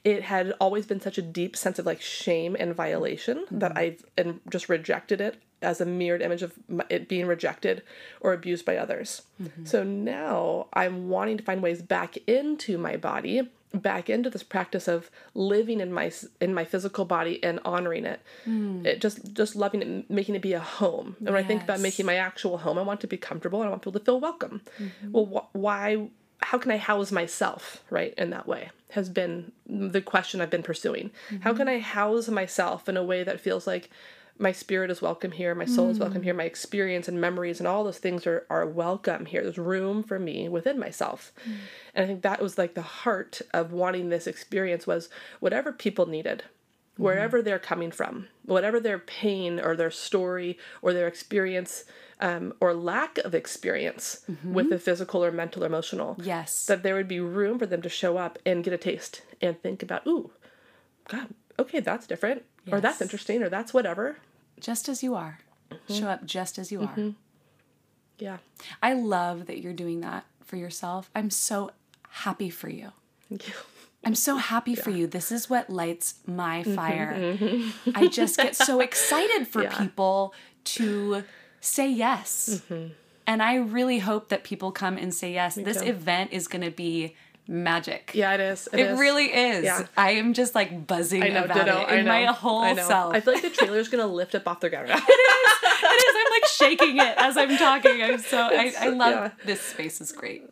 it 0.04 0.22
had 0.22 0.52
always 0.60 0.86
been 0.86 1.00
such 1.00 1.18
a 1.18 1.22
deep 1.22 1.56
sense 1.56 1.78
of 1.78 1.86
like 1.86 2.00
shame 2.00 2.56
and 2.58 2.74
violation 2.74 3.44
that 3.50 3.70
mm-hmm. 3.70 3.78
i've 3.78 4.04
and 4.16 4.40
just 4.50 4.68
rejected 4.68 5.20
it 5.20 5.40
as 5.62 5.80
a 5.80 5.86
mirrored 5.86 6.22
image 6.22 6.42
of 6.42 6.52
it 6.88 7.08
being 7.08 7.26
rejected 7.26 7.82
or 8.20 8.32
abused 8.32 8.64
by 8.64 8.76
others. 8.76 9.22
Mm-hmm. 9.42 9.64
So 9.64 9.82
now 9.82 10.68
I'm 10.72 11.08
wanting 11.08 11.38
to 11.38 11.42
find 11.42 11.62
ways 11.62 11.82
back 11.82 12.16
into 12.26 12.78
my 12.78 12.96
body, 12.96 13.48
back 13.78 14.10
into 14.10 14.30
this 14.30 14.42
practice 14.42 14.88
of 14.88 15.10
living 15.34 15.80
in 15.80 15.92
my 15.92 16.10
in 16.40 16.54
my 16.54 16.64
physical 16.64 17.04
body 17.04 17.42
and 17.42 17.60
honoring 17.64 18.04
it. 18.04 18.20
Hmm. 18.44 18.84
It 18.84 19.00
just 19.00 19.32
just 19.32 19.56
loving 19.56 19.82
it, 19.82 20.10
making 20.10 20.34
it 20.34 20.42
be 20.42 20.52
a 20.52 20.60
home. 20.60 21.16
And 21.18 21.30
when 21.30 21.44
I 21.44 21.46
think 21.46 21.62
about 21.62 21.80
making 21.80 22.06
my 22.06 22.16
actual 22.16 22.58
home, 22.58 22.78
I 22.78 22.82
want 22.82 23.00
to 23.00 23.06
be 23.06 23.16
comfortable 23.16 23.60
and 23.60 23.68
I 23.68 23.70
want 23.70 23.82
people 23.82 23.98
to 23.98 24.04
feel 24.04 24.20
welcome. 24.20 24.62
Mm-hmm. 24.78 25.12
Well, 25.12 25.26
wh- 25.26 25.56
why 25.56 26.08
how 26.42 26.58
can 26.58 26.70
I 26.70 26.76
house 26.76 27.10
myself, 27.10 27.82
right, 27.90 28.14
in 28.16 28.30
that 28.30 28.46
way? 28.46 28.70
Has 28.90 29.08
been 29.08 29.52
the 29.66 30.00
question 30.00 30.40
I've 30.40 30.50
been 30.50 30.62
pursuing. 30.62 31.10
How 31.40 31.50
mm-hmm. 31.50 31.58
can 31.58 31.68
I 31.68 31.78
house 31.78 32.28
myself 32.28 32.88
in 32.88 32.96
a 32.96 33.02
way 33.02 33.24
that 33.24 33.40
feels 33.40 33.66
like 33.66 33.90
my 34.38 34.52
spirit 34.52 34.90
is 34.90 35.00
welcome 35.00 35.32
here, 35.32 35.54
my 35.54 35.64
soul 35.64 35.88
is 35.88 35.98
welcome 35.98 36.20
mm. 36.20 36.24
here, 36.24 36.34
my 36.34 36.44
experience 36.44 37.08
and 37.08 37.20
memories 37.20 37.58
and 37.58 37.66
all 37.66 37.84
those 37.84 37.98
things 37.98 38.26
are, 38.26 38.46
are 38.50 38.66
welcome 38.66 39.26
here. 39.26 39.42
There's 39.42 39.58
room 39.58 40.02
for 40.02 40.18
me 40.18 40.48
within 40.48 40.78
myself. 40.78 41.32
Mm. 41.48 41.54
And 41.94 42.04
I 42.04 42.06
think 42.06 42.22
that 42.22 42.42
was 42.42 42.58
like 42.58 42.74
the 42.74 42.82
heart 42.82 43.40
of 43.54 43.72
wanting 43.72 44.08
this 44.08 44.26
experience 44.26 44.86
was 44.86 45.08
whatever 45.40 45.72
people 45.72 46.06
needed, 46.06 46.44
mm-hmm. 46.44 47.02
wherever 47.02 47.40
they're 47.40 47.58
coming 47.58 47.90
from, 47.90 48.28
whatever 48.44 48.78
their 48.78 48.98
pain 48.98 49.58
or 49.58 49.74
their 49.74 49.90
story 49.90 50.58
or 50.82 50.92
their 50.92 51.06
experience 51.06 51.84
um, 52.20 52.52
or 52.60 52.74
lack 52.74 53.18
of 53.18 53.34
experience 53.34 54.22
mm-hmm. 54.30 54.52
with 54.52 54.70
the 54.70 54.78
physical 54.78 55.24
or 55.24 55.32
mental 55.32 55.64
or 55.64 55.66
emotional, 55.66 56.16
Yes. 56.22 56.66
that 56.66 56.82
there 56.82 56.94
would 56.94 57.08
be 57.08 57.20
room 57.20 57.58
for 57.58 57.66
them 57.66 57.82
to 57.82 57.88
show 57.88 58.16
up 58.16 58.38
and 58.44 58.64
get 58.64 58.72
a 58.72 58.78
taste 58.78 59.22
and 59.40 59.60
think 59.62 59.82
about, 59.82 60.06
ooh, 60.06 60.30
God, 61.08 61.28
okay, 61.58 61.80
that's 61.80 62.06
different, 62.06 62.44
or 62.70 62.80
that's 62.80 63.00
interesting, 63.00 63.42
or 63.42 63.48
that's 63.48 63.72
whatever. 63.72 64.16
Just 64.60 64.88
as 64.88 65.02
you 65.02 65.14
are. 65.14 65.38
Mm-hmm. 65.70 65.94
Show 65.94 66.08
up 66.08 66.24
just 66.24 66.58
as 66.58 66.70
you 66.72 66.82
are. 66.82 67.12
Yeah. 68.18 68.38
I 68.82 68.94
love 68.94 69.46
that 69.46 69.58
you're 69.58 69.72
doing 69.72 70.00
that 70.00 70.24
for 70.44 70.56
yourself. 70.56 71.10
I'm 71.14 71.30
so 71.30 71.70
happy 72.08 72.50
for 72.50 72.68
you. 72.68 72.92
Thank 73.28 73.48
you. 73.48 73.54
I'm 74.04 74.14
so 74.14 74.36
happy 74.36 74.74
for 74.76 74.90
you. 74.90 75.06
This 75.08 75.32
is 75.32 75.50
what 75.50 75.68
lights 75.68 76.14
my 76.26 76.62
Mm-hmm, 76.62 76.74
fire. 76.74 77.94
I 77.94 78.06
just 78.06 78.36
get 78.36 78.54
so 78.54 78.80
excited 78.88 79.48
for 79.48 79.64
Yeah. 79.64 79.76
people 79.76 80.32
to 80.64 81.24
say 81.60 81.90
yes. 81.90 82.62
Mm-hmm. 82.70 82.92
And 83.26 83.42
I 83.42 83.56
really 83.56 83.98
hope 83.98 84.28
that 84.28 84.44
people 84.44 84.70
come 84.70 84.96
and 84.96 85.12
say 85.12 85.32
yes. 85.32 85.56
this 85.56 85.80
too. 85.80 85.88
event 85.88 86.32
is 86.32 86.46
going 86.46 86.62
to 86.62 86.70
be 86.70 87.16
magic. 87.48 88.10
Yeah, 88.14 88.34
it 88.34 88.40
is. 88.40 88.68
It 88.72 88.80
is. 88.80 88.98
really 88.98 89.26
is. 89.26 89.64
Yeah. 89.64 89.86
I 89.96 90.12
am 90.12 90.32
just 90.34 90.54
like 90.54 90.86
buzzing 90.86 91.22
I 91.22 91.28
know, 91.28 91.44
about 91.44 91.66
ditto. 91.66 91.80
it 91.80 91.88
I 91.88 91.96
in 91.96 92.04
know. 92.04 92.12
my 92.12 92.24
whole 92.26 92.60
I 92.60 92.72
know. 92.72 92.86
self. 92.86 93.14
I 93.14 93.20
feel 93.20 93.34
like 93.34 93.42
the 93.42 93.50
trailer's 93.50 93.88
gonna 93.88 94.06
lift 94.06 94.34
up 94.34 94.46
off 94.48 94.60
the 94.60 94.70
ground. 94.70 94.88
it 94.90 94.94
is. 94.94 96.16
I'm 96.16 96.30
like 96.30 96.46
shaking 96.48 96.96
it 96.98 97.14
as 97.18 97.36
I'm 97.36 97.56
talking. 97.56 98.02
I'm 98.02 98.18
so 98.18 98.38
I, 98.38 98.72
I 98.78 98.88
love 98.88 99.14
yeah. 99.14 99.30
this 99.44 99.60
space 99.60 100.00
is 100.00 100.12
great. 100.12 100.48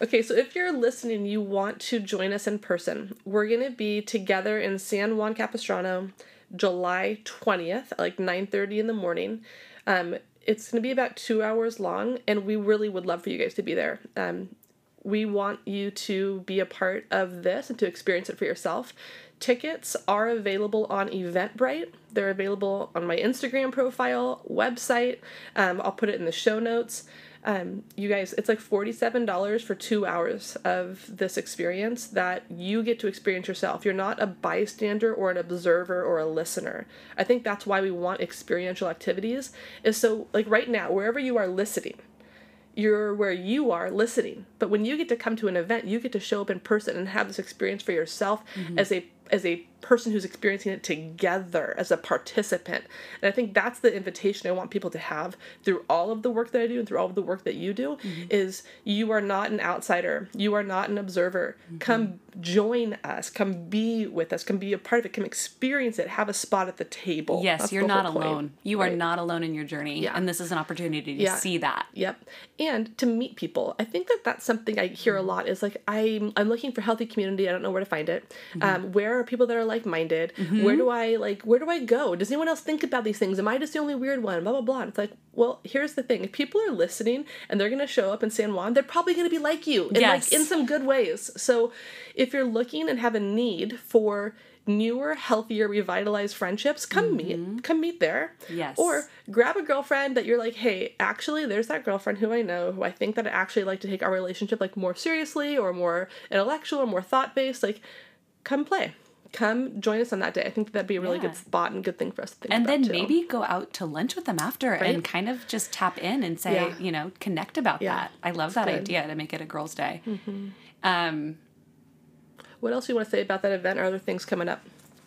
Okay, 0.00 0.22
so 0.22 0.34
if 0.34 0.54
you're 0.54 0.72
listening, 0.72 1.26
you 1.26 1.40
want 1.40 1.80
to 1.80 1.98
join 1.98 2.32
us 2.32 2.46
in 2.46 2.60
person. 2.60 3.16
We're 3.24 3.48
gonna 3.48 3.70
be 3.70 4.00
together 4.00 4.58
in 4.58 4.78
San 4.78 5.16
Juan 5.16 5.34
Capistrano, 5.34 6.10
July 6.54 7.18
twentieth, 7.24 7.92
at 7.92 7.98
like 7.98 8.18
nine 8.18 8.46
thirty 8.46 8.78
in 8.78 8.86
the 8.86 8.94
morning. 8.94 9.42
Um, 9.86 10.16
it's 10.46 10.70
gonna 10.70 10.80
be 10.80 10.92
about 10.92 11.16
two 11.16 11.42
hours 11.42 11.80
long, 11.80 12.18
and 12.26 12.46
we 12.46 12.56
really 12.56 12.88
would 12.88 13.06
love 13.06 13.22
for 13.22 13.30
you 13.30 13.38
guys 13.38 13.54
to 13.54 13.62
be 13.62 13.74
there. 13.74 14.00
Um, 14.16 14.50
we 15.08 15.24
want 15.24 15.58
you 15.64 15.90
to 15.90 16.40
be 16.40 16.60
a 16.60 16.66
part 16.66 17.06
of 17.10 17.42
this 17.42 17.70
and 17.70 17.78
to 17.78 17.86
experience 17.86 18.28
it 18.28 18.36
for 18.36 18.44
yourself. 18.44 18.92
Tickets 19.40 19.96
are 20.06 20.28
available 20.28 20.86
on 20.90 21.08
Eventbrite. 21.08 21.92
They're 22.12 22.28
available 22.28 22.90
on 22.94 23.06
my 23.06 23.16
Instagram 23.16 23.72
profile, 23.72 24.42
website. 24.50 25.18
Um, 25.56 25.80
I'll 25.82 25.92
put 25.92 26.10
it 26.10 26.16
in 26.16 26.26
the 26.26 26.32
show 26.32 26.58
notes. 26.58 27.04
Um, 27.44 27.84
you 27.96 28.10
guys, 28.10 28.34
it's 28.34 28.50
like 28.50 28.58
$47 28.58 29.62
for 29.62 29.74
two 29.74 30.04
hours 30.04 30.56
of 30.56 31.04
this 31.08 31.38
experience 31.38 32.08
that 32.08 32.42
you 32.50 32.82
get 32.82 32.98
to 32.98 33.06
experience 33.06 33.48
yourself. 33.48 33.86
You're 33.86 33.94
not 33.94 34.20
a 34.20 34.26
bystander 34.26 35.14
or 35.14 35.30
an 35.30 35.38
observer 35.38 36.02
or 36.02 36.18
a 36.18 36.26
listener. 36.26 36.86
I 37.16 37.24
think 37.24 37.44
that's 37.44 37.64
why 37.64 37.80
we 37.80 37.92
want 37.92 38.20
experiential 38.20 38.88
activities, 38.88 39.52
is 39.84 39.96
so, 39.96 40.26
like 40.34 40.50
right 40.50 40.68
now, 40.68 40.90
wherever 40.90 41.18
you 41.18 41.38
are 41.38 41.46
listening, 41.46 41.94
you're 42.78 43.12
where 43.12 43.32
you 43.32 43.72
are 43.72 43.90
listening. 43.90 44.46
But 44.60 44.70
when 44.70 44.84
you 44.84 44.96
get 44.96 45.08
to 45.08 45.16
come 45.16 45.34
to 45.36 45.48
an 45.48 45.56
event, 45.56 45.86
you 45.86 45.98
get 45.98 46.12
to 46.12 46.20
show 46.20 46.40
up 46.40 46.48
in 46.48 46.60
person 46.60 46.96
and 46.96 47.08
have 47.08 47.26
this 47.26 47.38
experience 47.38 47.82
for 47.82 47.90
yourself 47.90 48.44
mm-hmm. 48.54 48.78
as 48.78 48.92
a 48.92 49.04
as 49.30 49.44
a 49.44 49.66
person 49.80 50.12
who's 50.12 50.24
experiencing 50.24 50.72
it 50.72 50.82
together 50.82 51.74
as 51.78 51.90
a 51.90 51.96
participant. 51.96 52.84
And 53.22 53.28
I 53.28 53.32
think 53.32 53.54
that's 53.54 53.80
the 53.80 53.94
invitation 53.94 54.48
I 54.48 54.52
want 54.52 54.70
people 54.70 54.90
to 54.90 54.98
have 54.98 55.36
through 55.62 55.84
all 55.88 56.10
of 56.10 56.22
the 56.22 56.30
work 56.30 56.50
that 56.52 56.62
I 56.62 56.66
do 56.66 56.78
and 56.78 56.88
through 56.88 56.98
all 56.98 57.06
of 57.06 57.14
the 57.14 57.22
work 57.22 57.44
that 57.44 57.54
you 57.54 57.72
do 57.72 57.96
mm-hmm. 57.96 58.24
is 58.30 58.62
you 58.84 59.10
are 59.12 59.20
not 59.20 59.50
an 59.50 59.60
outsider. 59.60 60.28
You 60.34 60.54
are 60.54 60.62
not 60.62 60.90
an 60.90 60.98
observer. 60.98 61.56
Mm-hmm. 61.66 61.78
Come 61.78 62.20
join 62.40 62.98
us. 63.04 63.30
Come 63.30 63.68
be 63.68 64.06
with 64.06 64.32
us. 64.32 64.44
Come 64.44 64.58
be 64.58 64.72
a 64.72 64.78
part 64.78 65.00
of 65.00 65.06
it. 65.06 65.12
Come 65.12 65.24
experience 65.24 65.98
it. 65.98 66.08
Have 66.08 66.28
a 66.28 66.34
spot 66.34 66.68
at 66.68 66.76
the 66.76 66.84
table. 66.84 67.40
Yes, 67.42 67.60
That's 67.60 67.72
you're 67.72 67.86
not 67.86 68.04
whole 68.04 68.14
point, 68.14 68.26
alone. 68.26 68.52
You 68.62 68.80
are 68.80 68.90
not 68.90 69.18
alone 69.18 69.42
in 69.42 69.54
your 69.54 69.64
journey. 69.64 70.02
Yeah. 70.02 70.12
And 70.14 70.28
this 70.28 70.40
is 70.40 70.52
an 70.52 70.58
opportunity 70.58 71.16
to 71.16 71.22
Yeah. 71.22 71.36
see 71.36 71.58
that. 71.58 71.86
Yep. 71.94 72.24
And 72.58 72.96
to 72.98 73.06
meet 73.06 73.36
people. 73.36 73.74
I 73.78 73.84
think 73.84 74.08
that 74.08 74.20
that's 74.24 74.44
something 74.44 74.78
I 74.78 74.88
hear 74.88 75.16
a 75.16 75.20
mm-hmm. 75.20 75.28
lot 75.28 75.48
is 75.48 75.62
like 75.62 75.76
I'm 75.86 76.32
I'm 76.36 76.48
looking 76.48 76.72
for 76.72 76.80
healthy 76.80 77.06
community. 77.06 77.48
I 77.48 77.52
don't 77.52 77.62
know 77.62 77.70
where 77.70 77.80
to 77.80 77.86
find 77.86 78.08
it. 78.08 78.34
Um, 78.60 78.92
where 78.92 79.18
are 79.18 79.24
people 79.24 79.46
that 79.46 79.56
are 79.56 79.64
like-minded? 79.68 80.32
Mm-hmm. 80.36 80.64
Where 80.64 80.76
do 80.76 80.88
I 80.88 81.16
like 81.16 81.42
where 81.42 81.60
do 81.60 81.70
I 81.70 81.84
go? 81.84 82.16
Does 82.16 82.30
anyone 82.30 82.48
else 82.48 82.60
think 82.60 82.82
about 82.82 83.04
these 83.04 83.18
things? 83.18 83.38
Am 83.38 83.46
I 83.46 83.58
just 83.58 83.72
the 83.72 83.78
only 83.78 83.94
weird 83.94 84.22
one? 84.22 84.42
Blah 84.42 84.52
blah 84.52 84.60
blah. 84.62 84.80
And 84.80 84.88
it's 84.88 84.98
like, 84.98 85.12
well, 85.32 85.60
here's 85.62 85.94
the 85.94 86.02
thing. 86.02 86.24
If 86.24 86.32
people 86.32 86.60
are 86.60 86.72
listening 86.72 87.24
and 87.48 87.60
they're 87.60 87.68
going 87.68 87.78
to 87.80 87.86
show 87.86 88.12
up 88.12 88.24
in 88.24 88.30
San 88.30 88.54
Juan, 88.54 88.74
they're 88.74 88.82
probably 88.82 89.14
going 89.14 89.26
to 89.26 89.30
be 89.30 89.38
like 89.38 89.66
you 89.66 89.88
in 89.90 90.00
Yes. 90.00 90.32
like 90.32 90.40
in 90.40 90.44
some 90.44 90.66
good 90.66 90.84
ways. 90.84 91.30
So, 91.36 91.72
if 92.14 92.32
you're 92.32 92.44
looking 92.44 92.88
and 92.88 92.98
have 92.98 93.14
a 93.14 93.20
need 93.20 93.78
for 93.78 94.34
newer, 94.68 95.14
healthier, 95.14 95.66
revitalized 95.66 96.36
friendships, 96.36 96.86
come 96.86 97.16
mm-hmm. 97.16 97.54
meet. 97.54 97.62
Come 97.64 97.80
meet 97.80 98.00
there. 98.00 98.34
Yes. 98.48 98.78
Or 98.78 99.08
grab 99.30 99.56
a 99.56 99.62
girlfriend 99.62 100.16
that 100.16 100.26
you're 100.26 100.38
like, 100.38 100.54
hey, 100.54 100.94
actually, 101.00 101.46
there's 101.46 101.68
that 101.68 101.84
girlfriend 101.84 102.18
who 102.18 102.32
I 102.32 102.42
know 102.42 102.72
who 102.72 102.82
I 102.82 102.90
think 102.90 103.16
that 103.16 103.26
I 103.26 103.30
actually 103.30 103.64
like 103.64 103.80
to 103.80 103.88
take 103.88 104.02
our 104.02 104.12
relationship 104.12 104.60
like 104.60 104.76
more 104.76 104.94
seriously 104.94 105.56
or 105.56 105.72
more 105.72 106.08
intellectual 106.30 106.80
or 106.80 106.86
more 106.86 107.02
thought 107.02 107.34
based. 107.34 107.62
Like, 107.62 107.80
come 108.44 108.64
play. 108.64 108.94
Come 109.32 109.80
join 109.80 110.00
us 110.00 110.12
on 110.12 110.20
that 110.20 110.32
day. 110.34 110.42
I 110.44 110.50
think 110.50 110.72
that'd 110.72 110.86
be 110.86 110.96
a 110.96 111.00
really 111.00 111.16
Yeah. 111.16 111.22
good 111.28 111.36
spot 111.36 111.72
and 111.72 111.84
good 111.84 111.98
thing 111.98 112.12
for 112.12 112.22
us 112.22 112.30
to 112.30 112.36
think 112.36 112.54
and 112.54 112.64
about 112.64 112.74
And 112.74 112.84
then 112.84 112.90
too. 112.90 112.98
maybe 112.98 113.26
go 113.28 113.42
out 113.44 113.72
to 113.74 113.84
lunch 113.84 114.16
with 114.16 114.24
them 114.24 114.38
after 114.38 114.72
and 114.72 115.04
kind 115.04 115.28
of 115.28 115.46
just 115.46 115.72
tap 115.72 115.98
in 115.98 116.22
and 116.22 116.40
say, 116.40 116.54
Yeah. 116.54 116.78
you 116.78 116.90
know, 116.90 117.12
connect 117.20 117.58
about 117.58 117.82
Yeah, 117.82 117.94
that. 117.94 118.10
I 118.22 118.30
love 118.30 118.54
that 118.54 118.64
good. 118.66 118.72
Mm-hmm. 118.74 118.80
idea 118.82 119.06
to 119.06 119.14
make 119.14 119.32
it 119.34 119.40
a 119.40 119.44
girls' 119.44 119.74
day. 119.74 120.00
Um, 120.82 121.38
What 122.60 122.72
else 122.72 122.86
do 122.86 122.92
you 122.92 122.96
want 122.96 123.06
to 123.06 123.10
say 123.10 123.20
about 123.22 123.42
that 123.42 123.52
event 123.52 123.78
or 123.78 123.84
other 123.84 123.98
things 123.98 124.24
coming 124.24 124.48
up? 124.48 124.60